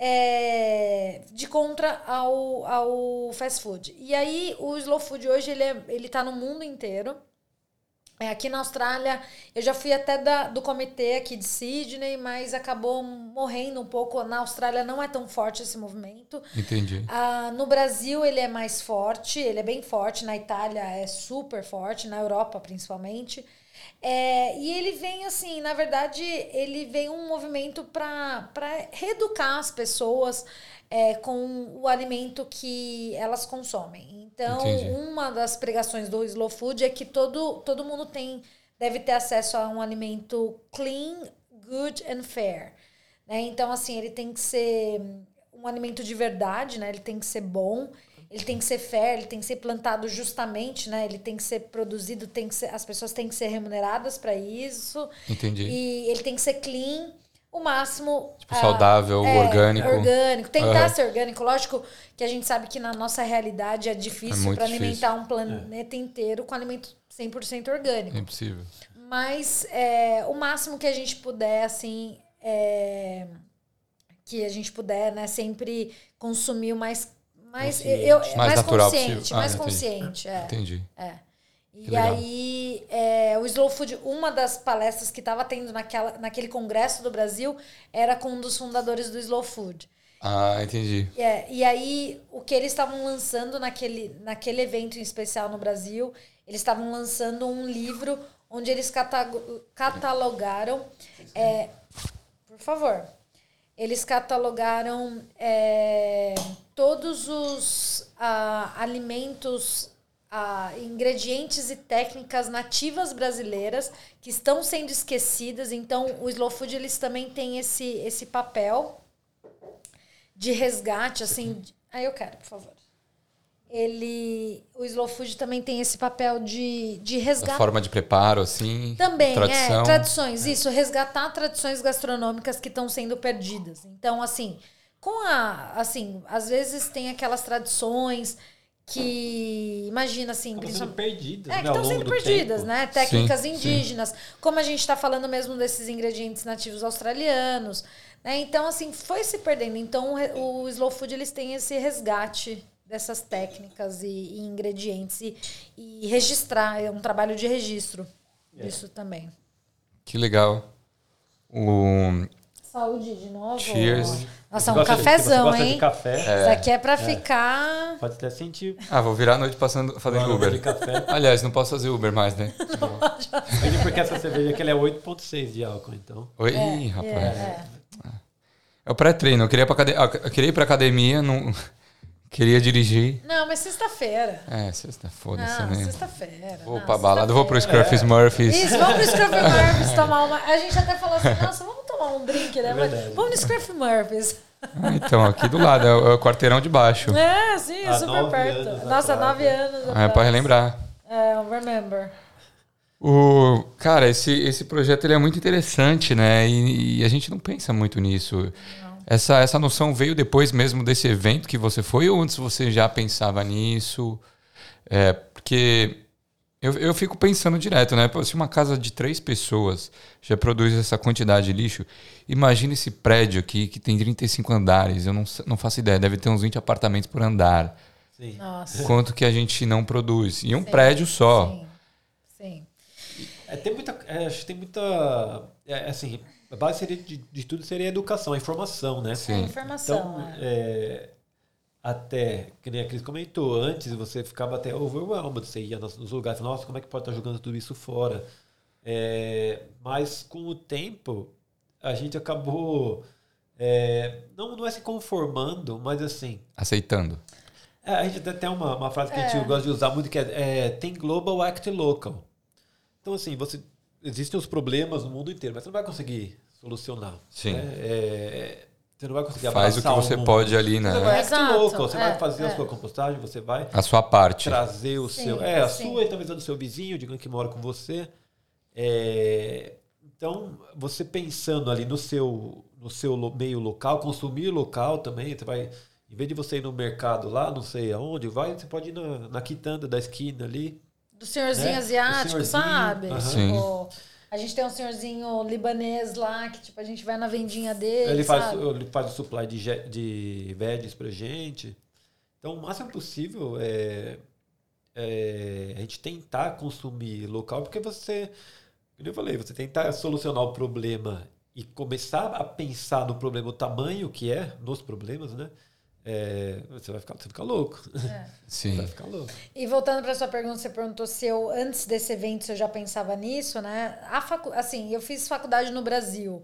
[0.00, 3.96] É, de contra ao, ao fast food.
[3.98, 7.16] E aí, o slow food hoje, ele, é, ele tá no mundo inteiro.
[8.20, 9.22] É, aqui na Austrália,
[9.54, 14.22] eu já fui até da, do comitê aqui de Sydney, mas acabou morrendo um pouco.
[14.24, 16.42] Na Austrália não é tão forte esse movimento.
[16.56, 17.04] Entendi.
[17.06, 20.24] Ah, no Brasil ele é mais forte, ele é bem forte.
[20.24, 23.46] Na Itália é super forte, na Europa principalmente.
[24.00, 28.48] É, e ele vem assim, na verdade, ele vem um movimento para
[28.92, 30.44] reeducar as pessoas
[30.90, 34.30] é, com o alimento que elas consomem.
[34.32, 34.90] Então, Entendi.
[34.90, 38.42] uma das pregações do Slow Food é que todo, todo mundo tem
[38.78, 41.28] deve ter acesso a um alimento clean,
[41.66, 42.72] good and fair.
[43.26, 43.40] Né?
[43.40, 45.00] Então, assim, ele tem que ser
[45.52, 46.88] um alimento de verdade, né?
[46.88, 47.90] Ele tem que ser bom,
[48.30, 51.04] ele tem que ser fair, ele tem que ser plantado justamente, né?
[51.04, 54.34] Ele tem que ser produzido, tem que ser, as pessoas têm que ser remuneradas para
[54.34, 55.08] isso.
[55.28, 55.62] Entendi.
[55.62, 57.12] E ele tem que ser clean
[57.50, 58.34] o máximo.
[58.38, 59.88] Tipo, saudável, é, orgânico.
[59.88, 60.50] Orgânico.
[60.50, 60.94] Tentar uhum.
[60.94, 61.42] ser orgânico.
[61.42, 61.82] Lógico
[62.16, 65.96] que a gente sabe que na nossa realidade é difícil é para alimentar um planeta
[65.96, 65.98] é.
[65.98, 68.16] inteiro com alimento 100% orgânico.
[68.16, 68.64] É impossível.
[69.08, 73.26] Mas é, o máximo que a gente puder, assim, é,
[74.24, 77.16] que a gente puder, né, sempre consumir o mais.
[77.58, 79.36] Mais, eu, mais, mais natural consciente, possível.
[79.36, 80.28] mais ah, consciente.
[80.28, 80.44] É.
[80.44, 80.82] Entendi.
[80.96, 81.14] É.
[81.74, 87.02] E aí, é, o Slow Food, uma das palestras que estava tendo naquela, naquele congresso
[87.02, 87.56] do Brasil
[87.92, 89.88] era com um dos fundadores do Slow Food.
[90.20, 91.08] Ah, entendi.
[91.16, 96.12] É, e aí, o que eles estavam lançando naquele, naquele evento em especial no Brasil,
[96.46, 98.18] eles estavam lançando um livro
[98.50, 98.92] onde eles
[99.74, 100.86] catalogaram.
[101.34, 101.68] É,
[102.48, 103.17] por favor.
[103.78, 106.34] Eles catalogaram é,
[106.74, 109.96] todos os uh, alimentos
[110.82, 113.90] ingredientes e técnicas nativas brasileiras
[114.20, 115.72] que estão sendo esquecidas.
[115.72, 119.00] Então, o Slow Food eles também têm esse, esse papel
[120.36, 121.62] de resgate, assim.
[121.90, 122.77] Aí eu quero, por favor.
[123.70, 127.54] Ele, o Slow Food também tem esse papel de, de resgatar.
[127.54, 128.94] A forma de preparo, assim.
[128.96, 129.80] Também, tradição.
[129.80, 129.84] é.
[129.84, 130.50] Tradições, é.
[130.50, 130.70] isso.
[130.70, 133.84] Resgatar tradições gastronômicas que estão sendo perdidas.
[133.84, 134.58] Então, assim,
[135.00, 135.72] com a.
[135.76, 138.38] Assim, às vezes tem aquelas tradições
[138.86, 142.72] que imagina assim estão sendo perdidas é, que estão sendo perdidas tempo.
[142.72, 144.14] né técnicas sim, indígenas sim.
[144.40, 147.84] como a gente está falando mesmo desses ingredientes nativos australianos
[148.24, 148.38] Né?
[148.38, 149.76] Então, assim, foi se perdendo.
[149.76, 155.36] Então, o, o Slow Food, eles têm esse resgate dessas técnicas e, e ingredientes e,
[155.76, 158.06] e, registrar, é um trabalho de registro
[158.56, 158.64] é.
[158.64, 159.30] disso também.
[160.04, 160.72] Que legal.
[161.50, 162.26] O...
[162.62, 163.58] Saúde de novo.
[163.58, 164.26] Cheers.
[164.50, 165.78] Nossa, um cafezão, de, hein?
[165.78, 166.14] café.
[166.14, 166.40] É.
[166.40, 166.96] Isso aqui é pra é.
[166.96, 167.98] ficar.
[167.98, 168.76] Pode até sentir.
[168.90, 170.50] Ah, vou virar a noite passando, fazendo Uber.
[170.50, 171.04] De café.
[171.08, 172.54] Aliás, não posso fazer Uber mais, né?
[172.80, 176.28] Não, porque essa cerveja aqui é 8,6 de álcool, então.
[176.38, 177.14] Oi, é, rapaz.
[177.14, 177.64] É,
[178.86, 178.90] é.
[178.90, 179.44] o pré-treino.
[179.44, 179.92] Eu queria, pra cade...
[179.92, 181.52] eu queria ir pra academia, não.
[182.30, 183.22] Queria dirigir.
[183.26, 184.40] Não, mas sexta-feira.
[184.50, 185.84] É, sexta, foda-se, né?
[185.84, 186.60] Sexta-feira.
[186.64, 188.04] Vou não, pra balada, vou pro Scruffy's é.
[188.04, 188.64] Murphys.
[188.64, 190.36] Isso, vamos pro Scruffy Murphys tomar uma.
[190.36, 192.70] A gente até falou assim, nossa, vamos tomar um drink, né?
[192.70, 194.36] É mas vamos no Scruffy Murphys.
[194.62, 197.16] Ah, então, aqui do lado, é o, é o quarteirão de baixo.
[197.16, 198.86] É, sim, é super perto.
[198.86, 199.82] Nossa, atrás, nove anos.
[199.94, 200.78] Ah, é pra relembrar.
[201.08, 202.10] É, um remember.
[203.00, 206.46] O, cara, esse, esse projeto ele é muito interessante, né?
[206.48, 208.52] E, e a gente não pensa muito nisso.
[208.82, 208.87] Não.
[209.10, 212.86] Essa, essa noção veio depois mesmo desse evento que você foi ou antes você já
[212.86, 214.20] pensava nisso?
[214.84, 215.96] É, porque
[216.60, 218.10] eu, eu fico pensando direto, né?
[218.22, 219.90] se uma casa de três pessoas
[220.20, 221.86] já produz essa quantidade de lixo,
[222.28, 225.06] imagine esse prédio aqui que tem 35 andares.
[225.06, 227.80] Eu não, não faço ideia, deve ter uns 20 apartamentos por andar.
[228.14, 228.36] Sim.
[228.36, 228.82] Nossa.
[228.82, 230.42] Quanto que a gente não produz?
[230.42, 230.70] E um Sim.
[230.70, 231.64] prédio só.
[232.36, 232.66] Sim.
[233.16, 233.26] Sim.
[233.46, 233.98] É, tem muita.
[234.06, 235.48] É, acho que tem muita.
[235.66, 236.20] É, assim,
[236.50, 239.14] a base seria de, de tudo seria a educação, a informação, né?
[239.14, 239.32] Sim.
[239.32, 239.98] É, informação.
[239.98, 240.44] Então, é.
[240.44, 241.14] é,
[241.82, 246.10] até, que nem a Cris comentou, antes você ficava até overwhelmed, você ia nos, nos
[246.10, 248.24] lugares, nossa, como é que pode estar jogando tudo isso fora?
[248.82, 251.28] É, mas com o tempo,
[251.82, 253.04] a gente acabou.
[253.58, 256.40] É, não, não é se conformando, mas assim.
[256.56, 257.18] Aceitando.
[257.82, 259.44] É, a gente até tem uma, uma frase que a gente é.
[259.44, 262.24] gosta de usar muito que é, é tem global, act local.
[263.00, 263.62] Então, assim, você
[264.02, 267.18] existem os problemas no mundo inteiro, mas você não vai conseguir solucionar.
[267.28, 267.52] Sim.
[267.52, 267.74] Né?
[267.78, 270.92] É, você não vai conseguir Faz o que você o pode ali, né?
[270.92, 272.46] Você vai Exato, louco, você é, vai fazer é.
[272.46, 275.84] a sua compostagem, você vai a sua parte, trazer o sim, seu, é a sim.
[275.84, 278.08] sua e talvez a do seu vizinho, digamos que mora com você.
[278.74, 285.44] É, então, você pensando ali no seu no seu meio local, consumir local também, você
[285.44, 285.70] vai
[286.10, 288.92] em vez de você ir no mercado lá, não sei aonde, vai, você pode ir
[288.92, 290.80] na, na quitanda da esquina ali,
[291.18, 291.76] do senhorzinho né?
[291.78, 293.06] asiático, senhorzinho, sabe?
[293.08, 293.30] Uh -huh.
[293.30, 293.88] tipo,
[294.30, 298.12] a gente tem um senhorzinho libanês lá que, tipo, a gente vai na vendinha dele.
[298.12, 298.62] Ele faz, sabe?
[298.62, 301.76] ele faz o supply de, de veggies pra gente.
[302.38, 304.18] Então, o máximo possível é,
[304.94, 308.30] é a gente tentar consumir local, porque você,
[308.96, 313.52] como eu falei, você tentar solucionar o problema e começar a pensar no problema, o
[313.52, 315.50] tamanho que é nos problemas, né?
[316.10, 317.78] É, você vai ficar, você fica louco.
[317.94, 318.30] É.
[318.46, 318.76] Sim.
[318.76, 319.30] Vai ficar louco.
[319.54, 322.66] E voltando para sua pergunta, você perguntou se eu, antes desse evento, se eu já
[322.66, 323.98] pensava nisso, né?
[324.04, 326.42] A facu assim, eu fiz faculdade no Brasil.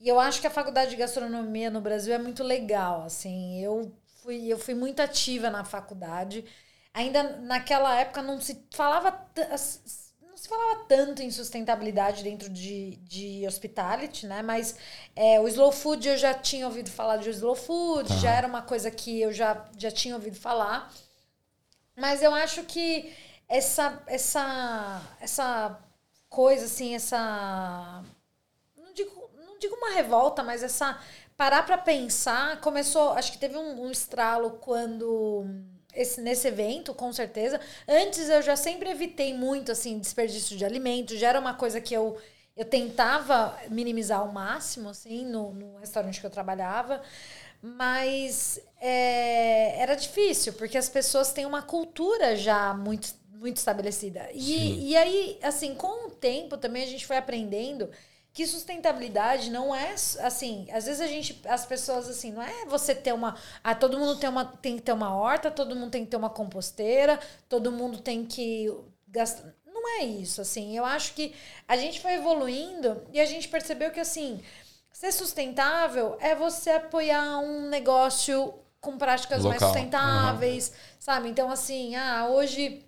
[0.00, 3.60] E eu acho que a faculdade de gastronomia no Brasil é muito legal, assim.
[3.62, 3.92] Eu
[4.24, 6.44] fui, eu fui muito ativa na faculdade.
[6.92, 9.12] Ainda naquela época não se falava
[10.46, 14.42] se falava tanto em sustentabilidade dentro de, de hospitality, né?
[14.42, 14.76] Mas
[15.16, 18.62] é, o slow food eu já tinha ouvido falar de slow food, já era uma
[18.62, 20.92] coisa que eu já, já tinha ouvido falar.
[21.96, 23.12] Mas eu acho que
[23.48, 25.80] essa, essa, essa
[26.28, 28.04] coisa, assim, essa.
[28.76, 30.98] Não digo, não digo uma revolta, mas essa.
[31.36, 33.12] Parar para pensar começou.
[33.12, 35.44] Acho que teve um, um estralo quando
[35.96, 37.60] esse, nesse evento, com certeza.
[37.88, 41.94] Antes eu já sempre evitei muito assim desperdício de alimentos, já era uma coisa que
[41.94, 42.16] eu
[42.56, 47.02] eu tentava minimizar ao máximo assim no, no restaurante que eu trabalhava,
[47.60, 54.28] mas é, era difícil porque as pessoas têm uma cultura já muito muito estabelecida.
[54.32, 57.90] E, e aí, assim, com o tempo também a gente foi aprendendo
[58.36, 62.94] que sustentabilidade não é assim, às vezes a gente as pessoas assim, não é você
[62.94, 63.34] ter uma,
[63.64, 66.18] ah, todo mundo tem uma tem que ter uma horta, todo mundo tem que ter
[66.18, 67.18] uma composteira,
[67.48, 68.70] todo mundo tem que
[69.08, 70.76] gastar não é isso, assim.
[70.76, 71.34] Eu acho que
[71.66, 74.42] a gente foi evoluindo e a gente percebeu que assim,
[74.92, 78.52] ser sustentável é você apoiar um negócio
[78.82, 79.50] com práticas Local.
[79.50, 80.74] mais sustentáveis, uhum.
[81.00, 81.28] sabe?
[81.30, 82.84] Então assim, ah, hoje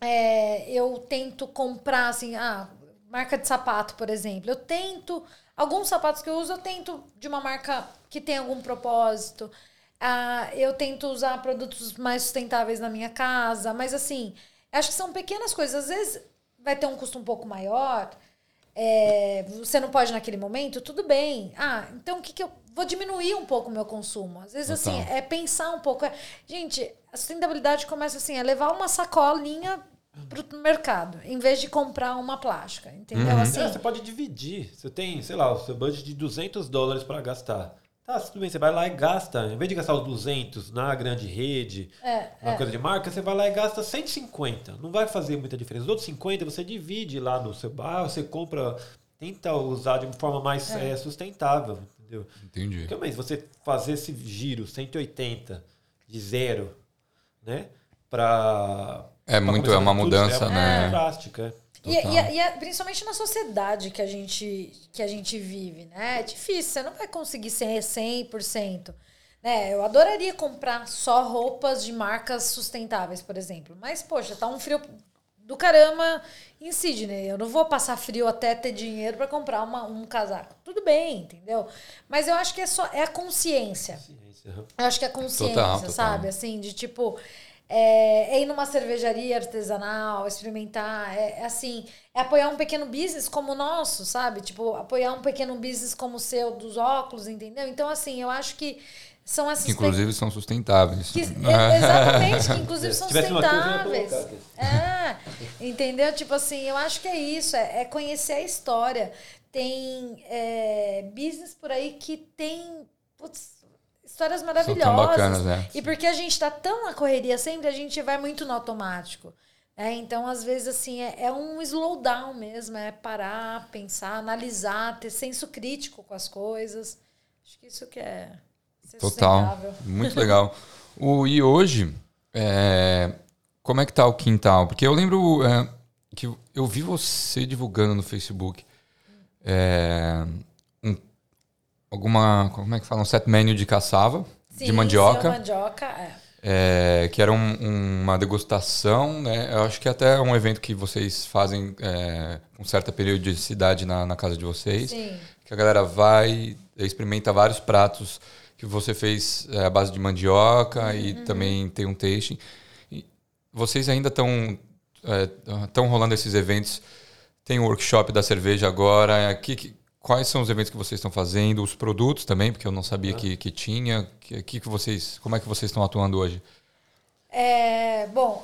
[0.00, 2.70] é, eu tento comprar assim, ah,
[3.16, 4.50] marca de sapato, por exemplo.
[4.50, 5.24] Eu tento,
[5.56, 9.50] alguns sapatos que eu uso, eu tento de uma marca que tem algum propósito.
[9.98, 14.34] Ah, eu tento usar produtos mais sustentáveis na minha casa, mas assim,
[14.70, 15.84] acho que são pequenas coisas.
[15.84, 16.22] Às vezes
[16.58, 18.10] vai ter um custo um pouco maior.
[18.74, 21.54] É, você não pode naquele momento, tudo bem.
[21.56, 22.50] Ah, então o que, que eu.
[22.74, 24.40] Vou diminuir um pouco o meu consumo.
[24.40, 26.04] Às vezes, assim, é pensar um pouco.
[26.04, 26.12] É,
[26.46, 29.82] gente, a sustentabilidade começa assim, é levar uma sacolinha
[30.28, 33.34] pro mercado, em vez de comprar uma plástica, entendeu?
[33.34, 33.42] Uhum.
[33.42, 34.70] Assim, É, você pode dividir.
[34.74, 37.76] Você tem, sei lá, o seu budget de 200 dólares para gastar.
[38.06, 39.46] Tá, tudo bem, você vai lá e gasta.
[39.46, 42.56] Em vez de gastar os 200 na grande rede, é, uma é.
[42.56, 44.76] coisa de marca, você vai lá e gasta 150.
[44.80, 45.82] Não vai fazer muita diferença.
[45.84, 48.76] Os outros 50 você divide lá no seu bar, você compra,
[49.18, 52.24] tenta usar de uma forma mais eh, sustentável, entendeu?
[52.44, 52.78] Entendi.
[52.82, 55.64] Porque, mas você fazer esse giro 180
[56.06, 56.76] de zero,
[57.42, 57.66] né?
[58.08, 59.10] Pra.
[59.26, 60.86] É muito, é uma tudo, mudança, é, né?
[60.86, 61.66] É drástica, é.
[61.88, 62.12] E, Total.
[62.12, 66.20] e- e é- principalmente na sociedade que a gente que a gente vive, né?
[66.20, 68.94] É difícil, você não vai conseguir ser 100%.
[69.42, 69.72] Né?
[69.72, 73.76] Eu adoraria comprar só roupas de marcas sustentáveis, por exemplo.
[73.80, 74.80] Mas, poxa, tá um frio
[75.38, 76.22] do caramba
[76.60, 77.28] em Sydney.
[77.30, 80.56] Eu não vou passar frio até ter dinheiro para comprar uma, um casaco.
[80.64, 81.68] Tudo bem, entendeu?
[82.08, 83.98] Mas eu acho que é só é a consciência.
[83.98, 84.64] Ciência, aham.
[84.78, 85.92] Eu acho que é consciência, Total, total.
[85.92, 86.28] sabe?
[86.28, 87.16] Assim, de tipo.
[87.68, 91.84] É, é ir numa cervejaria artesanal, experimentar, é, é assim,
[92.14, 94.40] é apoiar um pequeno business como o nosso, sabe?
[94.40, 97.66] Tipo, apoiar um pequeno business como o seu, dos óculos, entendeu?
[97.66, 98.80] Então, assim, eu acho que
[99.24, 101.10] são essas Que inclusive são sustentáveis.
[101.10, 104.12] que, é, exatamente, que inclusive são sustentáveis.
[104.56, 105.16] É,
[105.60, 106.14] entendeu?
[106.14, 109.12] Tipo assim, eu acho que é isso, é, é conhecer a história.
[109.50, 112.86] Tem é, business por aí que tem
[113.18, 113.55] putz,
[114.06, 114.96] histórias maravilhosas.
[114.96, 115.68] bacanas, né?
[115.74, 119.34] E porque a gente tá tão na correria sempre, a gente vai muito no automático.
[119.76, 125.10] É, então, às vezes, assim, é, é um slowdown mesmo, é parar, pensar, analisar, ter
[125.10, 126.96] senso crítico com as coisas.
[127.44, 128.32] Acho que isso que é
[128.98, 129.58] Total.
[129.84, 130.54] Muito legal.
[130.96, 131.94] O, e hoje,
[132.32, 133.12] é,
[133.62, 134.66] como é que tá o quintal?
[134.66, 135.68] Porque eu lembro é,
[136.14, 138.64] que eu vi você divulgando no Facebook
[139.44, 140.24] é,
[141.90, 143.02] alguma, como é que fala?
[143.02, 145.20] Um set menu de caçava, de Sim, mandioca.
[145.22, 146.10] seu mandioca, é.
[146.48, 149.52] É, que era um- uma degustação, né?
[149.52, 154.06] Eu acho que até é um evento que vocês fazem é, com certa periodicidade na,
[154.06, 154.90] na casa de vocês.
[154.90, 155.16] Sim.
[155.44, 158.20] Que a galera vai, experimenta vários pratos
[158.56, 161.24] que você fez é, à base de mandioca e Uhum.
[161.24, 162.38] também tem um tasting.
[162.92, 163.04] E
[163.52, 164.56] vocês ainda estão
[165.64, 166.80] estão rolando esses eventos?
[167.44, 169.34] Tem o workshop da cerveja agora.
[169.34, 169.74] Que, que-
[170.06, 171.62] quais são os eventos que vocês estão fazendo?
[171.64, 174.08] Os produtos também, porque eu não sabia que, que tinha.
[174.20, 176.40] Que, que que vocês, como é que vocês estão atuando hoje?
[177.28, 178.42] É, bom,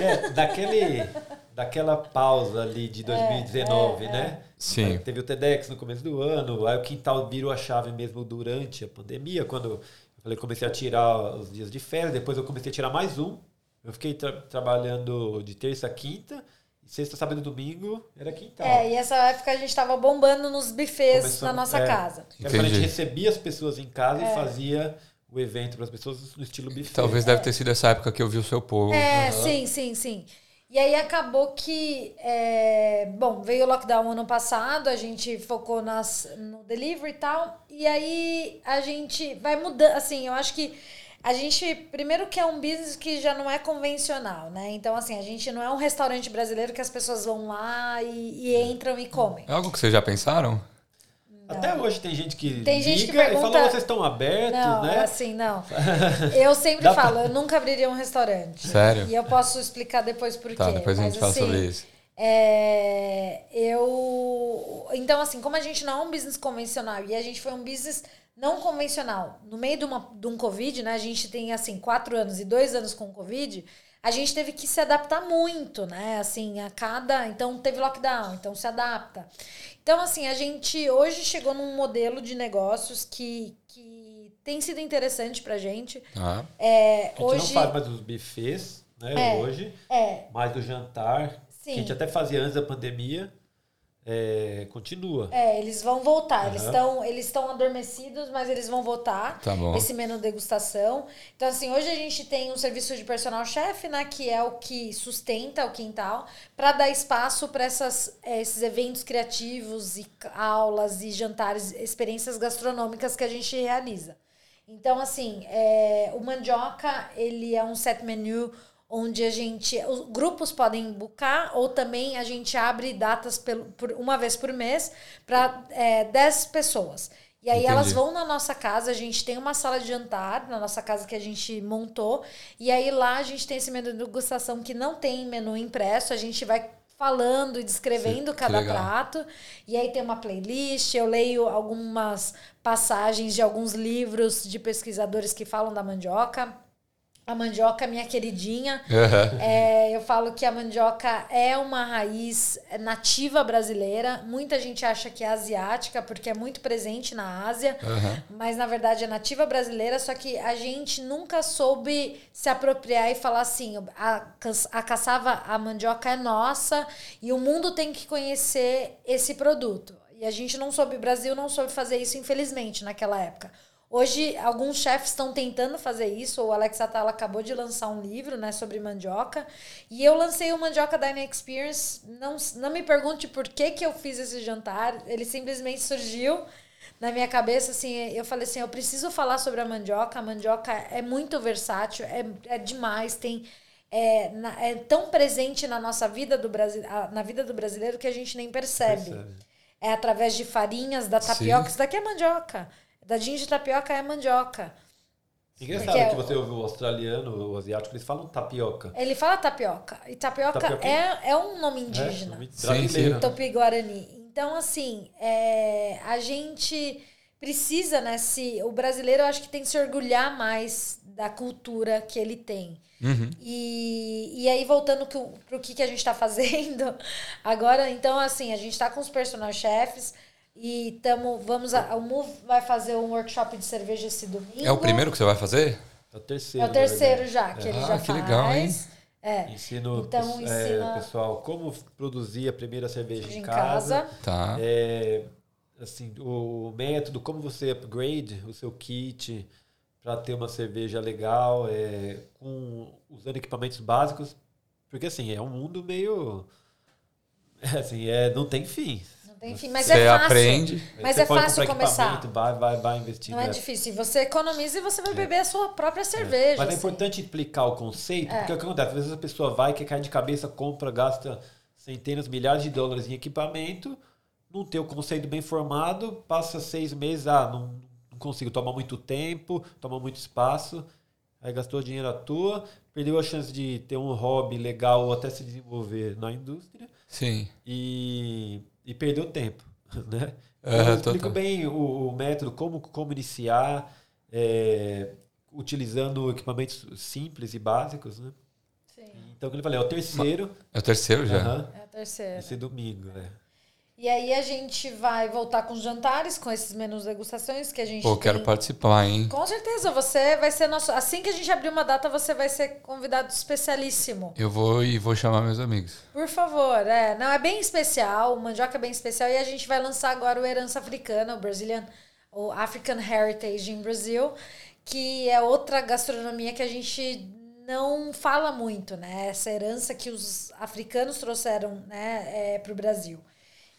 [0.00, 1.06] É, daquele,
[1.54, 4.40] daquela pausa ali de 2019, né?
[4.58, 4.84] Sim.
[4.86, 8.24] Aí Teve o TEDx no começo do ano, aí o quintal virou a chave mesmo
[8.24, 9.80] durante a pandemia, quando eu
[10.22, 13.36] falei, comecei a tirar os dias de férias, depois eu comecei a tirar mais um.
[13.84, 16.42] Eu fiquei tra- trabalhando de terça a quinta,
[16.86, 18.66] sexta, sábado e domingo era quintal.
[18.66, 21.86] é, e essa época a gente tava bombando nos buffets Começou- na nossa é.
[21.86, 22.26] casa.
[22.30, 24.30] Que era quando a gente recebia as pessoas em casa É.
[24.30, 24.96] e fazia
[25.32, 26.92] o evento para as pessoas no estilo buffet.
[26.94, 28.92] Talvez deve ter sido essa época que eu vi o seu povo.
[28.94, 30.24] É, sim, sim, sim.
[30.70, 36.28] E aí acabou que, é, bom, veio o lockdown ano passado, a gente focou nas,
[36.36, 40.74] no delivery e tal, e aí a gente vai mudando, assim, eu acho que
[41.24, 44.70] a gente, primeiro que é um business que já não é convencional, né?
[44.72, 48.48] Então, assim, a gente não é um restaurante brasileiro que as pessoas vão lá e,
[48.48, 49.44] e entram e comem.
[49.48, 50.60] É algo que vocês já pensaram?
[51.48, 54.58] Até hoje tem gente que Tem liga gente que e pergunta- fala, vocês estão abertos,
[54.58, 55.00] Não, né?
[55.00, 55.62] assim, não.
[56.34, 58.66] Eu sempre Dá pra- falo, eu nunca abriria um restaurante.
[58.66, 59.06] Sério?
[59.08, 60.56] E eu posso explicar depois por quê.
[60.56, 61.84] Tá, depois a gente mas, fala assim, sobre isso.
[62.16, 64.86] É, eu.
[64.94, 67.62] Então, assim, como a gente não é um business convencional e a gente foi um
[67.62, 68.04] business
[68.36, 70.94] não convencional, no meio de, uma, de um Covid, né?
[70.94, 73.64] A gente tem, assim, quatro anos e dois anos com Covid,
[74.02, 76.18] a gente teve que se adaptar muito, né?
[76.18, 77.26] Assim, a cada.
[77.28, 79.26] Então, teve lockdown, então se adapta.
[79.82, 85.42] Então, assim, a gente hoje chegou num modelo de negócios que, que tem sido interessante
[85.42, 86.02] pra gente.
[86.16, 87.54] Ah, É, A gente hoje.
[87.54, 89.36] não faz mais os buffets, né, É.
[89.40, 91.74] hoje, É, mais do jantar, que a sim.
[91.76, 93.32] gente até fazia antes da pandemia,
[94.06, 95.28] é, continua.
[95.32, 96.48] É, eles vão voltar.
[96.48, 96.70] Eles Aham.
[96.70, 99.40] estão eles estão adormecidos, mas eles vão voltar.
[99.40, 99.74] Tá bom.
[99.74, 101.06] Esse menu degustação.
[101.34, 104.04] Então, assim, hoje a gente tem um serviço de personal chef, né?
[104.04, 110.06] Que é o que sustenta o quintal, para dar espaço para esses eventos criativos e
[110.34, 114.16] aulas e jantares, experiências gastronômicas que a gente realiza.
[114.66, 118.50] Então, assim, é, o Mandioca, ele é um set menu
[118.94, 119.76] onde a gente.
[119.86, 124.52] Os grupos podem buscar, ou também a gente abre datas pelo, por uma vez por
[124.52, 124.92] mês
[125.26, 127.10] para é, 10 pessoas.
[127.42, 127.72] E aí Entendi.
[127.72, 131.06] elas vão na nossa casa, a gente tem uma sala de jantar na nossa casa
[131.06, 132.24] que a gente montou.
[132.58, 136.12] E aí lá a gente tem esse menu de degustação que não tem menu impresso,
[136.12, 139.26] a gente vai falando e descrevendo Que cada prato.
[139.66, 145.44] E aí tem uma playlist, eu leio algumas passagens de alguns livros de pesquisadores que
[145.44, 146.63] falam da mandioca.
[147.26, 148.82] A mandioca minha queridinha.
[148.90, 149.38] Aham.
[149.40, 154.22] É, eu falo que a mandioca é uma raiz nativa brasileira.
[154.26, 157.78] Muita gente acha que é asiática, porque é muito presente na Ásia.
[157.82, 158.22] Aham.
[158.28, 163.14] Mas na verdade é nativa brasileira, só que a gente nunca soube se apropriar e
[163.14, 164.26] falar assim: a,
[164.70, 166.86] a caçava, a mandioca é nossa
[167.22, 169.96] e o mundo tem que conhecer esse produto.
[170.20, 173.50] E a gente não soube, o Brasil não soube fazer isso, infelizmente, naquela época.
[173.90, 176.42] Hoje, alguns chefes estão tentando fazer isso.
[176.42, 179.46] O Alex Atala acabou de lançar um livro né, sobre mandioca.
[179.90, 182.00] E eu lancei o Mandioca Dining Experience.
[182.04, 185.02] Não, não me pergunte por que, que eu fiz esse jantar.
[185.06, 186.44] Ele simplesmente surgiu
[187.00, 190.18] na minha cabeça, assim, eu falei assim, eu preciso falar sobre a mandioca.
[190.18, 193.44] A mandioca é muito versátil, é, é demais, tem
[193.90, 196.82] é, é tão presente na nossa vida do Brasil,
[197.12, 199.10] na vida do brasileiro que a gente nem percebe.
[199.10, 199.36] Percebe.
[199.80, 201.68] É através de farinhas, da tapioca.
[201.68, 202.68] Isso daqui é mandioca.
[203.06, 204.74] Dadinho de tapioca é mandioca.
[205.60, 208.92] Engraçado Porque é que o- você ouve o australiano, o asiático, eles falam tapioca.
[208.96, 210.00] Ele fala tapioca.
[210.08, 212.34] E tapioca, Tapioca é, é um nome É, indígena.
[212.34, 213.18] nome Sim.
[213.20, 214.08] Tupi-Guarani.
[214.30, 217.04] Então, assim, é, a gente
[217.38, 218.18] precisa, né?
[218.18, 222.36] Se, o brasileiro, eu acho que tem que se orgulhar mais da cultura que ele
[222.36, 222.80] tem.
[223.00, 223.30] Uhum.
[223.40, 226.96] E, e aí, voltando pro, pro que, que a gente tá fazendo
[227.44, 230.14] agora, então, assim, a gente tá com os personal chefs
[230.56, 234.64] e tamo, vamos a, o Move vai fazer um workshop de cerveja esse domingo.
[234.64, 235.78] É o primeiro que você vai fazer?
[236.12, 236.66] É o terceiro.
[236.66, 237.70] É o terceiro já, que É.
[237.70, 238.20] ele Ah, já que faz.
[238.22, 238.74] legal, hein?
[239.20, 244.02] É, Ensino Então, é, ensina- pessoal como produzir a primeira cerveja em em casa.
[244.02, 244.16] casa.
[244.22, 244.56] Tá.
[244.60, 245.22] É,
[245.80, 249.48] assim, o método, como você upgrade o seu kit
[250.02, 254.36] para ter uma cerveja legal, é, com, usando equipamentos básicos.
[254.90, 256.44] Porque assim, é um mundo meio.
[257.80, 259.00] Assim, é, não tem fim.
[259.44, 260.26] Não tem fim, mas Você é fácil.
[260.26, 260.82] aprende.
[261.02, 262.02] Mas Você é fácil começar.
[262.14, 263.34] equipamento, Vai, vai, vai investindo.
[263.36, 263.50] Não é é.
[263.50, 263.92] difícil.
[263.92, 266.56] E você economiza e você vai beber a sua própria cerveja.
[266.58, 266.76] Mas é assim.
[266.78, 268.38] importante explicar o conceito, É.
[268.38, 268.88] porque o que acontece?
[268.88, 271.40] Às vezes a pessoa vai, quer cair de cabeça, compra, gasta
[271.76, 273.96] centenas, milhares de dólares em equipamento,
[274.52, 277.74] não tem o conceito bem formado, passa seis meses, ah, não,
[278.10, 280.84] não consigo, toma muito tempo, toma muito espaço,
[281.42, 282.64] aí gastou dinheiro à toa,
[282.94, 287.46] perdeu a chance de ter um hobby legal ou até se desenvolver na indústria Sim.
[287.66, 289.64] e, e perdeu tempo,
[290.10, 290.34] né?
[290.62, 291.30] Eu explico total.
[291.30, 293.94] bem o, o método, como, como iniciar,
[294.32, 295.14] é,
[295.52, 298.32] utilizando equipamentos simples e básicos, né?
[298.86, 301.38] Sim, Então, como eu falei, é o terceiro, É o terceiro já.
[301.38, 302.38] aham, é a terceira.
[302.38, 303.30] esse domingo, né?
[304.04, 307.86] E aí a gente vai voltar com os jantares, com esses menus degustações que a
[307.86, 308.24] gente Pô, tem.
[308.24, 309.26] quero participar, hein?
[309.30, 310.92] Com certeza, você vai ser nosso.
[310.92, 314.34] Assim que a gente abrir uma data, você vai ser convidado especialíssimo.
[314.36, 316.00] Eu vou e vou chamar meus amigos.
[316.12, 317.16] Por favor, é.
[317.16, 319.30] Não, é bem especial, o mandioca é bem especial.
[319.30, 321.86] E a gente vai lançar agora o Herança Africana, o Brazilian,
[322.30, 324.34] o African Heritage in Brazil,
[324.84, 327.26] que é outra gastronomia que a gente
[327.66, 329.28] não fala muito, né?
[329.28, 333.18] Essa herança que os africanos trouxeram né, é, para o Brasil.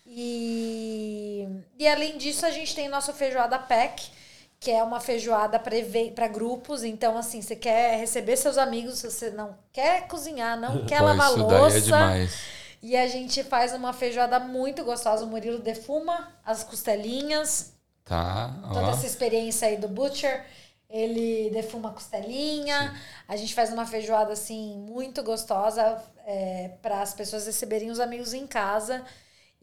[0.06, 1.48] E,
[1.80, 4.12] e além disso, a gente tem nossa feijoada PEC,
[4.60, 6.84] que é uma feijoada para grupos.
[6.84, 11.30] Então, assim, você quer receber seus amigos, você não quer cozinhar, não quer Pô, lavar
[11.30, 11.50] isso louça.
[11.50, 12.56] daí é demais.
[12.82, 15.26] E a gente faz uma feijoada muito gostosa.
[15.26, 17.74] O Murilo defuma as costelinhas.
[18.04, 20.46] Tá, Toda essa experiência aí do Butcher.
[20.88, 22.94] Ele defuma a costelinha.
[23.28, 26.00] A gente faz uma feijoada, assim, muito gostosa
[26.82, 29.04] para as pessoas receberem os amigos em casa.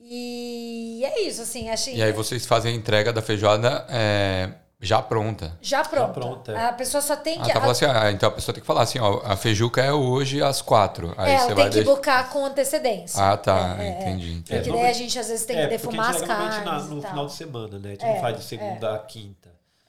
[0.04, 1.68] E é isso, assim.
[1.70, 4.50] Acho E aí vocês fazem a entrega da feijoada é,
[4.80, 5.56] já pronta.
[5.62, 6.12] Já pronto.
[6.12, 6.66] pronta, é.
[6.66, 7.48] A pessoa só tem Ah, que.
[7.52, 9.92] tá falando assim, ah, então a pessoa tem que falar assim, ó, a feijuca é
[9.92, 11.14] hoje às quatro.
[11.16, 11.90] Aí é, você ela vai tem que deixar.
[11.90, 13.22] buscar com antecedência.
[13.22, 14.00] Ah, tá, É, é, é.
[14.10, 14.42] entendi.
[14.46, 16.64] Porque É, daí a gente às vezes tem que é, defumar a as geralmente na-
[16.64, 16.88] carnes.
[16.90, 17.10] no tal.
[17.10, 17.88] final de semana, né?
[17.88, 19.41] A gente É, não faz de segunda a quinta.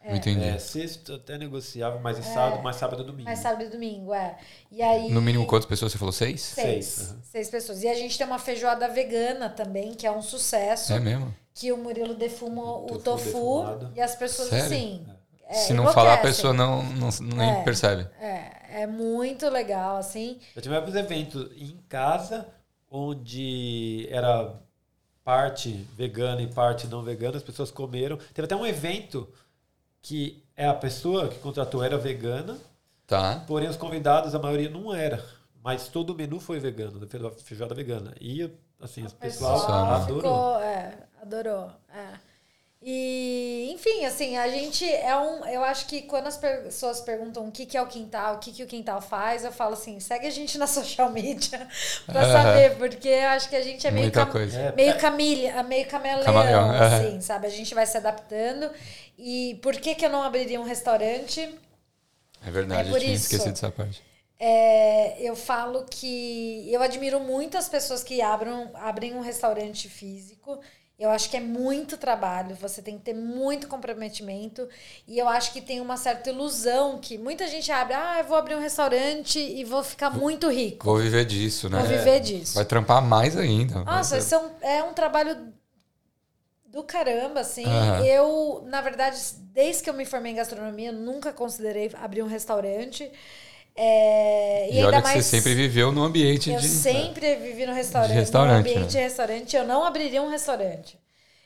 [0.06, 0.44] Entendi.
[0.44, 3.30] É, sexta até negociável, mas é sábado, mais sábado e domingo.
[3.30, 4.38] Mas sábado e domingo, é.
[4.72, 5.10] E aí.
[5.10, 6.12] No mínimo quantas pessoas você falou?
[6.12, 6.42] Seis?
[6.42, 6.86] Seis.
[6.86, 7.20] Seis, aham.
[7.24, 7.84] Seis pessoas.
[7.84, 10.92] E a gente tem uma feijoada vegana também, que é um sucesso.
[10.94, 11.34] É mesmo?
[11.56, 13.24] Que o Murilo defuma o Tofu tofu.
[13.24, 13.92] defumado.
[13.96, 14.66] E as pessoas, Sério?
[14.66, 15.06] assim.
[15.48, 17.64] é, Se não falar, a pessoa não, não, nem É.
[17.64, 18.08] percebe.
[18.20, 20.40] É, é muito legal, assim.
[20.56, 22.48] Já tivemos eventos em casa
[22.90, 24.56] onde era
[25.24, 28.18] parte vegana e parte não vegana, as pessoas comeram.
[28.34, 29.28] Teve até um evento
[30.04, 32.58] que é a pessoa que contratou era vegana,
[33.08, 33.44] Tá.
[33.48, 35.24] porém os convidados, a maioria não era.
[35.64, 38.14] Mas todo o menu foi vegano, da fe- feijoada vegana.
[38.22, 38.52] E,
[38.82, 40.22] assim, as pessoas Pessoal adorou.
[40.22, 41.72] ficou, é, adorou.
[41.96, 42.20] É.
[42.86, 45.46] E, enfim, assim, a gente é um.
[45.46, 48.52] Eu acho que quando as pessoas perguntam o que, que é o quintal, o que,
[48.52, 51.66] que o quintal faz, eu falo assim, segue a gente na social media
[52.06, 54.60] pra saber, porque eu acho que a gente é meio, Muita cam- coisa.
[54.60, 57.48] É, meio camilha, meio camaleão, Camaleão, assim, sabe?
[57.48, 58.70] A gente vai se adaptando.
[59.18, 61.40] E por que, que eu não abriria um restaurante?
[62.46, 63.24] É verdade, É por eu tinha isso.
[63.26, 64.04] esquecido dessa parte.
[64.38, 70.60] É, eu falo que eu admiro muito as pessoas que abram, abrem um restaurante físico.
[71.04, 74.70] Eu acho que é muito trabalho, você tem que ter muito comprometimento.
[75.06, 78.38] E eu acho que tem uma certa ilusão que muita gente abre, ah, eu vou
[78.38, 80.86] abrir um restaurante e vou ficar muito rico.
[80.86, 81.80] Vou viver disso, né?
[81.80, 82.56] Vou viver disso.
[82.56, 83.84] Vai trampar mais ainda.
[83.84, 85.54] Nossa, isso é um, é um trabalho
[86.68, 87.66] do caramba, assim.
[87.66, 88.06] Aham.
[88.06, 89.20] Eu, na verdade,
[89.52, 93.12] desde que eu me formei em gastronomia, nunca considerei abrir um restaurante.
[93.76, 96.68] É, E, olha que você sempre viveu no ambiente eu de.
[96.68, 98.12] sempre vivi no restaurante.
[98.12, 98.88] De restaurante, No ambiente né?
[98.88, 100.98] de restaurante, eu não abriria um restaurante.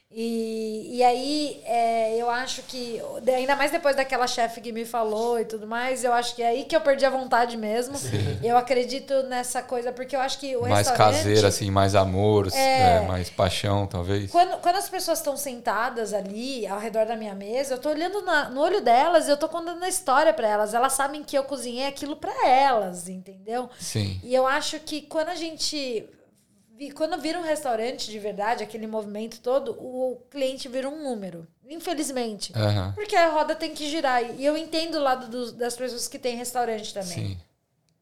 [0.09, 2.99] E, e aí, é, eu acho que,
[3.35, 6.47] ainda mais depois daquela chefe que me falou e tudo mais, eu acho que é
[6.47, 7.95] aí que eu perdi a vontade mesmo.
[8.41, 11.17] Eu acredito nessa coisa, porque eu acho que o mais restaurante...
[11.17, 12.97] caseira, assim, mais amor, É.
[12.97, 14.31] é, mais paixão, talvez.
[14.31, 18.21] Quando, quando as pessoas estão sentadas ali ao redor da minha mesa, eu tô olhando
[18.21, 20.73] na- no olho delas e eu tô contando a história pra elas.
[20.73, 23.69] Elas sabem que eu cozinhei aquilo pra elas, entendeu?
[23.77, 24.19] Sim.
[24.23, 26.05] E eu acho que quando a gente.
[26.95, 31.47] Quando vira um restaurante de verdade, aquele movimento todo, o cliente vira um número.
[31.67, 32.53] Infelizmente.
[32.55, 32.93] Aham.
[32.95, 34.23] Porque a roda tem que girar.
[34.23, 37.09] E eu entendo o lado dos- das pessoas que têm restaurante também.
[37.29, 37.37] Sim.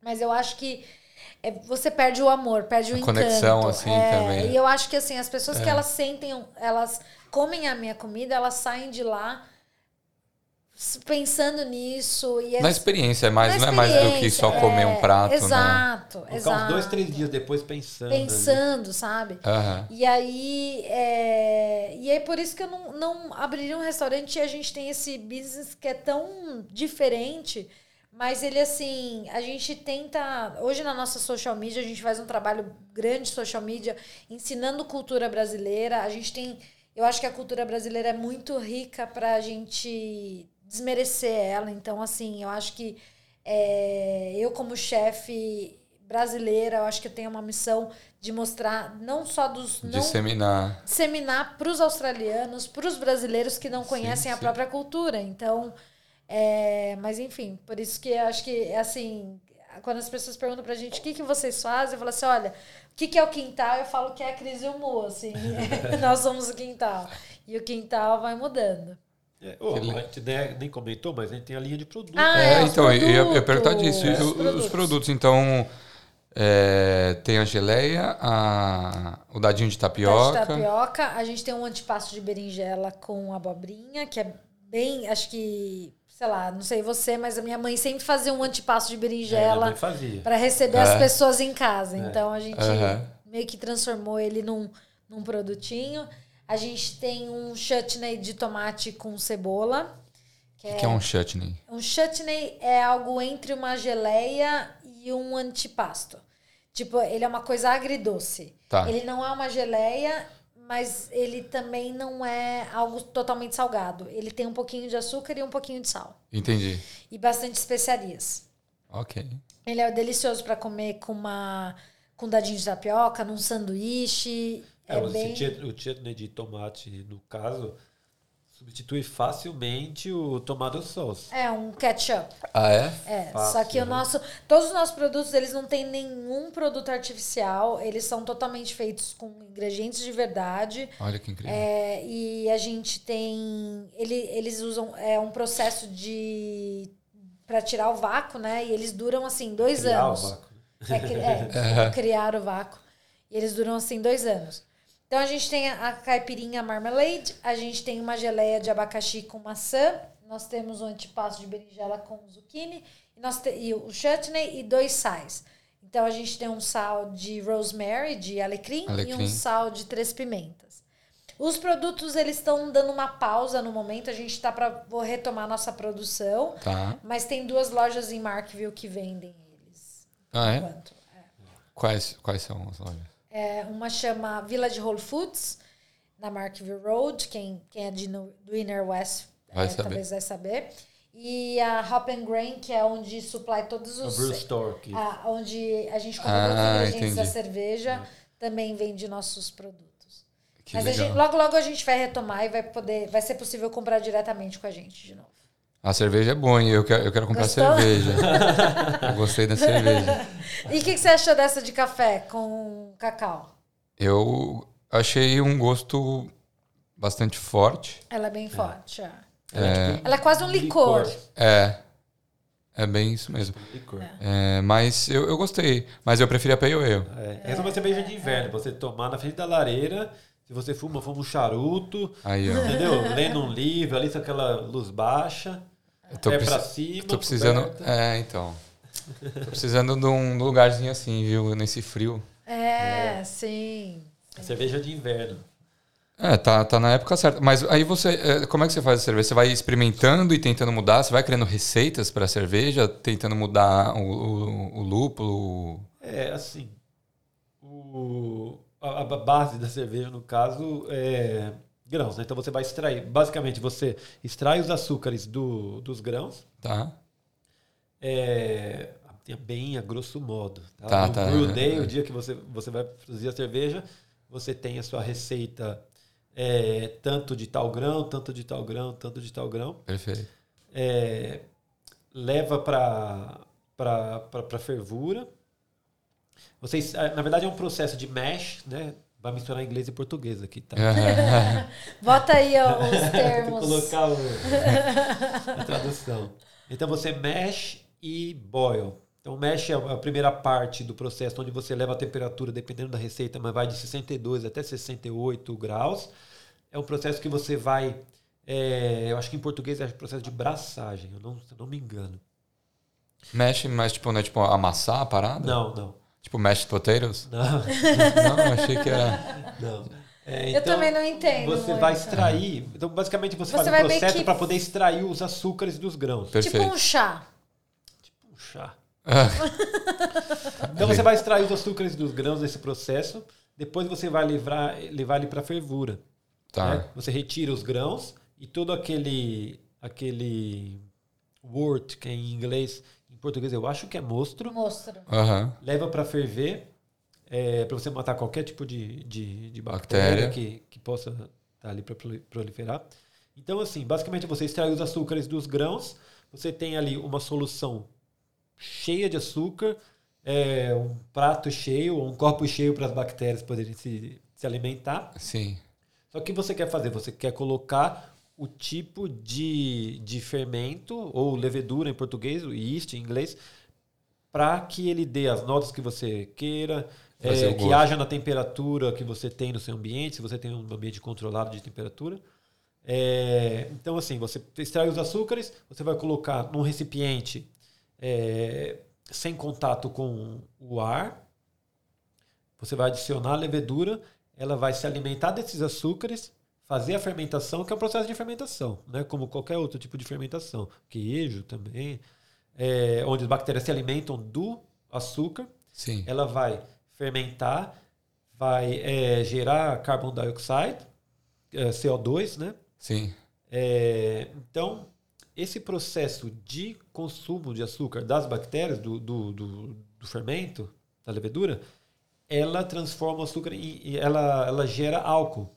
[0.01, 0.85] Mas eu acho que
[1.41, 3.19] é, você perde o amor, perde o A encanto.
[3.19, 4.39] conexão, assim, É, também.
[4.39, 4.51] É.
[4.51, 6.99] E eu acho que assim, as pessoas que elas sentem, elas
[7.31, 9.45] comem a minha comida, elas saem de lá
[11.05, 12.41] pensando nisso.
[12.41, 14.93] E Na é- experiência, é mais, na não é mais do que só comer um
[14.93, 15.37] é, prato, né?
[15.37, 16.63] Exato, Ficar exato.
[16.63, 18.11] uns dois, três dias depois pensando.
[18.11, 18.23] ali.
[18.23, 19.39] Pensando, sabe?
[19.45, 19.87] Aham.
[19.89, 21.95] E aí, é...
[21.97, 24.89] e aí por isso que eu não, não abriria um restaurante e a gente tem
[24.89, 27.69] esse business que é tão diferente,
[28.11, 32.25] mas ele assim, a gente tenta, hoje na nossa social media, a gente faz um
[32.25, 33.95] trabalho grande de social media,
[34.29, 36.59] ensinando cultura brasileira, a gente tem,
[36.93, 42.43] eu acho que a cultura brasileira é muito rica pra gente desmerecer ela, então assim,
[42.43, 42.97] eu acho que
[43.43, 49.25] é, eu como chefe brasileira, eu acho que eu tenho uma missão de mostrar não
[49.25, 50.81] só dos não Disseminar.
[50.83, 54.39] disseminar para os australianos, para os brasileiros que não conhecem a sim.
[54.41, 55.21] própria cultura.
[55.21, 55.73] Então,
[56.27, 59.39] é, mas enfim, por isso que eu acho que assim,
[59.81, 62.53] quando as pessoas perguntam pra gente o que, que vocês fazem, eu falo assim, olha,
[62.91, 63.77] o que, que é o quintal?
[63.77, 65.33] Eu falo que é a Cris e o Mo, assim,
[66.01, 67.09] nós somos o quintal.
[67.47, 68.97] E o quintal vai mudando.
[69.45, 72.17] É, Que a gente nem, nem comentou, mas a gente tem a linha de produto.
[72.17, 73.93] Ah, É, é, os então, eu ia, eu ia perguntar produtos.
[74.01, 74.05] disso.
[74.07, 74.69] E Os Os produtos.
[74.69, 75.67] produtos, então,
[76.35, 80.39] é, tem a geleia, a, o dadinho de tapioca.
[80.41, 84.33] de tapioca, a gente tem um antipasto de berinjela com abobrinha, que é
[84.69, 88.43] bem, acho que, sei lá, não sei você, mas a minha mãe sempre fazia um
[88.43, 90.21] antipasto de É, berinjela fazia.
[90.21, 90.81] para receber É.
[90.81, 91.97] as pessoas em casa.
[91.97, 93.01] Então a gente Aham.
[93.25, 94.69] meio que transformou ele num,
[95.09, 96.05] num produtinho.
[96.47, 99.99] A gente tem um chutney de tomate com cebola.
[100.57, 101.55] Que O que, que é um chutney?
[101.69, 106.17] um chutney é algo entre uma geleia e um antipasto.
[106.73, 108.53] Tipo, ele é uma coisa agridoce.
[108.67, 108.87] Tá.
[108.89, 110.27] Ele não é uma geleia,
[110.67, 114.07] mas ele também não é algo totalmente salgado.
[114.09, 116.19] Ele tem um pouquinho de açúcar e um pouquinho de sal.
[116.31, 116.79] Entendi.
[117.09, 118.45] E bastante especiarias.
[118.89, 119.25] Ok.
[119.65, 121.75] Ele é delicioso para comer com uma
[122.17, 124.63] com dadinho de tapioca, num sanduíche.
[124.87, 125.33] É, É, o bem...
[125.63, 127.73] o chutney de tomate, no caso,
[128.51, 131.33] substitui facilmente o tomato sauce.
[131.33, 132.33] É um ketchup.
[132.53, 132.93] Ah, é?
[133.05, 133.89] É, Fácil, só que o né?
[133.91, 139.13] nosso, todos os nossos produtos, eles não têm nenhum produto artificial, eles são totalmente feitos
[139.13, 140.89] com ingredientes de verdade.
[140.99, 141.53] Olha que incrível.
[141.53, 146.89] É, e a gente tem, ele, eles usam é um processo de
[147.45, 148.65] para tirar o vácuo, né?
[148.65, 150.21] E eles duram assim dois Criar o anos.
[150.21, 150.55] vácuo.
[150.89, 152.79] É, cri- é, criar o vácuo.
[153.29, 154.63] E eles duram assim dois anos.
[155.07, 159.39] Então a gente tem a, caipirinha marmalade, a gente tem uma geleia de abacaxi com
[159.39, 162.83] maçã, nós temos um antipasto de berinjela com zucchini
[163.15, 165.45] e, nós te, e o chutney e dois sais.
[165.83, 169.13] Então a gente tem um sal de rosemary, de alecrim, e Alecrim.
[169.23, 170.83] um sal de três pimentas.
[171.37, 175.71] Os produtos eles estão dando uma pausa no momento, a gente está para retomar nossa
[175.71, 176.97] produção, Tá.
[177.03, 180.07] mas tem duas lojas em Markville que vendem eles.
[180.33, 180.57] Ah, é?
[180.57, 180.95] enquanto.
[181.73, 183.14] Quais, quais são as lojas?
[183.37, 185.57] É, uma chama Village Whole Foods,
[186.17, 187.27] na Markville Road.
[187.27, 190.69] Quem, quem é de, no- do Inner West Vai é, talvez vai saber.
[191.13, 194.15] E a Hop and Grain, que é onde supply todos os...
[194.15, 194.79] Brew Store.
[194.79, 194.93] Que...
[194.93, 198.07] a- onde a gente compra Ah, todos os ingredientes da cerveja,
[198.39, 200.25] também vende nossos produtos.
[200.63, 203.09] Que Mas a gente- logo, logo a gente vai retomar e vai poder...
[203.09, 205.34] Vai ser possível comprar diretamente com a gente de novo.
[205.85, 206.69] A cerveja é boa, hein?
[206.69, 207.63] Eu quero, eu quero comprar Gostou?
[207.75, 208.11] cerveja.
[209.07, 210.27] eu gostei da cerveja.
[210.71, 213.55] E o que, que você achou dessa de café com cacau?
[213.95, 216.27] Eu achei um gosto
[216.97, 218.01] bastante forte.
[218.09, 219.11] Ela é bem forte, é.
[219.53, 221.07] Ela é, tipo, Ela é quase um licor.
[221.35, 221.77] É.
[222.75, 223.53] É bem isso mesmo.
[223.71, 224.01] Licor.
[224.19, 225.85] É, mas eu, eu gostei.
[226.03, 227.05] Mas eu preferi a Pale Ale.
[227.15, 228.51] É, essa é uma cerveja de inverno.
[228.51, 230.11] Você tomar na frente da lareira,
[230.45, 232.65] se você fuma, fuma um charuto, Aí, ó.
[232.65, 233.01] entendeu?
[233.13, 235.61] Lendo um livro, ali com aquela luz baixa,
[236.11, 237.03] Eu tô, preci- pra cima.
[237.07, 237.61] tô precisando.
[237.63, 237.91] coberta.
[237.91, 238.53] É, então.
[239.33, 241.55] Tô precisando de um lugarzinho assim, viu?
[241.55, 242.21] Nesse frio.
[242.45, 244.01] É, sim.
[244.41, 245.39] Cerveja de inverno.
[246.17, 247.41] É, tá, tá na época certa.
[247.41, 248.09] Mas aí você.
[248.09, 249.27] é, Como é que você faz a cerveja?
[249.27, 251.03] Você vai experimentando e tentando mudar?
[251.03, 255.79] Você vai criando receitas para cerveja, tentando mudar o, o, o lúpulo?
[255.99, 256.69] É, assim,
[257.61, 261.51] o, a, a base da cerveja, no caso, é
[261.85, 262.23] grãos, né?
[262.23, 266.91] Então você vai extrair, basicamente você extrai os açúcares do, dos grãos, Tá?
[268.01, 268.89] é,
[269.39, 270.61] bem a grosso modo.
[270.77, 270.87] Tá?
[270.87, 271.79] Tá, no tá, brew é, day, é.
[271.79, 273.83] o dia que você, você vai produzir a cerveja,
[274.29, 275.83] você tem a sua receita
[276.35, 279.75] é, tanto de tal grão, tanto de tal grão, tanto de tal grão.
[279.85, 280.27] Perfeito.
[280.73, 281.41] é,
[282.13, 285.27] leva para fervura.
[286.59, 288.93] Vocês, ah, na verdade, é um processo de mash, né?
[289.25, 290.77] Vai misturar inglês e português aqui, tá?
[290.77, 291.67] É.
[291.99, 293.59] Bota aí ó, os termos.
[293.59, 294.13] colocar o,
[295.59, 296.31] a tradução.
[296.69, 299.01] Então você mexe e boil.
[299.21, 302.99] Então mexe é a primeira parte do processo onde você leva a temperatura, dependendo da
[302.99, 306.07] receita, mas vai de 62 até 68 graus.
[306.71, 307.99] É um processo que você vai.
[308.45, 311.65] é, eu acho que em português é processo de braçagem, eu não, se eu não
[311.65, 312.21] me engano.
[313.33, 315.47] Mexe, mas tipo, né, tipo, amassar a parada?
[315.47, 316.04] Não, não.
[316.25, 317.27] Tipo, mashed potatoes?
[317.31, 319.53] Não, Não, achei que era.
[319.59, 319.85] não.
[320.25, 321.79] É, Eu também não entendo Você muito.
[321.79, 322.67] vai extrair.
[322.73, 326.31] Então, basicamente, você, Você faz um processo que- para poder extrair os açúcares dos grãos.
[326.31, 326.57] Perfeito.
[326.63, 327.27] Tipo um chá.
[328.33, 328.73] Um chá.
[329.05, 329.29] Ah,
[330.73, 333.23] Então você vai extrair os açúcares dos grãos nesse processo.
[333.55, 335.99] Depois você vai levar, levar ele para fervura.
[336.51, 336.75] tá.
[336.77, 336.85] né?
[336.95, 340.81] Você retira os grãos e todo aquele aquele
[341.43, 342.81] wort que é em inglês,
[343.25, 344.99] português eu acho que é mostro, Mostro.
[345.11, 345.51] Aham.
[345.61, 346.67] leva para ferver
[347.67, 350.29] para você matar qualquer tipo de, de, de bactéria, Bactéria.
[350.29, 351.09] que, que possa
[351.57, 351.95] estar ali para
[352.29, 352.83] proliferar.
[353.35, 355.97] Então assim, basicamente você extrai os açúcares dos grãos.
[356.31, 357.85] Você tem ali uma solução
[358.57, 359.75] cheia de açúcar,
[360.23, 365.11] é, um prato cheio, um copo cheio para as bactérias poderem se, se alimentar.
[365.17, 365.57] Sim.
[366.11, 366.89] Só que o que você quer fazer?
[366.91, 372.99] Você quer colocar o tipo de, de fermento, ou levedura em português, o yeast em
[372.99, 373.37] inglês,
[374.31, 376.89] para que ele dê as notas que você queira,
[377.19, 380.73] é, que haja na temperatura que você tem no seu ambiente, se você tem um
[380.73, 382.19] ambiente controlado de temperatura.
[382.83, 387.49] É, então, assim, você extrai os açúcares, você vai colocar num recipiente
[387.99, 391.25] é, sem contato com o ar.
[392.59, 394.01] Você vai adicionar a levedura,
[394.37, 396.31] ela vai se alimentar desses açúcares,
[396.67, 399.03] fazer a fermentação, que é um processo de fermentação, né?
[399.03, 400.67] como qualquer outro tipo de fermentação.
[400.89, 401.99] Queijo também,
[402.57, 404.59] é, onde as bactérias se alimentam do
[404.91, 406.03] açúcar Sim.
[406.07, 406.61] ela vai
[406.93, 407.75] fermentar,
[408.33, 410.77] vai é, gerar carbon dioxide,
[411.53, 412.55] é, CO2, né?
[412.77, 413.13] Sim.
[413.51, 414.87] É, então,
[415.35, 419.67] esse processo de consumo de açúcar das bactérias, do, do, do,
[419.99, 420.69] do fermento,
[421.05, 421.61] da levedura,
[422.27, 425.54] ela transforma o açúcar em- ela, ela gera álcool.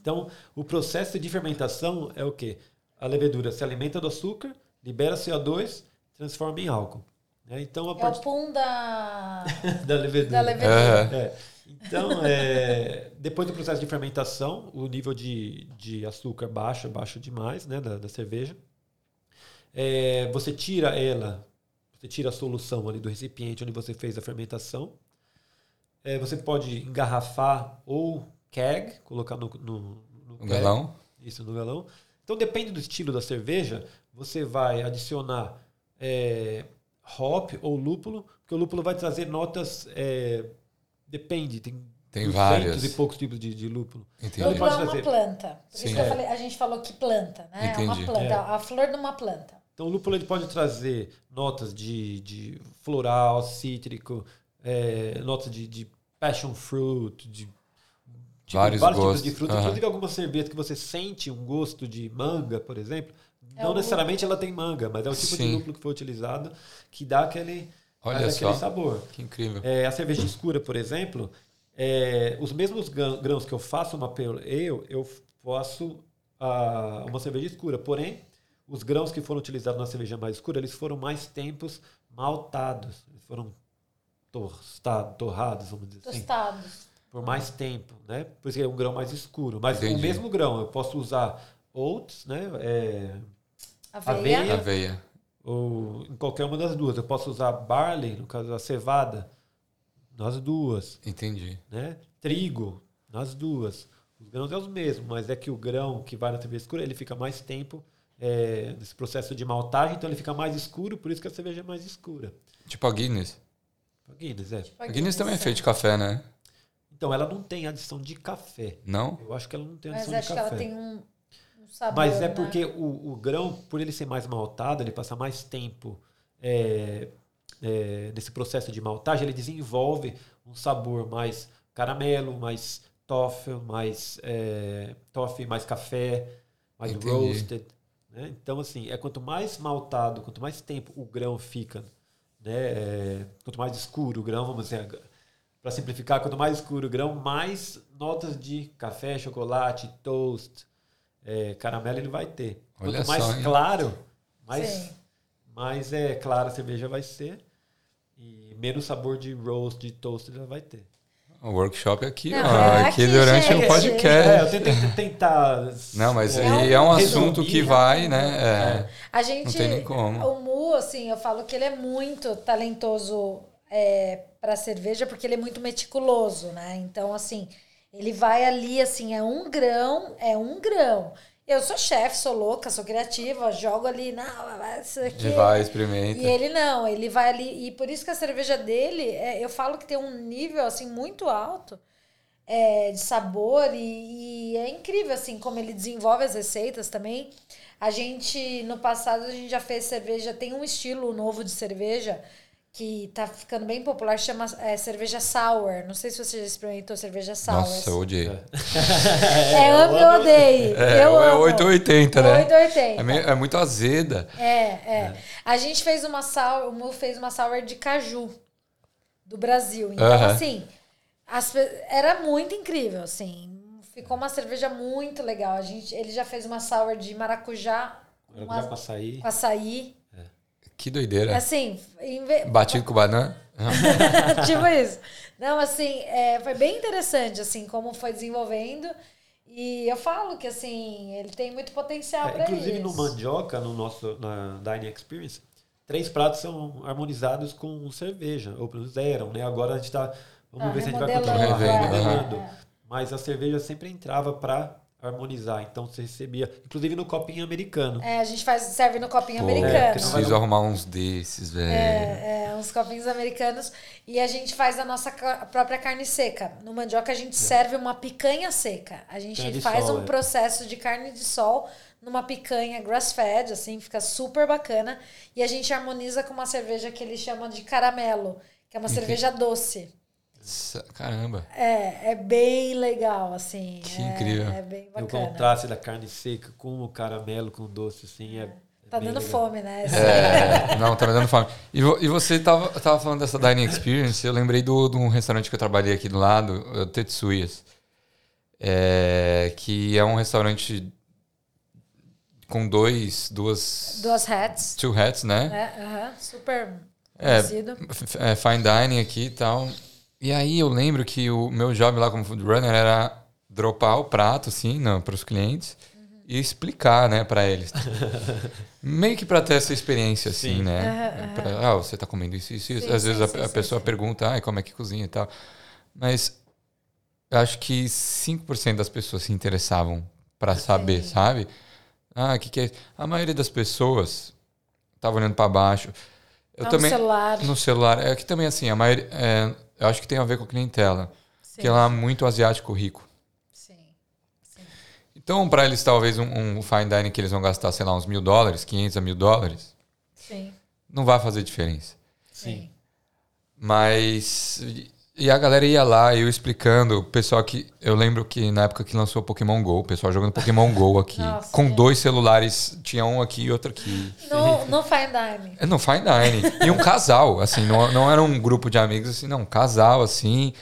[0.00, 2.58] Então, o processo de fermentação é o quê?
[2.98, 4.54] A levedura se alimenta do açúcar,
[4.84, 5.84] libera CO2,
[6.16, 7.04] transforma em álcool.
[7.46, 7.60] né?
[7.62, 9.44] Então, a É o partir pum da,
[9.86, 10.30] da levedura.
[10.30, 11.04] da levedura.
[11.04, 11.14] Aham.
[11.14, 11.36] É.
[11.66, 17.66] Então, é, depois do processo de fermentação, o nível de, de açúcar baixa, baixa demais,
[17.66, 18.56] né, da, da cerveja.
[19.72, 21.46] É, você tira ela,
[21.96, 24.98] você tira a solução ali do recipiente onde você fez a fermentação.
[26.02, 30.48] É, você pode engarrafar ou keg, colocar no, no, no keg.
[30.48, 30.94] galão?
[31.20, 31.86] Isso, no galão.
[32.24, 35.60] Então, depende do estilo da cerveja, você vai adicionar
[35.98, 36.64] é,
[37.18, 39.86] hop ou lúpulo, porque o lúpulo vai trazer notas.
[39.94, 40.44] é,
[41.06, 41.74] depende, tem,
[42.10, 42.84] Tem 200 várias.
[42.84, 44.06] e poucos tipos de, de lúpulo.
[44.18, 44.42] Entendi.
[44.42, 45.48] Ele Lúpulo é uma planta.
[45.70, 45.86] Por Sim.
[45.86, 46.08] isso que eu É.
[46.08, 47.72] falei, a gente falou que planta, né?
[47.76, 48.06] É uma Entendi.
[48.06, 48.32] planta, É.
[48.34, 49.60] a flor de uma planta.
[49.74, 54.24] Então, o lúpulo ele pode trazer notas de, de floral, cítrico,
[54.62, 57.48] é, notas de, de passion fruit, de
[58.58, 59.22] tipo, Vários tipos gostos.
[59.22, 59.52] de fruta.
[59.54, 59.60] Aham.
[59.62, 63.14] Inclusive, algumas cervejas que você sente um gosto de manga, por exemplo,
[63.56, 65.52] É não o necessariamente ela tem manga, mas é o tipo de Sim.
[65.54, 66.52] lúpulo que foi utilizado
[66.90, 67.68] que dá aquele,
[68.02, 68.54] Olha dá aquele só.
[68.54, 69.02] sabor.
[69.12, 69.60] Que incrível.
[69.64, 71.30] É, a cerveja escura, por exemplo,
[71.76, 75.06] é, os mesmos grã- grãos que eu faço uma pale ale, eu
[75.44, 75.98] faço
[76.38, 77.78] ah, uma cerveja escura.
[77.78, 78.20] Porém,
[78.68, 81.80] os grãos que foram utilizados na cerveja mais escura, eles foram mais tempos
[82.14, 83.04] maltados.
[83.10, 83.52] Eles foram
[84.32, 86.89] tostados, torrados, vamos dizer assim, Tostados.
[87.10, 88.24] Por mais tempo, né?
[88.24, 89.58] Por isso que é um grão mais escuro.
[89.60, 89.94] Mas Entendi.
[89.94, 91.42] o mesmo grão, eu posso usar
[91.72, 92.50] oats, né?
[92.60, 93.16] É,
[93.92, 94.38] Aveia.
[94.40, 94.54] Aveia.
[94.54, 95.02] Aveia.
[95.42, 96.96] ou em qualquer uma das duas.
[96.96, 99.30] Eu posso usar barley, no caso a cevada,
[100.16, 101.00] nas duas.
[101.04, 101.58] Entendi.
[101.70, 101.96] Né?
[102.20, 103.88] Trigo, nas duas.
[104.20, 106.82] Os grãos é os mesmos, mas é que o grão que vai na cerveja escura,
[106.82, 107.82] ele fica mais tempo
[108.18, 111.60] é, nesse processo de maltagem, então ele fica mais escuro, por isso que a cerveja
[111.60, 112.32] é mais escura.
[112.68, 113.40] Tipo a Guinness.
[114.06, 114.64] A Guinness, é.
[114.78, 116.22] A Guinness também é feita de café, né?
[117.00, 118.76] Então, ela não tem adição de café.
[118.84, 119.18] Não?
[119.22, 120.54] Eu acho que ela não tem Mas adição acho de que café.
[120.54, 121.02] ela tem um,
[121.64, 121.96] um sabor.
[121.96, 122.34] Mas é né?
[122.34, 125.98] porque o, o grão, por ele ser mais maltado, ele passa mais tempo
[126.42, 127.08] é,
[127.62, 130.12] é, nesse processo de maltagem, ele desenvolve
[130.44, 136.28] um sabor mais caramelo, mais toffee, mais é, toffee, mais café,
[136.78, 137.08] mais Entendi.
[137.08, 137.64] roasted.
[138.10, 138.28] né?
[138.28, 141.82] Então, assim, é quanto mais maltado, quanto mais tempo o grão fica,
[142.44, 142.72] né?
[142.72, 144.86] é, quanto mais escuro o grão, vamos dizer,
[145.62, 150.66] para simplificar, quanto mais escuro o grão, mais notas de café, chocolate, toast,
[151.24, 152.62] é, caramelo ele vai ter.
[152.80, 153.98] Olha Quanto mais só, claro,
[154.46, 154.90] mais, Sim.
[155.54, 157.38] mais é clara a cerveja vai ser
[158.18, 160.86] e menos sabor de roast, de toast ela vai ter.
[161.42, 162.42] O workshop aqui, Não, ó.
[162.42, 163.64] é aqui, aqui, durante gente.
[163.64, 164.54] É, podcast.
[164.54, 165.72] eu tentei tentar.
[165.94, 168.36] Não, mas é, é um resumir, assunto que vai, né?
[168.38, 168.88] é.
[169.10, 169.46] A gente.
[169.46, 170.18] Não tem nem como.
[170.18, 173.40] O Mu, assim, eu falo que ele é muito talentoso
[173.70, 176.76] é, para cerveja, porque ele é muito meticuloso, né?
[176.76, 177.48] Então, assim,
[177.94, 181.14] ele vai ali, assim, é um grão, é um grão.
[181.46, 184.24] Eu sou chefe, sou louca, sou criativa, jogo ali, não,
[184.80, 185.26] isso aqui.
[185.26, 186.20] E vai, experimenta.
[186.20, 187.66] E ele não, ele vai ali.
[187.66, 190.86] E por isso que a cerveja dele, é, eu falo que tem um nível assim
[190.86, 191.78] muito alto
[192.46, 197.30] é, de sabor e, e é incrível assim como ele desenvolve as receitas também.
[197.80, 202.22] A gente, no passado, a gente já fez cerveja, tem um estilo novo de cerveja
[202.72, 205.84] que tá ficando bem popular, chama é, cerveja sour.
[205.88, 207.56] Não sei se você já experimentou cerveja sour.
[207.56, 208.28] Nossa, eu odiei.
[208.28, 210.74] É, ame ou odeie.
[210.74, 211.40] É, eu é amo.
[211.42, 212.32] 880, né?
[212.38, 213.00] 880.
[213.00, 214.28] É, meio- é muito azeda.
[214.38, 215.16] É, é.
[215.44, 218.30] A gente fez uma sour, o Mu fez uma sour de caju
[219.26, 219.92] do Brasil.
[219.92, 220.26] Então, Aham.
[220.32, 220.66] assim,
[221.26, 221.52] as
[221.88, 223.48] era muito incrível, assim.
[223.94, 225.56] Ficou uma cerveja muito legal.
[225.56, 229.18] A gente, ele já fez uma sour de maracujá, Agora uma- já pra sair.
[229.20, 229.96] com açaí.
[230.80, 231.36] Que doideira.
[231.36, 231.78] Assim,
[232.26, 233.36] ve- Batido com banana.
[234.46, 234.98] Tipo isso.
[235.38, 238.88] Não, assim, é, foi bem interessante, assim, como foi desenvolvendo.
[239.46, 242.52] E eu falo que, assim, ele tem muito potencial É, para isso.
[242.54, 245.42] inclusive no mandioca, no nosso na Dining Experience,
[245.86, 249.42] três pratos são harmonizados com cerveja, ou pelo menos eram, né?
[249.44, 250.14] Agora a gente tá.
[250.50, 252.50] Vamos Tá ver se a gente vai continuar Revendo, é.
[252.88, 255.62] Mas a cerveja sempre entrava para harmonizar.
[255.62, 258.02] Então você recebia, inclusive no copinho americano.
[258.02, 259.92] É, a gente faz, serve no copinho Pô, americano.
[259.92, 261.70] preciso arrumar uns desses, velho.
[261.70, 263.72] É, é, uns copinhos americanos.
[264.06, 266.52] E a gente faz a nossa ca- própria carne seca.
[266.62, 269.02] No mandioca a gente serve uma picanha seca.
[269.08, 270.04] A gente faz sol, um é.
[270.06, 271.68] processo de carne de sol
[272.02, 274.98] numa picanha grass-fed, assim, fica super bacana.
[275.36, 278.40] E a gente harmoniza com uma cerveja que eles chamam de caramelo,
[278.70, 279.92] que é uma cerveja doce.
[280.94, 281.46] Caramba.
[281.54, 283.80] É, é bem legal, assim.
[283.84, 284.50] Que é, incrível.
[284.52, 285.26] É bem E o bacana.
[285.28, 288.48] contraste da carne seca com o caramelo, com o doce, assim, é.
[288.90, 289.30] Tá bem dando legal.
[289.30, 289.84] fome, né?
[289.84, 291.46] É, não, tá me dando fome.
[291.72, 295.08] E, vo- e você tava, tava falando dessa dining experience, eu lembrei do- de um
[295.08, 297.62] restaurante que eu trabalhei aqui do lado, o Tetsuyas,
[298.58, 300.92] é, que é um restaurante
[302.48, 304.74] com dois, duas, Duas hats.
[304.74, 305.48] two hats, né?
[305.48, 305.72] Né?
[305.84, 306.72] aham, super
[307.16, 307.76] É, conhecido.
[308.18, 309.68] É, fine dining aqui e tal.
[310.20, 313.16] E aí eu lembro que o meu job lá como food runner era
[313.48, 315.76] dropar o prato, assim, para os clientes
[316.26, 317.72] e explicar, né, para eles.
[318.82, 320.62] Meio que para ter essa experiência, assim, Sim.
[320.62, 321.32] né?
[321.34, 322.86] Pra, ah, você tá comendo isso, isso, isso.
[322.86, 323.84] Sim, Às vezes sim, a, sim, a sim, pessoa sim.
[323.84, 325.28] pergunta, ah, como é que cozinha e tal.
[325.94, 326.38] Mas
[327.30, 330.04] eu acho que 5% das pessoas se interessavam
[330.38, 331.46] para saber, sabe?
[332.14, 332.74] Ah, o que, que é isso?
[332.98, 334.32] A maioria das pessoas
[335.00, 335.90] tava olhando para baixo.
[336.56, 337.38] Eu Tá também no celular.
[337.44, 338.06] no celular.
[338.06, 339.08] É que também, assim, a maioria.
[339.12, 341.12] é, eu acho que tem a ver com a clientela.
[341.42, 343.08] Sim, Que lá é muito asiático rico.
[343.52, 343.74] sim.
[344.42, 344.62] sim.
[345.16, 346.24] Então, para eles, talvez um,
[346.58, 349.14] um fine dining que eles vão gastar, sei lá, uns mil dólares, 500 a mil
[349.14, 349.74] dólares,
[350.14, 350.52] Sim.
[350.88, 351.96] não vai fazer diferença.
[352.32, 352.70] Sim.
[353.56, 354.62] Mas.
[355.20, 357.66] E a galera ia lá, eu explicando, o pessoal que.
[357.78, 360.98] Eu lembro que na época que lançou o Pokémon GO, o pessoal jogando Pokémon GO
[360.98, 361.20] aqui.
[361.22, 361.76] Nossa, com gente.
[361.76, 364.12] dois celulares, tinha um aqui e outro aqui.
[364.30, 365.56] No, no fine dining.
[365.60, 366.00] É, no fine.
[366.64, 370.00] E um casal, assim, não, não era um grupo de amigos, assim, não, um casal,
[370.00, 370.54] assim.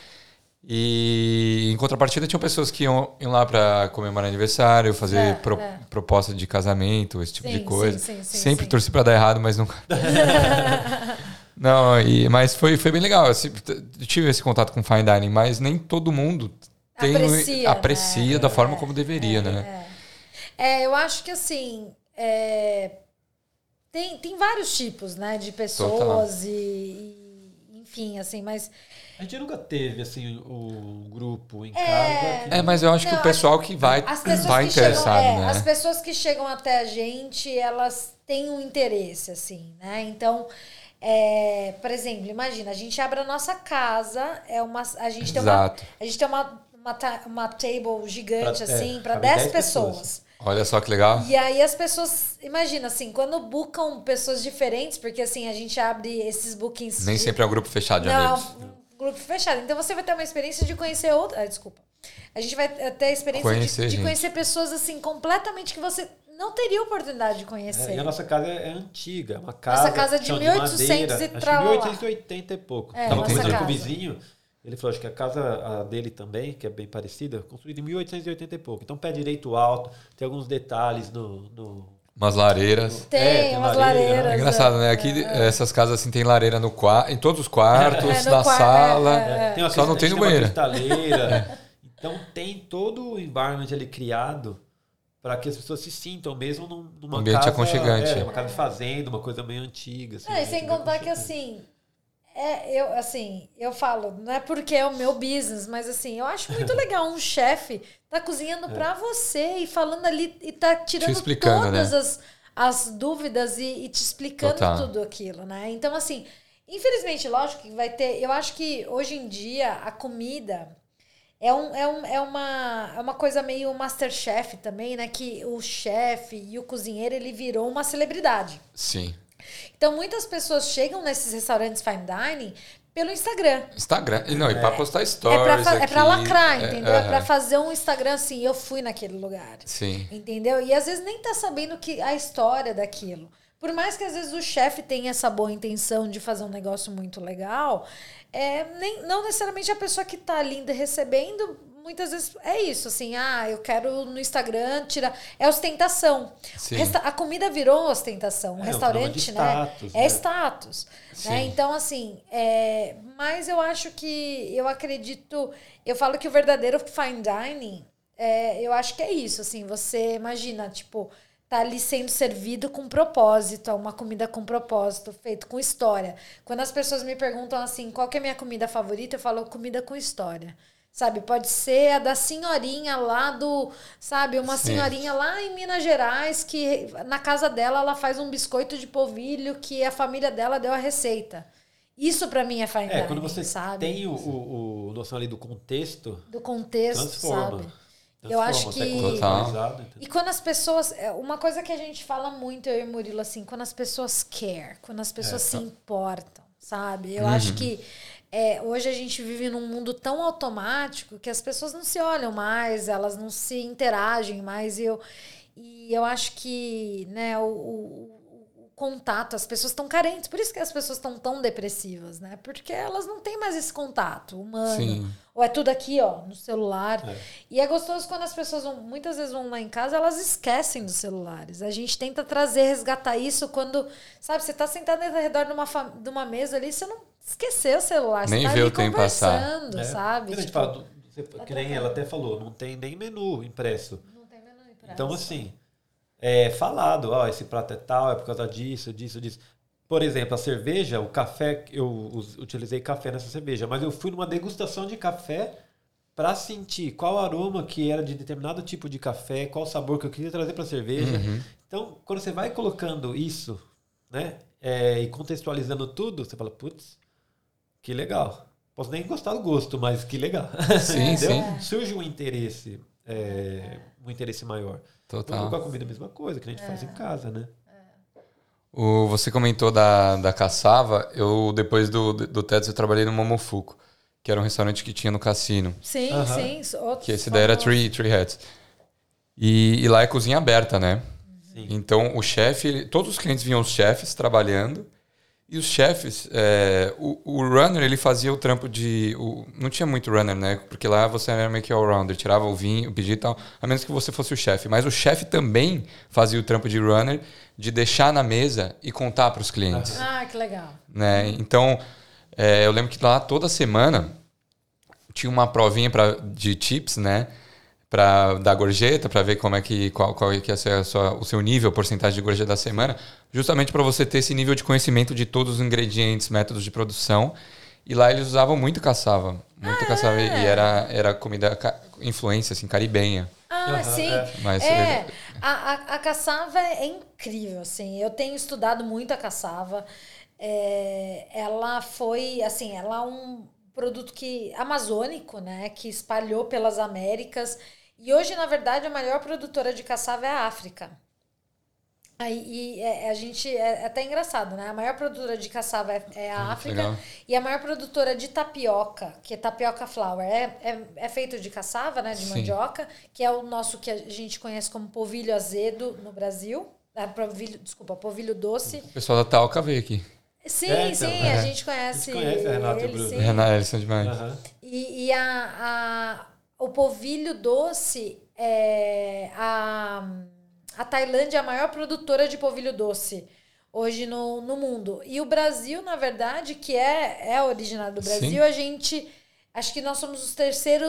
[0.71, 5.59] E em contrapartida tinham pessoas que iam, iam lá para comemorar aniversário, fazer É, pro-
[5.59, 5.79] é.
[5.89, 7.99] proposta de casamento, esse tipo Sim, de coisa.
[7.99, 9.75] sim, sim, sim, Sempre torci para dar errado, mas nunca.
[11.61, 13.27] não, e, mas foi, foi bem legal.
[13.27, 16.53] Eu tive esse contato com fine dining, mas nem todo mundo
[16.99, 18.39] tem, Aprecia, aprecia né?
[18.39, 19.85] da forma como deveria, né?
[20.57, 22.91] É, eu acho que assim, é,
[23.93, 28.71] tem, tem vários tipos, né, de pessoas e, e, enfim, assim, mas
[29.19, 31.75] A gente nunca teve, assim, o grupo em É.
[31.75, 32.45] casa.
[32.45, 35.37] que- É, mas eu acho que Não, o pessoal que vai, vai que interessado, é,
[35.41, 35.51] né?
[35.51, 40.03] as pessoas que chegam até a gente, elas têm um interesse, assim, né?
[40.03, 40.47] Então,
[41.01, 45.41] é, por exemplo, imagina, a gente abre a nossa casa, é uma, a gente tem
[45.43, 49.27] uma, a gente tem uma, uma, ta- uma table gigante, Pra- é, assim, para cabe
[49.27, 49.97] 10 10 pessoas.
[49.99, 50.29] pessoas.
[50.41, 51.23] Olha só que legal.
[51.27, 56.21] E aí as pessoas, imagina assim, quando bookam pessoas diferentes, porque assim, a gente abre
[56.21, 57.05] esses bookings.
[57.05, 58.57] Nem de- sempre é um grupo fechado de Não, amigos.
[58.95, 59.61] um grupo fechado.
[59.63, 61.43] Então você vai ter uma experiência de conhecer outra.
[61.43, 61.81] Ah, desculpa.
[62.35, 66.09] A gente vai ter a experiência Conhecer de, de conhecer pessoas assim, completamente que você
[66.39, 67.91] não teria oportunidade de conhecer.
[67.93, 69.83] É, e a nossa casa é antiga, é uma casa.
[69.83, 71.71] Nossa casa é de chão 1800 madeira, e tralalá.
[71.73, 72.97] 1880 e pouco.
[72.97, 74.19] É, Tava conversando com o vizinho,
[74.65, 77.83] ele falou, acho que a casa a dele também, que é bem parecida, construída em
[77.83, 78.85] 1880 e pouco.
[78.85, 81.43] Então pé direito alto, tem alguns detalhes no...
[81.57, 83.07] no- Umas lareiras.
[83.09, 84.33] Tem, É, tem umas lareira, lareiras.
[84.33, 84.91] É engraçado, né?
[84.91, 88.59] Aqui, essas casas assim tem lareira no qua- em todos os quartos, É, na quarto,
[88.59, 89.21] sala.
[89.23, 89.53] é, é.
[89.53, 90.47] Tem uma Só não tem no banheiro.
[90.47, 91.59] uma cristaleira.
[92.01, 94.61] Então tem todo o environment ali criado
[95.23, 98.11] para que as pessoas se sintam mesmo num- numa Ambiente casa, aconchegante.
[98.11, 100.17] É, uma casa de fazenda, uma coisa meio antiga.
[100.17, 101.65] Assim, É, e sem bem contar que assim.
[102.35, 106.27] É, eu, assim, eu falo, não é porque é o meu business, mas assim, eu
[106.27, 111.13] acho muito legal um chefe tá cozinhando pra você e falando ali e tá tirando
[111.13, 111.93] explicando, todas né?
[111.93, 112.21] as,
[112.57, 114.77] as dúvidas e, e te explicando Total.
[114.87, 115.71] tudo aquilo, né?
[115.73, 116.27] Então, assim,
[116.69, 118.23] infelizmente, lógico que vai ter.
[118.23, 120.78] Eu acho que hoje em dia a comida
[121.41, 125.07] é, um, é, um, é, uma, é uma coisa meio Masterchef também, né?
[125.09, 128.61] Que o chefe e o cozinheiro ele virou uma celebridade.
[128.75, 129.15] Sim.
[129.77, 132.55] Então, muitas pessoas chegam nesses restaurantes fine dining
[132.93, 133.63] pelo Instagram.
[133.77, 134.25] Instagram.
[134.27, 135.43] E não, e pra postar É stories.
[135.43, 136.93] pra, fa- é pra lacrar, é, entendeu?
[136.95, 137.25] É, pra aham.
[137.27, 139.59] fazer um Instagram assim, eu fui naquele lugar.
[139.65, 140.09] Sim.
[140.11, 140.61] Entendeu?
[140.61, 143.31] E às vezes nem tá sabendo que a história daquilo.
[143.59, 146.93] Por mais que às vezes o chefe tenha essa boa intenção de fazer um negócio
[146.93, 147.87] muito legal,
[148.33, 153.17] é, nem, não necessariamente a pessoa que tá ali recebendo, muitas vezes é isso, assim,
[153.17, 155.19] ah, eu quero no Instagram tirar.
[155.39, 156.33] É ostentação.
[156.71, 158.59] Resta- a comida virou ostentação.
[158.61, 159.89] É, restaurante, programa de né?
[159.89, 160.07] status, é né?
[160.07, 160.87] status.
[161.25, 161.45] Né?
[161.47, 165.51] Então, assim, é, mas eu acho que eu acredito.
[165.85, 167.85] Eu falo que o verdadeiro fine dining,
[168.17, 169.41] é, eu acho que é isso.
[169.41, 171.11] Assim, você imagina, tipo,
[171.49, 176.17] tá ali sendo servido com propósito, uma comida com propósito, feito com história.
[176.45, 179.45] Quando as pessoas me perguntam assim, qual que é a minha comida favorita, eu falo
[179.47, 180.57] comida com história.
[180.93, 183.71] Sabe, pode ser a da senhorinha lá do,
[184.01, 184.65] sabe, uma Sim.
[184.67, 189.57] senhorinha lá em Minas Gerais que na casa dela ela faz um biscoito de polvilho
[189.61, 191.47] que a família dela deu a receita.
[191.97, 193.79] Isso pra mim é fine É, dining, quando você sabe?
[193.79, 197.63] tem o, o, o noção ali do contexto, do contexto, transforma.
[197.63, 197.73] sabe?
[198.23, 200.03] Eu acho Transforma, que- é?
[200.03, 200.93] E quando as pessoas.
[200.93, 204.23] é, Uma coisa que a gente fala muito, eu e Murilo, assim, quando as pessoas
[204.25, 205.63] care, quando as pessoas se tá.
[205.63, 207.15] importam, sabe?
[207.15, 207.79] Eu acho que
[208.33, 212.33] é, hoje a gente vive num mundo tão automático que as pessoas não se olham
[212.33, 214.79] mais, elas não se interagem mais.
[214.81, 215.01] E eu,
[215.57, 218.19] e eu acho que né, o, o-
[218.67, 222.39] o contato, as pessoas estão carentes, por isso que as pessoas estão tão depressivas, né?
[222.43, 224.77] Porque elas não têm mais esse contato humano.
[224.77, 225.09] Sim.
[225.39, 227.09] Ou é tudo aqui, ó, no celular.
[227.09, 227.17] É.
[227.49, 230.85] E é gostoso quando as pessoas vão, muitas vezes vão lá em casa, elas esquecem
[230.85, 231.63] dos celulares.
[231.63, 233.87] A gente tenta trazer, resgatar isso quando,
[234.21, 237.79] sabe, você tá sentado ao redor de uma, de uma mesa ali, você não esqueceu
[237.79, 239.63] o celular, Nem você tá vê ali o tempo passar.
[239.79, 239.85] É.
[239.85, 240.35] sabe?
[240.35, 244.03] Tipo, fala do- você- que nem ela até falou, não tem nem menu impresso.
[244.13, 244.93] não tem menu impresso.
[244.93, 245.53] Então, assim,
[246.21, 249.39] é falado, ó, esse prato é tal, é por causa disso, disso, disso.
[249.89, 251.89] Por exemplo, a cerveja, o café, eu
[252.39, 255.59] utilizei café nessa cerveja, mas eu fui numa degustação de café
[256.15, 260.11] para sentir qual aroma que era de determinado tipo de café, qual sabor que eu
[260.11, 261.17] queria trazer para a cerveja.
[261.17, 261.41] Uhum.
[261.67, 263.59] Então, quando você vai colocando isso,
[264.11, 266.99] né, é, e contextualizando tudo, você fala, putz,
[267.81, 268.47] que legal.
[268.75, 270.51] Posso nem gostar do gosto, mas que legal.
[270.81, 271.43] Sim, Entendeu?
[271.43, 271.61] sim.
[271.61, 274.81] Surge um interesse, é, um interesse maior.
[275.09, 275.55] Com Total.
[275.55, 277.49] a comida é a mesma coisa, que a gente faz em casa, né?
[278.73, 281.11] O, você comentou da, da caçava.
[281.15, 283.77] Eu, depois do, do TEDx, eu trabalhei no Momofuku,
[284.23, 285.75] que era um restaurante que tinha no cassino.
[285.83, 286.11] Sim,
[286.63, 286.77] sim.
[286.79, 287.57] Outros Que esse daí era.
[287.57, 288.39] Tree, tree Hats.
[289.37, 291.03] E, e lá é cozinha aberta, né?
[291.53, 291.67] Sim.
[291.71, 294.87] Então, o chefe, todos os clientes vinham os chefes trabalhando.
[295.51, 299.17] E os chefes, é, o, o runner, ele fazia o trampo de.
[299.19, 300.61] o- não tinha muito runner, né?
[300.69, 303.67] Porque lá você era meio que all-rounder, tirava o vinho, o pedido e tal, a
[303.67, 304.69] menos que você fosse o chefe.
[304.69, 307.21] Mas o chefe também fazia o trampo de runner,
[307.57, 310.69] de deixar na mesa e contar para os clientes Ah, que legal.
[310.87, 311.31] né?
[311.39, 311.79] Então,
[312.37, 314.13] é, eu lembro que lá toda semana
[315.15, 317.27] tinha uma provinha pra, de tips, né?
[317.91, 321.15] Para dar gorjeta, para ver como é que qual, qual é que é a sua,
[321.15, 322.97] o seu nível, porcentagem de gorjeta da semana,
[323.33, 327.35] justamente para você ter esse nível de conhecimento de todos os ingredientes, métodos de produção.
[327.87, 331.59] E lá eles usavam muito caçava, muito ah, caçava e era era comida
[332.03, 333.29] influência assim caribenha.
[333.49, 334.11] Ah, uhum, sim.
[334.11, 334.33] É.
[334.43, 335.07] Mas, é,
[335.41, 338.01] a, a, a caçava é incrível, assim.
[338.03, 339.87] Eu tenho estudado muito a caçava.
[340.39, 347.59] É, ela foi, assim, ela é um produto que amazônico, né, que espalhou pelas Américas
[347.99, 350.91] e hoje, na verdade, a maior produtora de caçava é a África.
[352.19, 354.69] Aí, e é, a gente é, é até engraçado, né?
[354.69, 356.97] A maior produtora de caçava é, é a África legal.
[357.29, 361.49] e a maior produtora de tapioca, que é tapioca flour, é, é, é feito de
[361.49, 362.15] caçava, né?
[362.15, 362.31] De Sim.
[362.31, 366.69] mandioca, que é o nosso que a gente conhece como polvilho azedo no Brasil.
[366.93, 368.79] É, polvilho, desculpa, polvilho doce.
[368.79, 370.05] O pessoal da Talca veio aqui.
[370.45, 372.11] Sim, é, então, sim, a gente conhece.
[372.11, 373.21] A gente conhece a Renata ele, e Bruno.
[373.21, 374.21] Renata, eles são demais.
[374.21, 374.37] Uhum.
[374.61, 376.27] E, e a, a
[376.59, 380.11] o polvilho doce é a,
[380.77, 383.29] a Tailândia é a maior produtora de polvilho doce
[383.73, 385.01] hoje no, no mundo.
[385.05, 388.39] E o Brasil, na verdade, que é, é originário do Brasil, Sim.
[388.39, 389.09] a gente.
[389.55, 390.89] Acho que nós somos os terceiros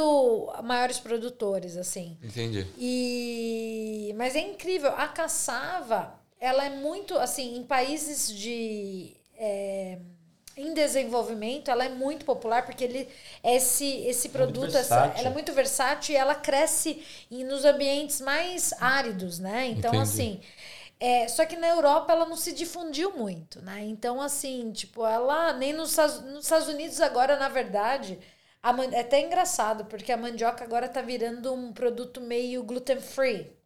[0.64, 2.18] maiores produtores, assim.
[2.22, 2.68] Entendi.
[2.78, 4.92] E, mas é incrível.
[4.92, 9.16] A caçava, ela é muito, assim, em países de.
[9.36, 9.98] É,
[10.60, 13.10] em desenvolvimento, ela é muito popular porque ele
[13.44, 18.22] esse esse é produto essa, ela é muito versátil e ela cresce em, nos ambientes
[18.22, 19.68] mais áridos, né?
[19.68, 20.04] Então Entendi.
[20.04, 20.42] assim,
[21.00, 23.82] é, só que na Europa ela não se difundiu muito, né?
[23.86, 28.20] Então assim, tipo, ela nem nos, nos Estados Unidos agora, na verdade,
[28.62, 33.59] a, é até engraçado, porque a mandioca agora está virando um produto meio gluten free.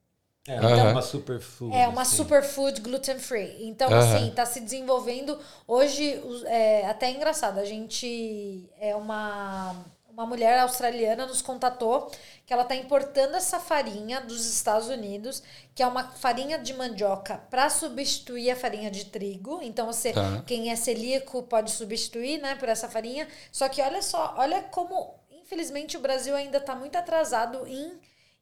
[0.47, 1.75] É, então, uma superfood.
[1.75, 2.17] É uma assim.
[2.17, 3.65] superfood gluten free.
[3.65, 5.39] Então, assim, está se desenvolvendo.
[5.65, 9.73] Hoje, é até engraçado, a gente é uma,
[10.09, 12.11] uma mulher australiana nos contatou
[12.45, 15.41] que ela está importando essa farinha dos Estados Unidos,
[15.73, 19.61] que é uma farinha de mandioca para substituir a farinha de trigo.
[19.61, 20.43] Então, você, tá.
[20.45, 23.29] quem é celíaco pode substituir, né, por essa farinha.
[23.49, 27.93] Só que olha só, olha como, infelizmente, o Brasil ainda está muito atrasado em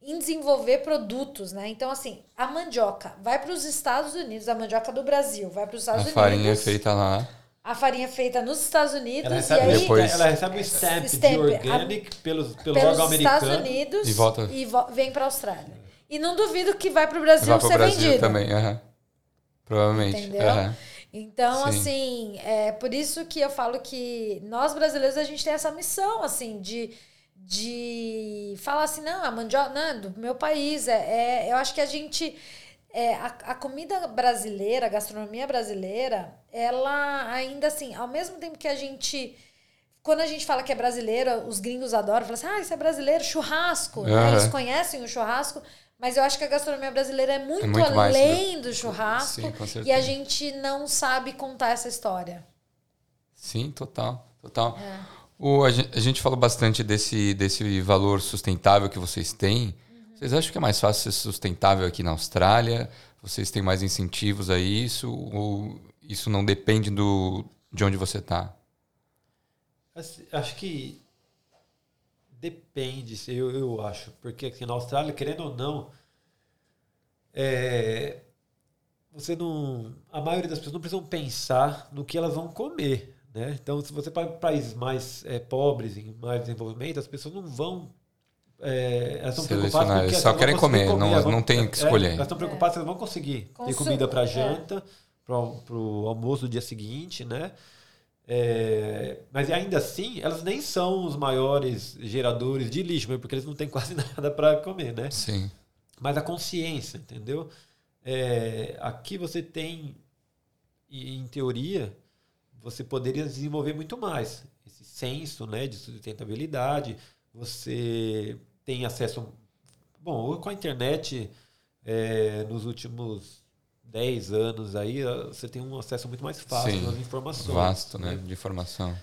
[0.02, 1.68] em desenvolver produtos, né?
[1.68, 5.76] Então, assim, a mandioca vai para os Estados Unidos, a mandioca do Brasil vai para
[5.76, 6.18] os Estados a Unidos.
[6.18, 7.28] A farinha é feita lá.
[7.64, 10.61] A farinha é feita nos Estados Unidos ela recebe, e aí depois, ela recebe o
[10.61, 13.38] stamp, stamp de organic a, pelos, pelo pelos órgão americano.
[13.38, 14.49] Estados Unidos e, volta.
[14.52, 15.82] e vo vem para a Austrália.
[16.10, 18.19] E não duvido que vai para o Brasil vai ser Brasil vendido.
[18.19, 18.80] também, uhum.
[19.64, 20.19] provavelmente.
[20.19, 20.48] Entendeu?
[20.48, 20.73] Uhum.
[21.14, 21.69] Então, Sim.
[21.69, 26.23] assim, é por isso que eu falo que nós brasileiros a gente tem essa missão,
[26.23, 26.91] assim, de
[27.45, 30.88] de falar assim, não, a mandioca, não, do meu país.
[30.88, 32.35] É, é, eu acho que a gente.
[32.93, 38.68] É, a, a comida brasileira, a gastronomia brasileira, ela ainda assim, ao mesmo tempo que
[38.68, 39.38] a gente.
[40.03, 42.77] Quando a gente fala que é brasileiro, os gringos adoram, falam assim, ah, isso é
[42.77, 44.01] brasileiro, churrasco.
[44.01, 44.07] Uhum.
[44.07, 44.31] Né?
[44.31, 45.61] Eles conhecem o churrasco,
[45.99, 48.61] mas eu acho que a gastronomia brasileira é muito, é muito além mais, né?
[48.61, 49.41] do churrasco.
[49.68, 52.43] Sim, e a gente não sabe contar essa história.
[53.35, 54.27] Sim, total.
[54.41, 54.76] Total.
[54.80, 55.20] É.
[55.43, 59.73] O, a, gente, a gente falou bastante desse, desse valor sustentável que vocês têm.
[59.89, 60.15] Uhum.
[60.15, 62.88] Vocês acham que é mais fácil ser sustentável aqui na Austrália?
[63.23, 65.11] Vocês têm mais incentivos a isso?
[65.11, 67.43] Ou isso não depende do,
[67.73, 68.55] de onde você está?
[70.31, 71.01] Acho que
[72.39, 74.11] depende, eu, eu acho.
[74.22, 75.89] Porque aqui na Austrália, querendo ou não,
[77.34, 78.19] é,
[79.11, 79.95] você não.
[80.11, 83.18] A maioria das pessoas não precisam pensar no que elas vão comer.
[83.34, 83.58] Né?
[83.62, 87.90] Então, se você para países mais é, pobres, em mais desenvolvimento, as pessoas não vão.
[88.60, 91.78] É, elas estão preocupadas com Eles só querem comer, comer, não, vão, não tem que
[91.78, 92.10] escolher.
[92.10, 94.28] É, elas estão preocupadas se elas vão conseguir ter comida para é.
[94.28, 94.84] janta,
[95.26, 97.52] para o almoço do dia seguinte, né?
[98.28, 103.56] É, mas ainda assim, elas nem são os maiores geradores de lixo, porque eles não
[103.56, 105.10] têm quase nada para comer, né?
[105.10, 105.49] Sim.
[105.99, 107.49] Mas a consciência, entendeu?
[108.03, 109.95] É, aqui você tem,
[110.90, 111.95] em teoria,
[112.62, 116.96] você poderia desenvolver muito mais esse senso né, de sustentabilidade.
[117.34, 119.28] Você tem acesso.
[120.00, 121.30] Bom, com a internet,
[121.84, 123.44] é, nos últimos
[123.84, 127.56] 10 anos aí, você tem um acesso muito mais fácil Sim, às informações.
[127.56, 128.96] Vasto, né, de informação.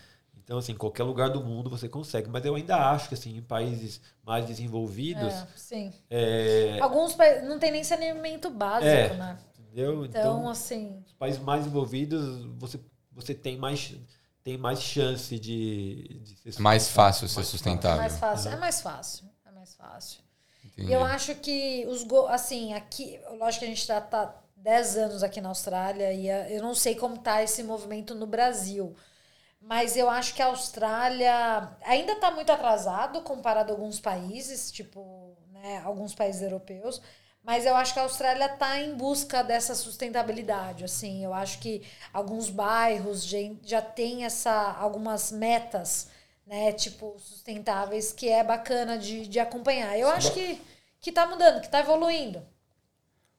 [0.48, 2.30] Então, assim, qualquer lugar do mundo você consegue.
[2.30, 5.30] Mas eu ainda acho que, assim, em países mais desenvolvidos...
[5.30, 5.92] É, sim.
[6.08, 6.78] É...
[6.80, 7.14] Alguns
[7.46, 9.38] não tem nem saneamento básico, é, né?
[9.58, 10.06] Entendeu?
[10.06, 11.02] Então, então, assim...
[11.06, 12.80] Os países mais envolvidos, você
[13.18, 13.94] você tem mais
[14.42, 17.98] tem mais chance de, de ser mais fácil ser sustentável.
[17.98, 20.20] Mais fácil, é mais fácil, é mais fácil.
[20.64, 20.92] Entendi.
[20.92, 25.22] Eu acho que os go assim, aqui, lógico que a gente já tá 10 anos
[25.22, 28.94] aqui na Austrália e eu não sei como tá esse movimento no Brasil.
[29.60, 35.36] Mas eu acho que a Austrália ainda está muito atrasado comparado a alguns países, tipo
[35.52, 37.02] né, alguns países europeus.
[37.48, 40.84] Mas eu acho que a Austrália está em busca dessa sustentabilidade.
[40.84, 41.80] Assim, eu acho que
[42.12, 46.10] alguns bairros já, têm essa, algumas metas,
[46.46, 49.98] né, tipo, sustentáveis, que é bacana de, de acompanhar.
[49.98, 50.60] Eu acho que,
[51.00, 52.42] que tá mudando, que está evoluindo.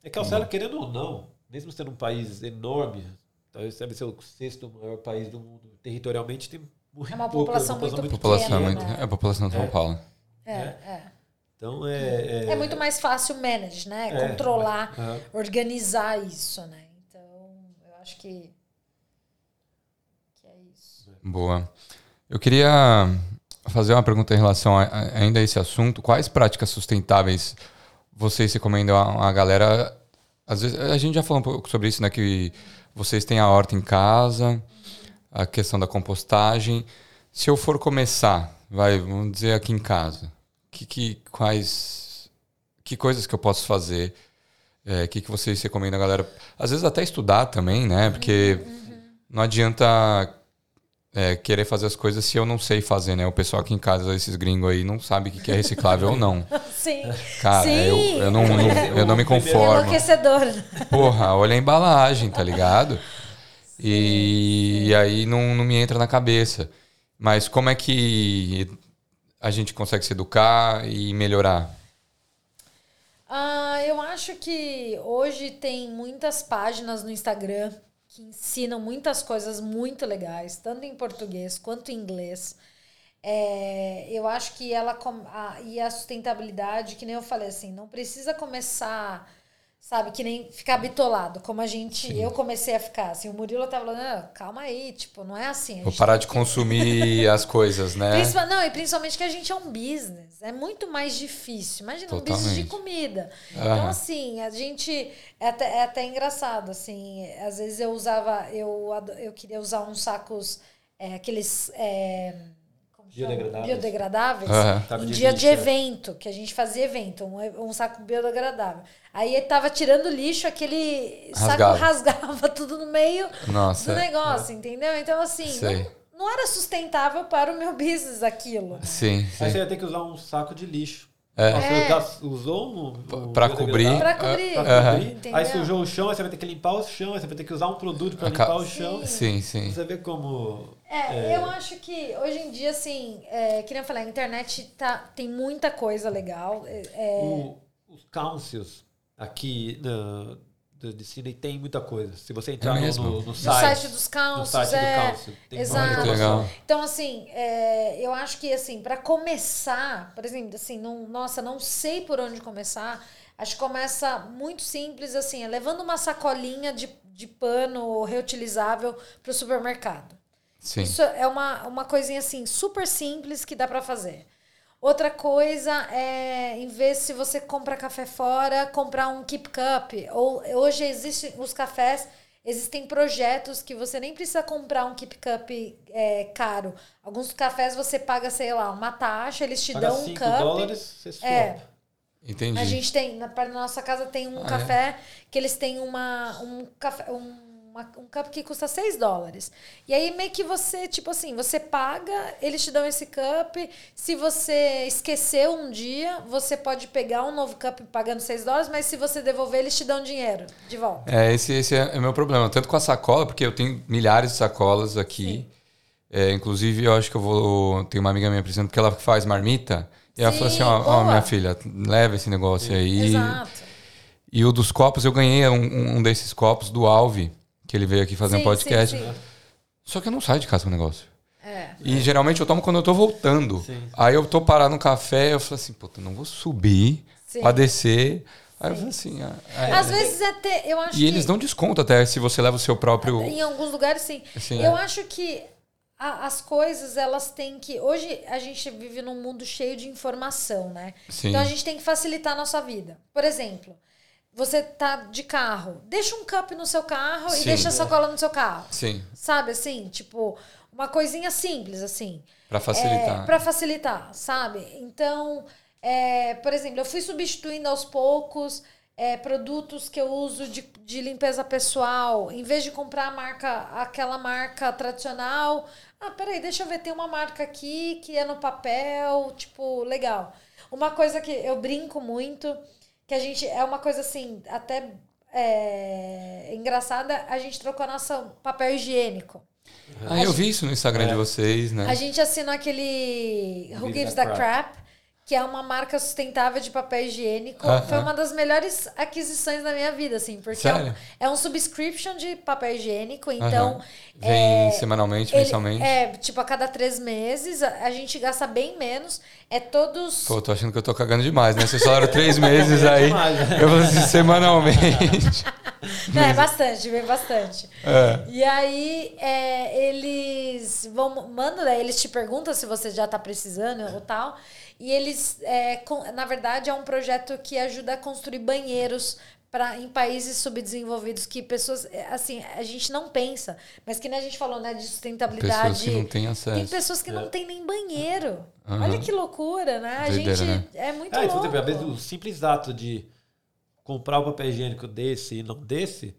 [0.01, 3.05] É que a Austrália, querendo ou não, mesmo sendo um país enorme,
[3.51, 7.79] talvez deve ser o sexto maior país do mundo, territorialmente tem muito é uma população,
[7.79, 8.97] pouca, muito, população pequena, muito, né?
[9.01, 9.67] É a população de São É.
[9.67, 9.99] Paulo.
[10.47, 11.18] É, é.
[11.59, 12.45] Então é.
[12.47, 14.09] É, É muito mais fácil manage, né?
[14.13, 15.19] É, Controlar, aham.
[15.33, 16.83] organizar isso, né?
[17.09, 17.21] Então,
[17.85, 18.49] eu acho que,
[20.41, 21.09] que é isso.
[21.21, 21.69] Boa.
[22.29, 22.69] Eu queria
[23.67, 26.01] fazer uma pergunta em relação a, a- ainda a esse assunto.
[26.01, 27.57] Quais práticas sustentáveis
[28.13, 29.95] vocês recomendam a, a galera?
[30.47, 32.09] Às vezes, a gente já falou um pouco sobre isso, né?
[32.09, 32.53] Que
[32.95, 34.63] vocês têm a horta em casa,
[35.29, 36.85] a questão da compostagem.
[37.33, 40.31] Se eu for começar, vai, vamos dizer aqui em casa,
[40.71, 42.29] que, que quais
[42.83, 44.13] que coisas que eu posso fazer?
[45.05, 46.29] O que, que vocês recomendam a galera?
[46.57, 48.09] Às vezes até estudar também, né?
[48.09, 48.57] Porque
[49.29, 49.85] não adianta
[51.13, 53.27] é, querer fazer as coisas se eu não sei fazer, né?
[53.27, 56.09] O pessoal aqui em casa, esses gringos aí, não sabe o que que é reciclável
[56.11, 56.43] ou não.
[56.75, 57.03] Sim.
[57.41, 57.71] Cara, Sim.
[57.83, 58.67] eu, eu, não, não-
[58.97, 59.81] eu não me conformo.
[59.81, 60.41] Enlouquecedor.
[60.89, 62.97] Porra, olha a embalagem, tá ligado?
[63.77, 66.69] E, e aí não, não me entra na cabeça.
[67.17, 68.67] Mas como é que
[69.39, 71.73] a gente consegue se educar e melhorar?
[73.27, 77.71] Ah, eu acho que hoje tem muitas páginas no Instagram
[78.07, 82.57] que ensinam muitas coisas muito legais, tanto em português quanto em inglês.
[83.21, 84.97] É, eu acho que ela
[85.31, 89.29] a, e a sustentabilidade, que nem eu falei assim, não precisa começar,
[89.89, 93.65] sabe, que nem ficar bitolado, como a gente, eu comecei a ficar, assim, o Murilo
[93.65, 95.81] tava falando, "Ah, calma aí, tipo, não é assim.
[95.81, 98.11] Vou parar de consumir as coisas, né?
[98.11, 100.43] Principal- não, e principalmente que a gente é um business.
[100.43, 101.83] É muito mais difícil.
[101.83, 102.69] Imagina um business de Totalmente.
[102.69, 103.31] comida.
[103.55, 103.61] Aham.
[103.77, 105.11] Então, assim, a gente.
[105.39, 107.27] É até, é até engraçado, assim.
[107.39, 108.47] Às vezes eu usava.
[108.51, 110.59] Eu, eu queria usar uns sacos.
[110.99, 111.71] é, aqueles.
[111.73, 112.35] é?
[113.15, 113.65] Biodegradáveis.
[113.65, 114.51] Biodegradáveis.
[115.01, 115.53] Em de dia de é.
[115.53, 118.83] evento, que a gente fazia evento, um, um saco biodegradável.
[119.13, 121.77] Aí ele tava tirando lixo, aquele saco Rasgava.
[121.77, 123.91] rasgava tudo no meio Nossa.
[123.91, 124.95] do negócio, entendeu?
[124.97, 128.79] Então, assim, não, não era sustentável para o meu business aquilo.
[128.83, 129.51] Sim, Aí sim.
[129.51, 131.08] você vai ter que usar um saco de lixo.
[131.37, 131.51] É.
[131.53, 131.87] Nossa, É.
[131.87, 132.93] já usou um, um
[133.31, 133.57] Pra biodegradável?
[133.57, 133.97] cobrir.
[133.99, 134.53] Pra cobrir.
[134.53, 135.35] Pra cobrir.
[135.35, 137.35] Aí sujou o chão, aí você vai ter que limpar o chão, aí você vai
[137.37, 139.05] ter que usar um produto pra A ca- limpar o chão.
[139.05, 139.71] Sim, sim.
[139.71, 140.77] Você vê como.
[140.89, 144.63] É, eu acho que hoje em dia, assim, é, que nem eu falei, a internet
[144.77, 146.63] tá, tem muita coisa legal.
[146.67, 147.57] É, é, o-
[147.87, 148.83] os councils
[149.17, 150.37] aqui do-
[150.79, 152.15] de Sydney tem muita coisa.
[152.15, 153.03] Se você entrar no, mesmo?
[153.03, 156.07] no, no no site, site dos no councils, site é, do tem exato.
[156.07, 156.49] legal.
[156.63, 161.59] Então, assim, é, eu acho que, assim, para começar, por exemplo, assim, não, nossa, não
[161.59, 163.05] sei por onde começar.
[163.37, 169.31] Acho que começa muito simples, assim, é levando uma sacolinha de, de pano reutilizável para
[169.31, 170.17] o supermercado.
[170.59, 170.81] Sim.
[170.81, 174.27] Isso é uma, uma coisinha assim, super simples que dá pra fazer.
[174.81, 179.93] Outra coisa é, em vez se você compra café fora, comprar um Keep Cup.
[180.13, 182.07] Ou hoje existem os cafés,
[182.45, 185.49] existem projetos que você nem precisa comprar um Keep Cup
[185.89, 186.73] é, caro.
[187.03, 190.37] Alguns cafés você paga, sei lá, uma taxa, eles te Paga dão um 5 cup.
[190.37, 191.29] dólares, você swap.
[191.29, 191.69] É.
[192.21, 192.59] Entendi.
[192.59, 194.99] A gente tem, na, na nossa casa tem um Ah, café
[195.31, 199.51] que eles têm uma, um, café, um, uma- um cup que custa 6 dólares.
[199.87, 203.57] E aí meio que você, tipo assim, você paga, eles te dão esse cup.
[203.93, 208.85] Se você esqueceu um dia, você pode pegar um novo cup pagando 6 dólares, mas
[208.87, 211.11] se você devolver, eles te dão dinheiro de volta.
[211.13, 212.49] É, esse, esse é o meu problema.
[212.49, 215.45] Tanto com a sacola, porque eu tenho milhares de sacolas aqui.
[216.11, 217.83] É, inclusive, eu acho que eu vou.
[217.85, 219.87] Tem uma amiga minha, por exemplo, que ela faz marmita.
[220.17, 221.55] E ela Sim, falou assim: ó, minha filha,
[221.87, 223.15] leva esse negócio aí.
[223.15, 223.51] Exato.
[224.31, 227.31] E o dos copos, eu ganhei um, um desses copos do Alve,
[227.69, 228.97] que ele veio aqui fazer um Sim, podcast.
[228.97, 229.13] sim, sim.
[229.85, 231.05] Só que eu não saio de casa com o negócio.
[231.45, 231.69] É.
[231.79, 233.61] E geralmente eu tomo quando eu tô voltando.
[233.63, 233.79] Sim.
[233.93, 237.41] Aí eu tô parado no café, eu falo assim, puta, não vou subir Sim.
[237.41, 238.25] pra descer.
[238.59, 241.27] Aí eu falo assim, ah, aí- Às vezes é ter, eu acho E eles que
[241.27, 243.21] dão desconto até se você leva o seu próprio.
[243.21, 244.23] Em alguns lugares, sim.
[244.39, 244.81] Sim, eu é.
[244.81, 245.43] acho que
[245.97, 247.79] a- as coisas, elas têm que.
[247.79, 250.95] Hoje a gente vive num mundo cheio de informação, né?
[251.07, 251.29] Sim.
[251.29, 252.97] Então a gente tem que facilitar a nossa vida.
[253.13, 253.75] Por exemplo,
[254.39, 257.43] você tá de carro, deixa um cup no seu carro e Sim.
[257.43, 258.65] deixa a sacola no seu carro.
[258.71, 259.89] Sim, Sabe assim?
[259.89, 260.37] Tipo,
[260.71, 262.23] uma coisinha simples, assim.
[262.47, 263.23] pra facilitar.
[263.23, 264.59] É, para facilitar, sabe?
[264.79, 265.45] Então,
[265.81, 268.63] é, por exemplo, eu fui substituindo aos poucos
[268.95, 272.31] é, produtos que eu uso de, de limpeza pessoal.
[272.31, 275.67] Em vez de comprar a marca, aquela marca tradicional,
[275.99, 280.33] ah, peraí, deixa eu ver, tem uma marca aqui que é no papel, tipo, legal.
[280.71, 282.55] Uma coisa que eu brinco muito,
[283.09, 283.45] que a gente.
[283.47, 284.91] É uma coisa assim, até
[285.33, 288.13] é, engraçada, a gente trocou nosso
[288.43, 289.41] papel higiênico.
[290.07, 291.87] Ah, eu vi isso no Instagram de vocês, né?
[291.89, 294.77] A gente assinou aquele Who Gives the the Crap,
[295.29, 297.67] que é uma marca sustentável de papel higiênico.
[297.67, 297.83] Aham.
[297.83, 302.17] Foi uma das melhores aquisições da minha vida, assim, porque é um, é um subscription
[302.17, 303.73] de papel higiênico, então.
[303.75, 303.81] Aham.
[304.15, 305.83] Vem é, semanalmente, ele- mensalmente.
[305.83, 309.21] É, tipo, a cada três meses, a, a gente gasta bem menos.
[309.51, 310.25] É todos.
[310.25, 311.67] Pô, tô achando que eu tô cagando demais, né?
[311.67, 313.05] Vocês falaram três meses aí.
[313.09, 313.59] demais, né?
[313.61, 315.45] Eu vou assim, semanalmente.
[316.13, 317.69] Não, é bastante, vem bastante.
[317.85, 318.23] É.
[318.29, 323.93] E aí, é, eles vão, mandam, né, eles te perguntam se você já tá precisando
[323.93, 324.35] ou tal.
[324.79, 329.17] E eles, é, com- na verdade, é um projeto que ajuda a construir banheiros
[329.51, 334.19] pra, em países subdesenvolvidos que pessoas, é, assim, a gente não pensa, mas que nem
[334.19, 335.69] a gente falou, né, de sustentabilidade.
[335.69, 336.69] Pessoas que não têm Tem acesso.
[336.71, 338.45] pessoas que não têm nem banheiro.
[338.67, 338.83] Aham.
[338.83, 339.97] Olha que loucura, né?
[339.97, 340.67] A Doideira, gente né?
[340.75, 341.57] é muito então, louco.
[341.57, 343.05] às vezes, o simples ato de
[343.83, 346.15] comprar o papel higiênico desse e não desse,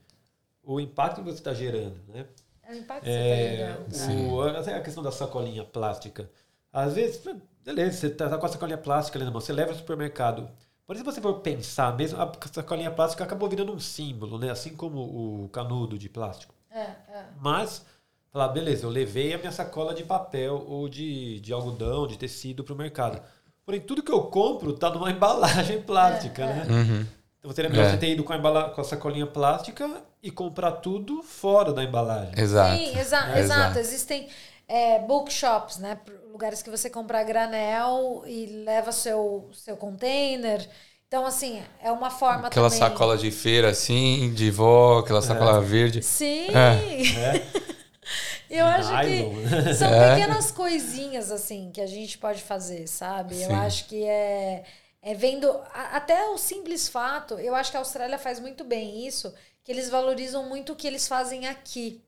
[0.62, 2.27] o impacto que você está gerando, né?
[2.62, 4.35] É o impacto que É, você tá gerando.
[4.35, 6.31] o, até a questão da sacolinha plástica.
[6.73, 7.20] Às vezes,
[7.65, 10.49] beleza, você tá com a sacolinha plástica ali na mão, você leva ao supermercado.
[10.87, 14.51] Por se você for pensar mesmo, a sacolinha plástica acabou virando um símbolo, né?
[14.51, 14.99] Assim como
[15.45, 16.53] o canudo de plástico.
[16.70, 17.24] É, é.
[17.41, 17.85] Mas,
[18.32, 22.65] falar, beleza, eu levei a minha sacola de papel ou de, de algodão, de tecido
[22.65, 23.23] para o mercado.
[23.65, 26.66] Porém, tudo que eu compro tá numa embalagem plástica, né?
[26.69, 27.07] Uhum.
[27.39, 27.91] Então seria melhor É.
[27.93, 29.89] você ter ido com a, embala- com a sacolinha plástica
[30.23, 32.35] e comprar tudo fora da embalagem.
[32.37, 32.77] Exato.
[32.77, 33.78] Sim, exa É, exato.
[33.78, 34.28] Existem
[34.71, 35.99] é, bookshops, né?
[36.31, 40.67] Lugares que você compra granel e leva seu, seu container.
[41.09, 42.79] Então, assim, é uma forma Aquela também...
[42.79, 46.03] sacola de feira assim, de vó, aquela sacola verde.
[46.05, 46.47] Sim!
[46.55, 47.43] É.
[48.49, 49.33] Eu acho Nylon,
[49.65, 50.15] que são É.
[50.15, 53.41] pequenas coisinhas, assim, que a gente pode fazer, sabe?
[53.43, 53.55] Eu Sim.
[53.55, 54.65] acho que é,
[55.03, 55.49] é vendo...
[55.73, 59.33] Até o simples fato, eu acho que a Austrália faz muito bem isso,
[59.65, 62.03] que eles valorizam muito o que eles fazem aqui.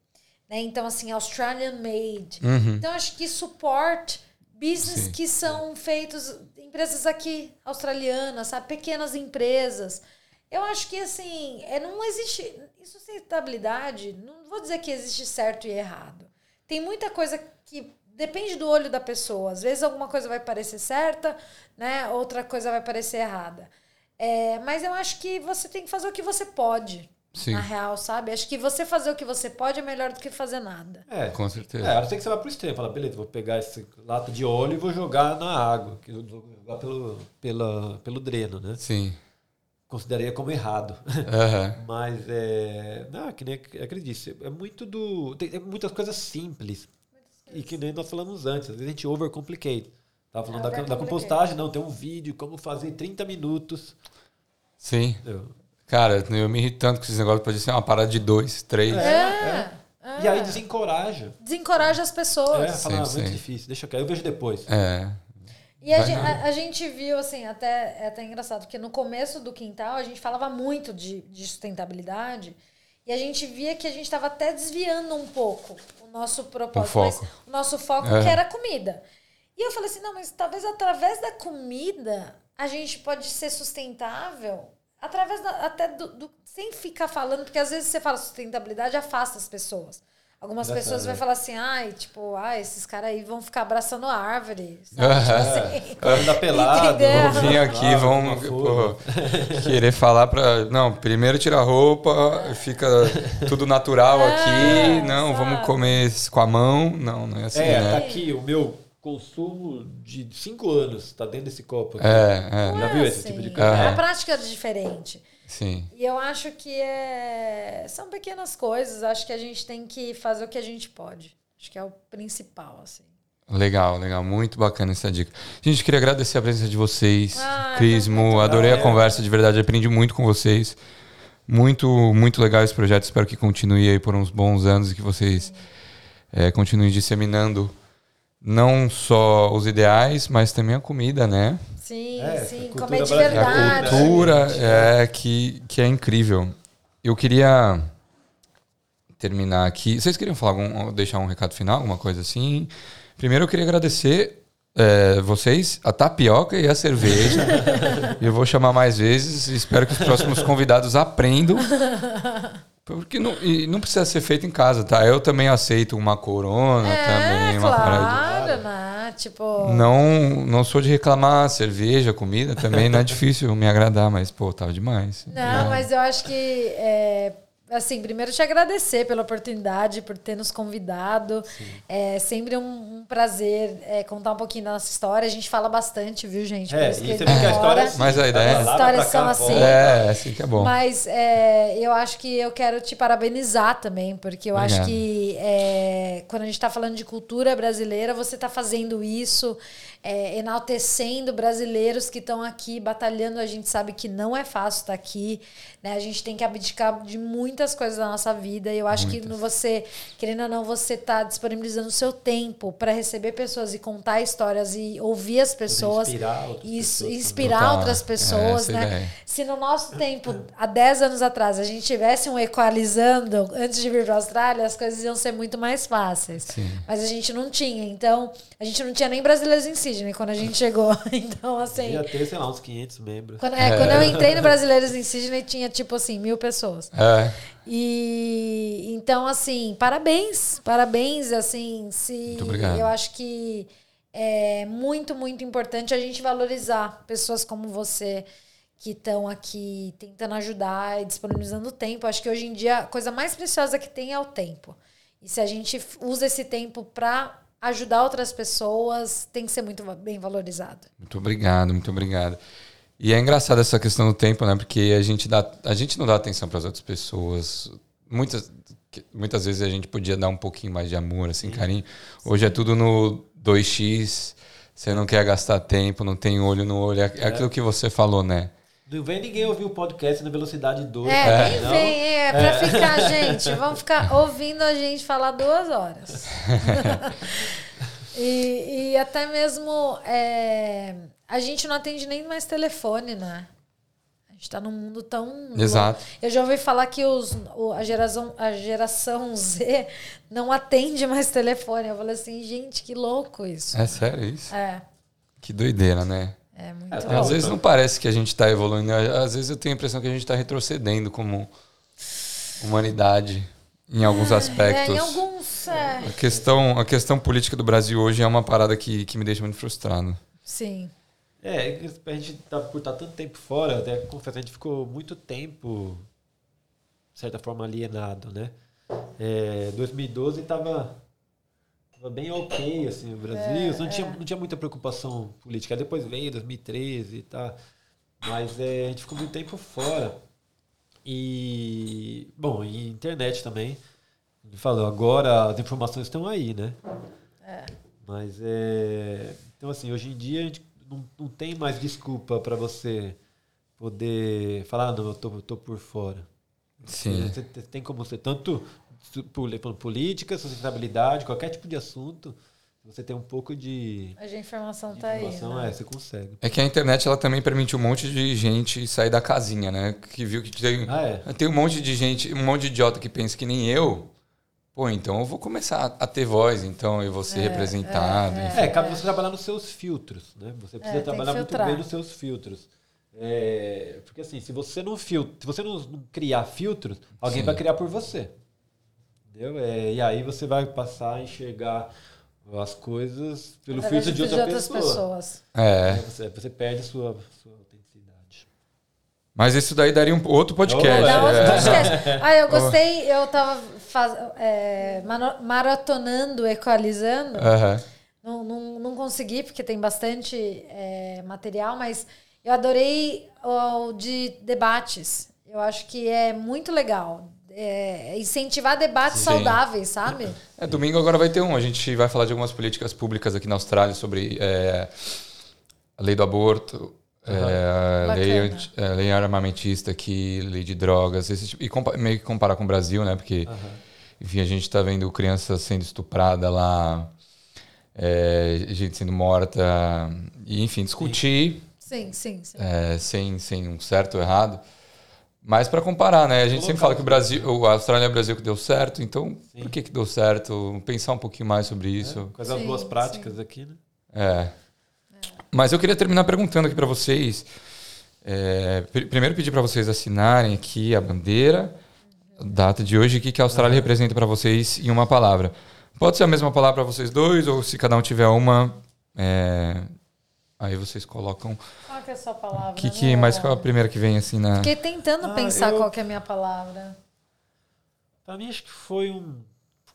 [0.52, 0.60] Né?
[0.60, 2.38] Então, assim, Australian made.
[2.44, 2.74] Uhum.
[2.76, 4.20] Então, acho que support
[4.52, 5.12] business Sim.
[5.12, 8.68] que são feitos, empresas aqui australianas, sabe?
[8.68, 10.02] Pequenas empresas.
[10.50, 12.54] Eu acho que, assim, é, não existe.
[12.84, 16.30] Sustentabilidade, não vou dizer que existe certo e errado.
[16.66, 19.52] Tem muita coisa que depende do olho da pessoa.
[19.52, 21.34] Às vezes, alguma coisa vai parecer certa,
[21.78, 22.08] né?
[22.08, 23.70] Outra coisa vai parecer errada.
[24.18, 27.60] É, mas eu acho que você tem que fazer o que você pode, Sim, na
[27.60, 28.30] real, sabe?
[28.30, 31.04] Acho que você fazer o que você pode é melhor do que fazer nada.
[31.08, 31.28] É.
[31.30, 31.90] com É, certeza.
[31.90, 34.44] a não ser que você vá pro extremo, fala, beleza, vou pegar essa lata de
[34.44, 38.74] óleo e vou jogar na água, que eu vou jogar pelo, pela, pelo dreno, né?
[38.76, 39.14] Sim.
[39.88, 40.94] Consideraria como errado.
[41.28, 41.74] Aham.
[41.88, 43.06] Mas é.
[43.10, 45.34] Não, que nem acredite, é muito do.
[45.36, 46.88] Tem, tem muitas coisas simples.
[47.54, 49.92] E que nem nós falamos antes, às vezes a gente overcomplicate.
[50.32, 51.10] Tava falando da, da Overcomplicate.
[51.10, 53.94] compostagem, não, tem um vídeo, como fazer em 30 minutos.
[54.78, 55.10] Sim.
[55.20, 55.46] entendeu?
[55.92, 57.44] Cara, eu me irrito tanto com esses negócios.
[57.44, 58.96] Pode ser uma parada de dois, três.
[58.96, 59.70] É.
[60.22, 61.34] E aí desencoraja.
[61.38, 62.70] Desencoraja as pessoas.
[62.70, 63.36] É, falar, ah, Sim, muito sim.
[63.36, 64.64] difícil, deixa eu eu vejo depois.
[64.70, 65.06] É.
[65.82, 69.38] E a gente, a, a gente viu, assim, até, é até engraçado, porque no começo
[69.38, 72.56] do quintal a gente falava muito de, de sustentabilidade
[73.06, 76.88] e a gente via que a gente estava até desviando um pouco o nosso propósito,
[76.98, 77.20] O foco.
[77.20, 78.22] mas o nosso foco É.
[78.22, 79.02] que era a comida.
[79.58, 84.70] E eu falei assim, não, mas talvez através da comida a gente pode ser sustentável,
[85.02, 89.38] através da, até do, do- sem ficar falando, porque às vezes você fala sustentabilidade afasta
[89.38, 90.02] as pessoas.
[90.40, 91.18] Algumas Engraçado, pessoas vão né?
[91.18, 94.80] falar assim, ai, tipo, ai, esses caras aí vão ficar abraçando a árvore.
[94.84, 95.06] Sabe?
[95.06, 95.20] Aham.
[95.20, 95.96] Tipo assim.
[96.02, 96.98] Andar pelado.
[96.98, 98.96] Vão vir aqui, Ah, vão pô,
[99.62, 100.64] querer falar pra.
[100.66, 102.86] Não, primeiro tira a roupa, fica
[103.48, 105.02] tudo natural É, aqui.
[105.06, 105.38] Não, sabe?
[105.38, 106.90] vamos comer com a mão.
[106.90, 107.96] Não, não é assim, É, tá né?
[107.98, 112.06] aqui o meu consumo de 5 anos, tá dentro desse copo aqui.
[112.06, 113.28] É, é, Já é viu esse assim.
[113.30, 113.68] tipo de coisa?
[113.68, 113.94] A Aham.
[113.96, 115.20] prática é diferente.
[115.46, 115.84] sim.
[115.92, 117.84] E eu acho que é...
[117.88, 119.02] são pequenas coisas.
[119.02, 121.36] Acho que a gente tem que fazer o que a gente pode.
[121.60, 123.02] Acho que é o principal, assim.
[123.50, 124.22] Legal, legal.
[124.22, 125.32] Muito bacana essa dica.
[125.60, 127.36] Gente, queria agradecer a presença de vocês.
[127.40, 129.58] Ah, Cris, foi Mu, muito adorei a conversa, de verdade.
[129.58, 130.76] Aprendi muito com vocês.
[131.46, 133.02] Muito, muito legal esse projeto.
[133.02, 135.52] Espero que continue aí por uns bons anos e que vocês
[136.32, 137.68] eh, continuem disseminando
[138.44, 141.58] não só os ideais, mas também a comida, né?
[141.80, 142.70] Sim, É, sim.
[142.76, 143.46] Comer de brasileira.
[143.46, 143.88] A verdade.
[143.90, 146.48] cultura é que, que é incrível.
[147.02, 147.80] Eu queria
[149.18, 150.00] terminar aqui.
[150.00, 152.66] Vocês queriam falar algum, deixar um recado final, alguma coisa assim?
[153.16, 154.42] Primeiro eu queria agradecer
[154.74, 157.46] é, vocês, a tapioca e a cerveja.
[158.20, 159.48] eu vou chamar mais vezes.
[159.48, 161.56] Espero que os próximos convidados aprendam
[162.84, 165.06] Porque não, e não precisa ser feito em casa, tá?
[165.06, 168.00] Eu também aceito uma corona É, também, uma parada.
[168.58, 169.14] claro, né?
[169.16, 169.68] Tipo.
[169.72, 174.52] Não, não sou de reclamar cerveja, comida, também não é difícil me agradar, mas, pô,
[174.52, 175.24] tava demais.
[175.32, 176.32] Não, mas eu acho que.
[176.76, 177.32] é,
[177.72, 181.42] assim, primeiro te agradecer pela oportunidade, por ter nos convidado.
[181.88, 185.26] É sempre um, um prazer é, contar um pouquinho da nossa história.
[185.26, 186.70] A gente fala bastante, viu, gente?
[186.74, 188.54] Por É, isso e que você vê que a história é assim, Mas a ideia-
[188.54, 189.54] vai lá, Histórias são assim.
[189.54, 190.62] É, assim que é bom.
[190.62, 194.88] Mas é, eu acho que eu quero te parabenizar também, porque eu acho Obrigado.
[194.88, 199.56] que é, quando a gente está falando de cultura brasileira, você está fazendo isso,
[200.02, 203.38] é, enaltecendo brasileiros que estão aqui batalhando.
[203.38, 205.40] A gente sabe que não é fácil estar aqui,
[205.82, 205.94] né?
[205.94, 208.72] A gente tem que abdicar de muitas coisas da nossa vida.
[208.72, 209.84] E eu acho que no você,
[210.18, 214.74] querendo ou não, você está disponibilizando o seu tempo para receber pessoas e contar histórias
[214.74, 216.08] e ouvir as pessoas.
[216.08, 218.86] inspirar outras Isso, pessoas inspirar outras pessoas, É, né?
[218.86, 219.08] ideia.
[219.24, 223.88] Se no nosso tempo, há 10 anos atrás, a gente tivesse um equalizando antes de
[223.88, 226.42] vir para a Austrália, as coisas iam ser muito mais fáceis.
[226.44, 226.68] Sim.
[226.86, 227.84] Mas a gente não tinha.
[227.84, 230.96] Então, a gente não tinha nem brasileiros em Sydney quando a gente chegou.
[231.12, 231.92] Então, assim.
[231.92, 233.40] Ia ter, sei lá, uns 500 membros.
[233.40, 236.90] Quando, é, quando eu entrei no Brasileiros em Sydney, tinha tipo assim, mil pessoas.
[236.92, 237.32] É,
[237.66, 242.78] E então, assim, parabéns, parabéns, assim, se Muito obrigado.
[242.78, 243.68] eu acho que
[244.12, 248.24] é muito, muito importante a gente valorizar pessoas como você
[248.78, 252.06] que estão aqui tentando ajudar e disponibilizando tempo.
[252.06, 254.76] Acho que hoje em dia a coisa mais preciosa que tem é o tempo.
[255.22, 259.84] E se a gente usa esse tempo para ajudar outras pessoas, tem que ser muito
[259.94, 260.88] bem valorizado.
[260.98, 262.36] Muito obrigado, muito obrigado.
[262.98, 264.56] E é engraçado essa questão do tempo, né?
[264.56, 267.70] Porque a gente, dá, a gente não dá atenção para as outras pessoas.
[268.10, 268.52] Muitas,
[269.14, 271.84] muitas vezes a gente podia dar um pouquinho mais de amor, assim, carinho.
[272.24, 274.34] Hoje é tudo no 2x,
[274.74, 277.00] você não quer gastar tempo, não tem olho no olho.
[277.00, 278.50] É, é aquilo que você falou, né?
[278.92, 281.10] Não vem ninguém ouvir o podcast na velocidade 2.
[281.10, 281.70] É, nem não.
[281.70, 283.50] vem, é, pra ficar, gente.
[283.54, 286.26] Vamos ficar ouvindo a gente falar duas horas.
[288.14, 290.94] e, e até mesmo é,
[291.26, 293.46] a gente não atende nem mais telefone, né?
[294.28, 295.54] A gente tá num mundo tão.
[295.56, 295.98] Exato.
[295.98, 296.18] louco.
[296.20, 297.34] Eu já ouvi falar que os,
[297.74, 299.86] a, geração, a geração Z
[300.30, 301.88] não atende mais telefone.
[301.88, 303.80] Eu falei assim, gente, que louco isso.
[303.80, 304.54] É sério isso?
[304.54, 304.82] É,
[305.40, 306.34] Que doideira, né?
[306.56, 307.16] É muito É.
[307.18, 310.00] Às vezes não parece que a gente está evoluindo, às vezes eu tenho a impressão
[310.00, 311.48] que a gente está retrocedendo como
[312.62, 313.46] humanidade
[313.90, 314.94] em alguns É, aspectos.
[314.94, 315.68] em alguns.
[315.68, 319.24] É, A questão, a questão política do Brasil hoje é uma parada que, que me
[319.24, 320.16] deixa muito frustrado.
[320.42, 320.90] sim.
[321.44, 325.16] É, a gente tá, por estar tanto tempo fora, até confesso, a gente ficou muito
[325.16, 325.98] tempo,
[327.12, 328.52] de certa forma, alienado, né?
[329.18, 330.94] É, 2012 tava,
[332.02, 335.74] tava bem ok, assim, o Brasil, não, tinha, não tinha muita preocupação política.
[335.74, 337.54] Aí depois veio 2013 e tá.
[338.26, 340.20] Mas é, a gente ficou muito tempo fora.
[341.06, 343.76] E, bom, e internet também.
[344.44, 346.74] Ele falou, agora as informações estão aí, né?
[348.06, 349.36] Mas é.
[349.56, 353.16] Então, assim, hoje em dia a gente não, não tem mais desculpa para você
[353.76, 356.26] poder falar, ah, não, eu tô, eu tô por fora.
[356.84, 357.28] Sim.
[357.28, 358.62] Você te- tem como ser tanto
[359.02, 362.34] falando política, sustentabilidade, qualquer tipo de assunto,
[362.84, 365.26] você tem um pouco de A informação de tá aí.
[365.26, 365.68] informação, né?
[365.68, 366.38] é, você consegue.
[366.40, 369.94] É que a internet ela também permite um monte de gente sair da casinha, né?
[370.10, 371.32] Que viu que tem, Ah, é?
[371.32, 374.08] tem um monte de gente, um monte de idiota que pensa que nem eu.
[374.74, 378.34] Pô, então eu vou começar a ter voz, então eu vou ser representado.
[378.40, 378.60] enfim.
[378.60, 380.54] É, cabe você trabalhar nos seus filtros, né?
[380.60, 382.68] Você precisa É, trabalhar muito bem nos seus filtros.
[383.14, 387.44] É, porque assim, se você não filtra, se você não, não criar filtros, alguém Sim.
[387.46, 388.30] vai criar por você.
[389.42, 389.58] Entendeu?
[389.58, 391.90] É, e aí você vai passar a enxergar
[392.60, 395.16] as coisas pelo filtro de outra outras pessoa.
[395.16, 395.42] pessoas.
[395.54, 395.94] É.
[395.94, 398.48] Você, você perde sua, sua autenticidade.
[399.34, 401.02] Mas isso daí daria um outro podcast.
[401.02, 401.46] Oh, Dá outro é.
[401.46, 402.08] podcast.
[402.22, 405.02] Ah, eu gostei, eu tava faz- é,
[405.40, 407.38] maratonando, equalizando.
[407.38, 407.80] Aham.
[408.22, 412.06] Não, não, não consegui, porque tem bastante é, material, mas
[412.44, 415.28] eu adorei o de debates.
[415.48, 417.28] Eu acho que é muito legal.
[417.54, 419.24] É, incentivar debates Sim.
[419.24, 420.28] saudáveis, sabe?
[420.56, 421.54] É, domingo agora vai ter um.
[421.54, 424.88] A gente vai falar de algumas políticas públicas aqui na Austrália sobre é,
[425.98, 426.94] a lei do aborto,
[427.26, 432.18] é, a lei, a lei armamentista aqui, lei de drogas, esse tipo, e compa- meio
[432.18, 433.16] que comparar com o Brasil, né?
[433.16, 433.46] Porque,
[434.20, 437.12] enfim, a gente está vendo crianças sendo estupradas lá,
[437.94, 439.62] é, gente sendo morta,
[440.46, 442.56] e, enfim, discutir Sim, sim, sim.
[442.58, 444.58] é, sem, sem um certo ou errado.
[445.44, 446.42] Mas para comparar, né?
[446.42, 449.02] A gente sempre fala que o Brasil, a Austrália é o Brasil que deu certo,
[449.02, 450.80] então por que que deu certo?
[450.86, 452.30] Pensar um pouquinho mais sobre isso.
[452.32, 453.74] Com as Sim, boas práticas aqui, né?
[454.14, 454.48] É.
[455.50, 457.44] Mas eu queria terminar perguntando aqui para vocês.
[458.24, 461.74] é, pr- primeiro pedir para vocês assinarem aqui a bandeira
[462.44, 465.52] data de hoje, o que, que a Austrália representa para vocês em uma palavra.
[465.98, 468.74] Pode ser a mesma palavra para vocês dois, ou se cada um tiver uma,
[469.16, 469.80] é,
[470.64, 471.58] aí vocês colocam.
[471.86, 472.74] Qual que é a sua palavra?
[472.74, 473.16] Que, que, né?
[473.16, 474.56] mas qual é a primeira que vem assim na.
[474.56, 476.96] Fiquei tentando Ah, pensar eu- qual que é a minha palavra.
[478.24, 479.42] Pra mim, acho que foi um,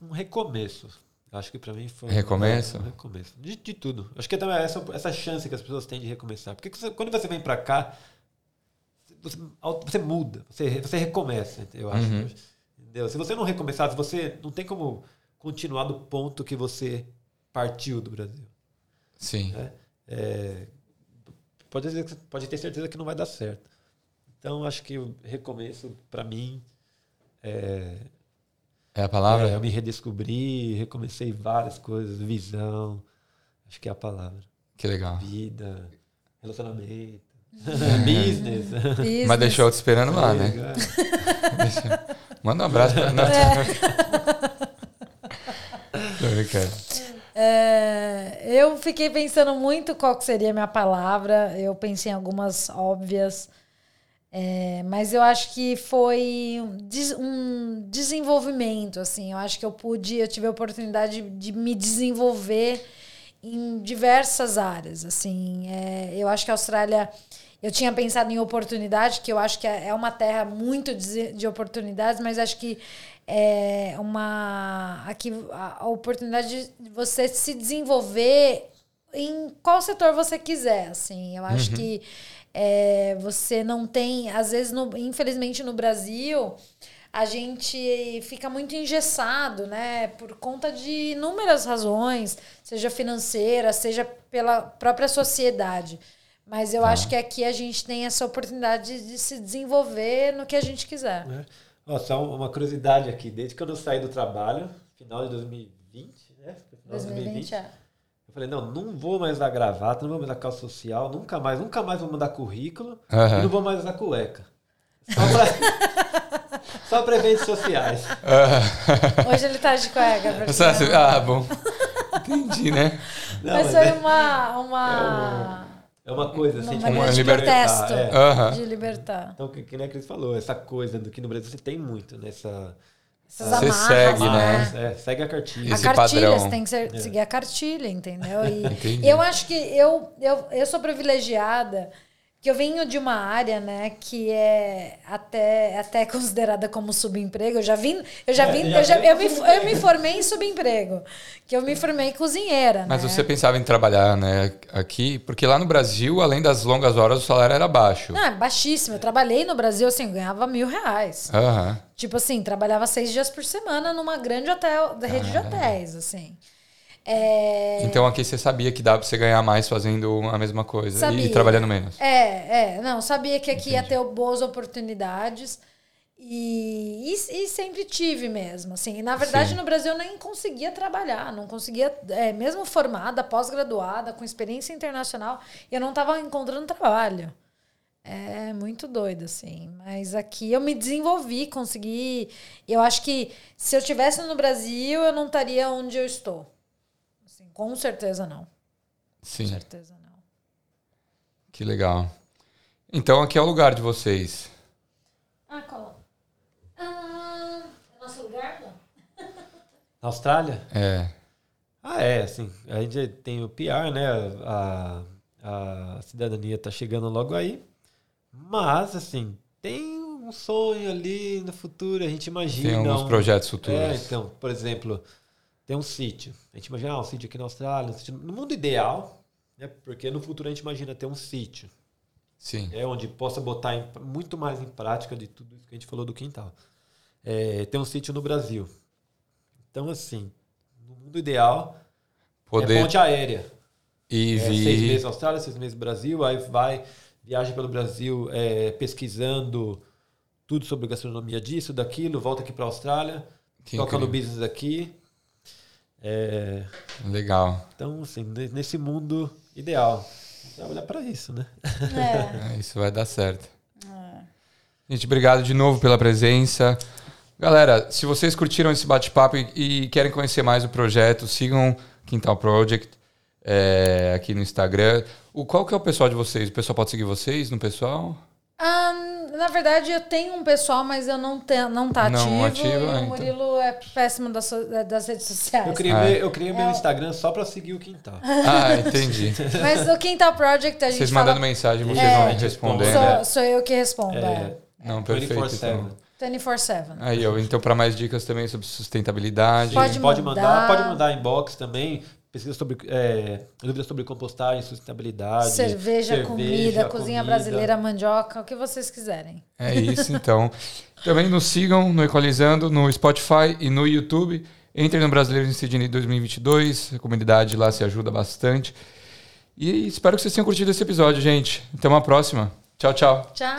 [0.02, 0.88] um recomeço.
[1.32, 2.10] Acho que pra mim foi.
[2.10, 2.78] Recomeço?
[2.78, 3.34] Um recomeço.
[3.38, 4.12] De, de tudo.
[4.16, 6.56] Acho que é também essa, essa chance que as pessoas têm de recomeçar.
[6.56, 7.94] Porque você- quando você vem pra cá,
[9.22, 9.38] você,
[9.86, 12.06] você muda, você, você recomeça, eu acho.
[12.08, 12.30] Uhum.
[12.80, 13.10] Entendeu?
[13.10, 15.04] Se você não recomeçar, se você não tem como
[15.38, 17.06] continuar do ponto que você
[17.52, 18.46] partiu do Brasil.
[19.20, 19.52] Sim.
[19.52, 19.72] né?
[20.08, 20.68] É,
[21.70, 21.88] pode,
[22.30, 23.70] pode ter certeza que não vai dar certo.
[24.40, 26.64] Então, acho que o recomeço, pra mim,
[27.44, 27.98] é,
[28.94, 29.50] É a palavra?
[29.50, 33.02] é, eu me redescobri, recomecei várias coisas, visão,
[33.68, 34.40] acho que é a palavra.
[34.78, 35.18] Que legal.
[35.18, 35.90] Vida,
[36.42, 37.20] relacionamento,
[38.06, 38.70] business.
[38.70, 39.28] Business.
[39.28, 40.54] Mas deixou eu te esperando lá, né?
[40.56, 42.18] É.
[42.44, 43.30] Manda um abraço pra nós.
[46.20, 46.72] Tô brincando.
[47.40, 51.54] É, eu fiquei pensando muito qual seria a minha palavra.
[51.60, 53.48] Eu pensei em algumas óbvias.
[54.32, 57.16] É, mas eu acho que foi um des-
[57.90, 59.32] desenvolvimento, assim.
[59.32, 62.84] Eu acho que eu pude, eu tive a oportunidade de me desenvolver
[63.44, 65.68] em diversas áreas, assim.
[65.70, 67.10] É, eu acho que a Austrália,
[67.62, 71.34] eu tinha pensado em oportunidade, que eu acho que é é uma terra muito de,
[71.34, 72.78] de oportunidades, mas acho que
[73.26, 78.70] é uma aqui a, oportunidade de você se desenvolver
[79.14, 81.38] em qual setor você quiser, assim.
[81.38, 82.02] Eu acho que
[82.54, 86.56] é, você não tem, às vezes, no- infelizmente no Brasil,
[87.12, 90.08] a gente fica muito engessado, né?
[90.10, 96.00] Por conta de inúmeras razões, seja financeira, seja pela própria sociedade.
[96.50, 96.90] Mas eu Tá.
[96.90, 100.88] acho que aqui a gente tem essa oportunidade de se desenvolver no que a gente
[100.88, 101.26] quiser.
[101.26, 101.46] Né?
[101.86, 106.56] Ó, só uma curiosidade aqui, desde que eu saí do trabalho, final de 2020, né?
[106.84, 107.66] Final de 2020 é.
[108.28, 111.40] Eu falei, não, não vou mais usar gravata, não vou mais usar calça social, nunca
[111.40, 113.40] mais, nunca mais vou mandar currículo Aham.
[113.40, 114.46] e não vou mais usar cueca.
[115.10, 118.04] Só pra, só pra eventos sociais.
[119.30, 120.52] Hoje ele tá de cueca.
[120.54, 120.96] Só- te ver.
[120.96, 121.46] Ah, bom.
[122.18, 123.00] Entendi, né?
[123.44, 124.60] Não, Mas mas foi é, uma.
[124.60, 125.64] uma...
[125.64, 125.67] é
[126.12, 127.94] uma coisa assim, Uma tipo, de libertar, protesto.
[127.94, 128.10] é.
[128.18, 128.52] Aham.
[128.52, 129.32] De libertar.
[129.34, 131.78] Então, que, que nem a Cris falou, essa coisa do que no Brasil você tem
[131.78, 132.30] muito, né?
[132.30, 132.76] Essa,
[133.30, 134.72] Essas Você amarras, segue, né?
[134.74, 134.92] né?
[134.92, 135.72] É, segue a cartilha.
[135.72, 136.40] A Esse cartilha, padrão.
[136.40, 138.40] você tem que ser- seguir a cartilha, entendeu?
[138.46, 141.90] E eu acho que eu, eu, eu sou privilegiada,
[142.42, 147.58] que eu venho de uma área, né, que é até, até considerada como subemprego.
[147.58, 150.14] Eu já vim, eu já É, vim, já eu, já, eu, me, eu me formei
[150.20, 151.04] em subemprego,
[151.48, 153.10] que eu me formei cozinheira, Mas né?
[153.10, 155.20] você pensava em trabalhar, né, aqui?
[155.20, 158.14] Porque lá no Brasil, além das longas horas, o salário era baixo.
[158.14, 158.96] Não, é baixíssimo.
[158.96, 161.30] Eu trabalhei no Brasil, assim, eu ganhava mil reais.
[161.34, 161.78] Aham.
[161.96, 166.38] Tipo assim, trabalhava seis dias por semana numa grande hotel, da rede de hotéis, assim.
[167.10, 171.00] É, Então aqui você sabia que dá pra você ganhar mais fazendo a mesma coisa
[171.00, 171.26] Sabia.
[171.26, 172.00] e trabalhando menos.
[172.02, 175.58] É, é, não, sabia que aqui ia ter boas oportunidades
[176.20, 178.98] e, e, e sempre tive mesmo, assim.
[178.98, 179.56] E, na verdade, Sim.
[179.56, 185.40] no Brasil eu nem conseguia trabalhar, não conseguia, é, mesmo formada, pós-graduada, com experiência internacional,
[185.72, 187.34] eu não estava encontrando trabalho.
[188.04, 189.70] É muito doido, assim.
[189.86, 192.30] Mas aqui eu me desenvolvi, consegui.
[192.68, 196.46] Eu acho que se eu tivesse no Brasil, eu não estaria onde eu estou.
[197.58, 198.42] Com certeza não.
[198.44, 198.48] Com
[199.24, 200.14] Sim, certeza não.
[201.52, 202.08] que legal.
[202.94, 204.52] Então aqui é o lugar de vocês.
[205.50, 205.96] Ah, cola.
[206.78, 207.64] Ah,
[207.96, 208.74] é nosso lugar, não?
[210.00, 210.62] Na Austrália?
[210.72, 211.10] É.
[211.82, 214.06] Ah, é, assim, a gente tem o PR, né?
[214.46, 215.02] A,
[215.42, 217.66] a cidadania tá chegando logo aí.
[218.32, 222.70] Mas, assim, tem um sonho ali no futuro, a gente imagina.
[222.70, 223.80] Tem alguns um- projetos futuros.
[223.80, 225.04] É, então, por exemplo,
[225.68, 226.34] tem um sítio.
[226.54, 229.24] A gente imagina ah, um sítio aqui na Austrália, um sítio no mundo ideal,
[229.58, 229.68] né?
[229.68, 231.70] Porque no futuro a gente imagina ter um sítio.
[232.40, 232.70] Sim.
[232.72, 235.86] É onde possa botar em- muito mais em prática de tudo isso que a gente
[235.88, 236.54] falou do quintal.
[237.24, 238.68] É, tem um sítio no Brasil.
[239.70, 240.32] Então, assim,
[240.88, 243.52] no mundo ideal, é Poder ponte aérea.
[244.10, 246.86] ir É, seis meses Austrália, seis meses Brasil, aí vai,
[247.24, 249.82] viaja pelo Brasil é, pesquisando
[250.46, 253.28] tudo sobre gastronomia disso, daquilo, volta aqui para a Austrália,
[253.66, 254.08] Que toca no incrível.
[254.08, 254.94] business aqui.
[256.02, 256.64] É,
[257.06, 257.68] Legal.
[257.76, 260.08] então, assim, ne- nesse mundo ideal.
[260.56, 261.46] Trabalhar para isso, né?
[261.64, 262.56] É.
[262.56, 263.48] É, isso vai dar certo.
[264.90, 266.78] Gente, obrigado de novo pela presença.
[267.38, 271.76] Galera, se vocês curtiram esse bate-papo e, e querem conhecer mais o projeto, sigam
[272.06, 272.90] Quintal Project
[273.44, 275.04] é, aqui no Instagram.
[275.34, 276.50] O, qual que é o pessoal de vocês?
[276.50, 278.18] O pessoal pode seguir vocês no pessoal?
[278.60, 278.92] Ah,
[279.38, 282.68] na verdade, eu tenho um pessoal, mas eu não, te, não tá Não ativo.
[282.68, 283.06] ativo, e ah, o então.
[283.06, 285.68] Murilo é péssimo das, so- das redes sociais.
[285.68, 286.04] Eu criei, Ah.
[286.04, 288.16] meu, eu criei meu Instagram só pra seguir o quintal.
[288.24, 289.32] Ah, entendi.
[289.62, 291.26] Mas o Quintal Project a gente Vocês fala...
[291.28, 292.18] mandando mensagem, vocês É.
[292.18, 292.94] vão respondendo.
[292.94, 293.24] Sou, né?
[293.24, 294.22] sou eu que respondo, é.
[294.22, 295.36] É, Não, perfeito.
[295.36, 295.56] 24/7.
[295.56, 295.90] Então.
[296.20, 296.86] 24-7.
[297.00, 299.76] Aí, ó, então, para mais dicas também sobre sustentabilidade.
[299.76, 300.42] Pode pode mandar.
[300.42, 300.68] mandar.
[300.68, 302.04] Pode mandar inbox também.
[302.32, 305.52] Pesquisa sobre é, dúvidas sobre compostagem, sustentabilidade.
[305.52, 307.24] Cerveja, comida, cozinha comida.
[307.24, 309.44] brasileira, mandioca, o que vocês quiserem.
[309.58, 310.52] É isso, então.
[311.04, 314.46] Também nos sigam no Equalizando, no Spotify e no YouTube.
[314.76, 316.94] Entrem no Brasileiro em Sydney 2022.
[316.96, 318.76] A comunidade lá se ajuda bastante.
[319.58, 321.64] E espero que vocês tenham curtido esse episódio, gente.
[321.76, 322.52] Até uma próxima.
[322.78, 323.32] Tchau, tchau.
[323.34, 323.58] Tchau.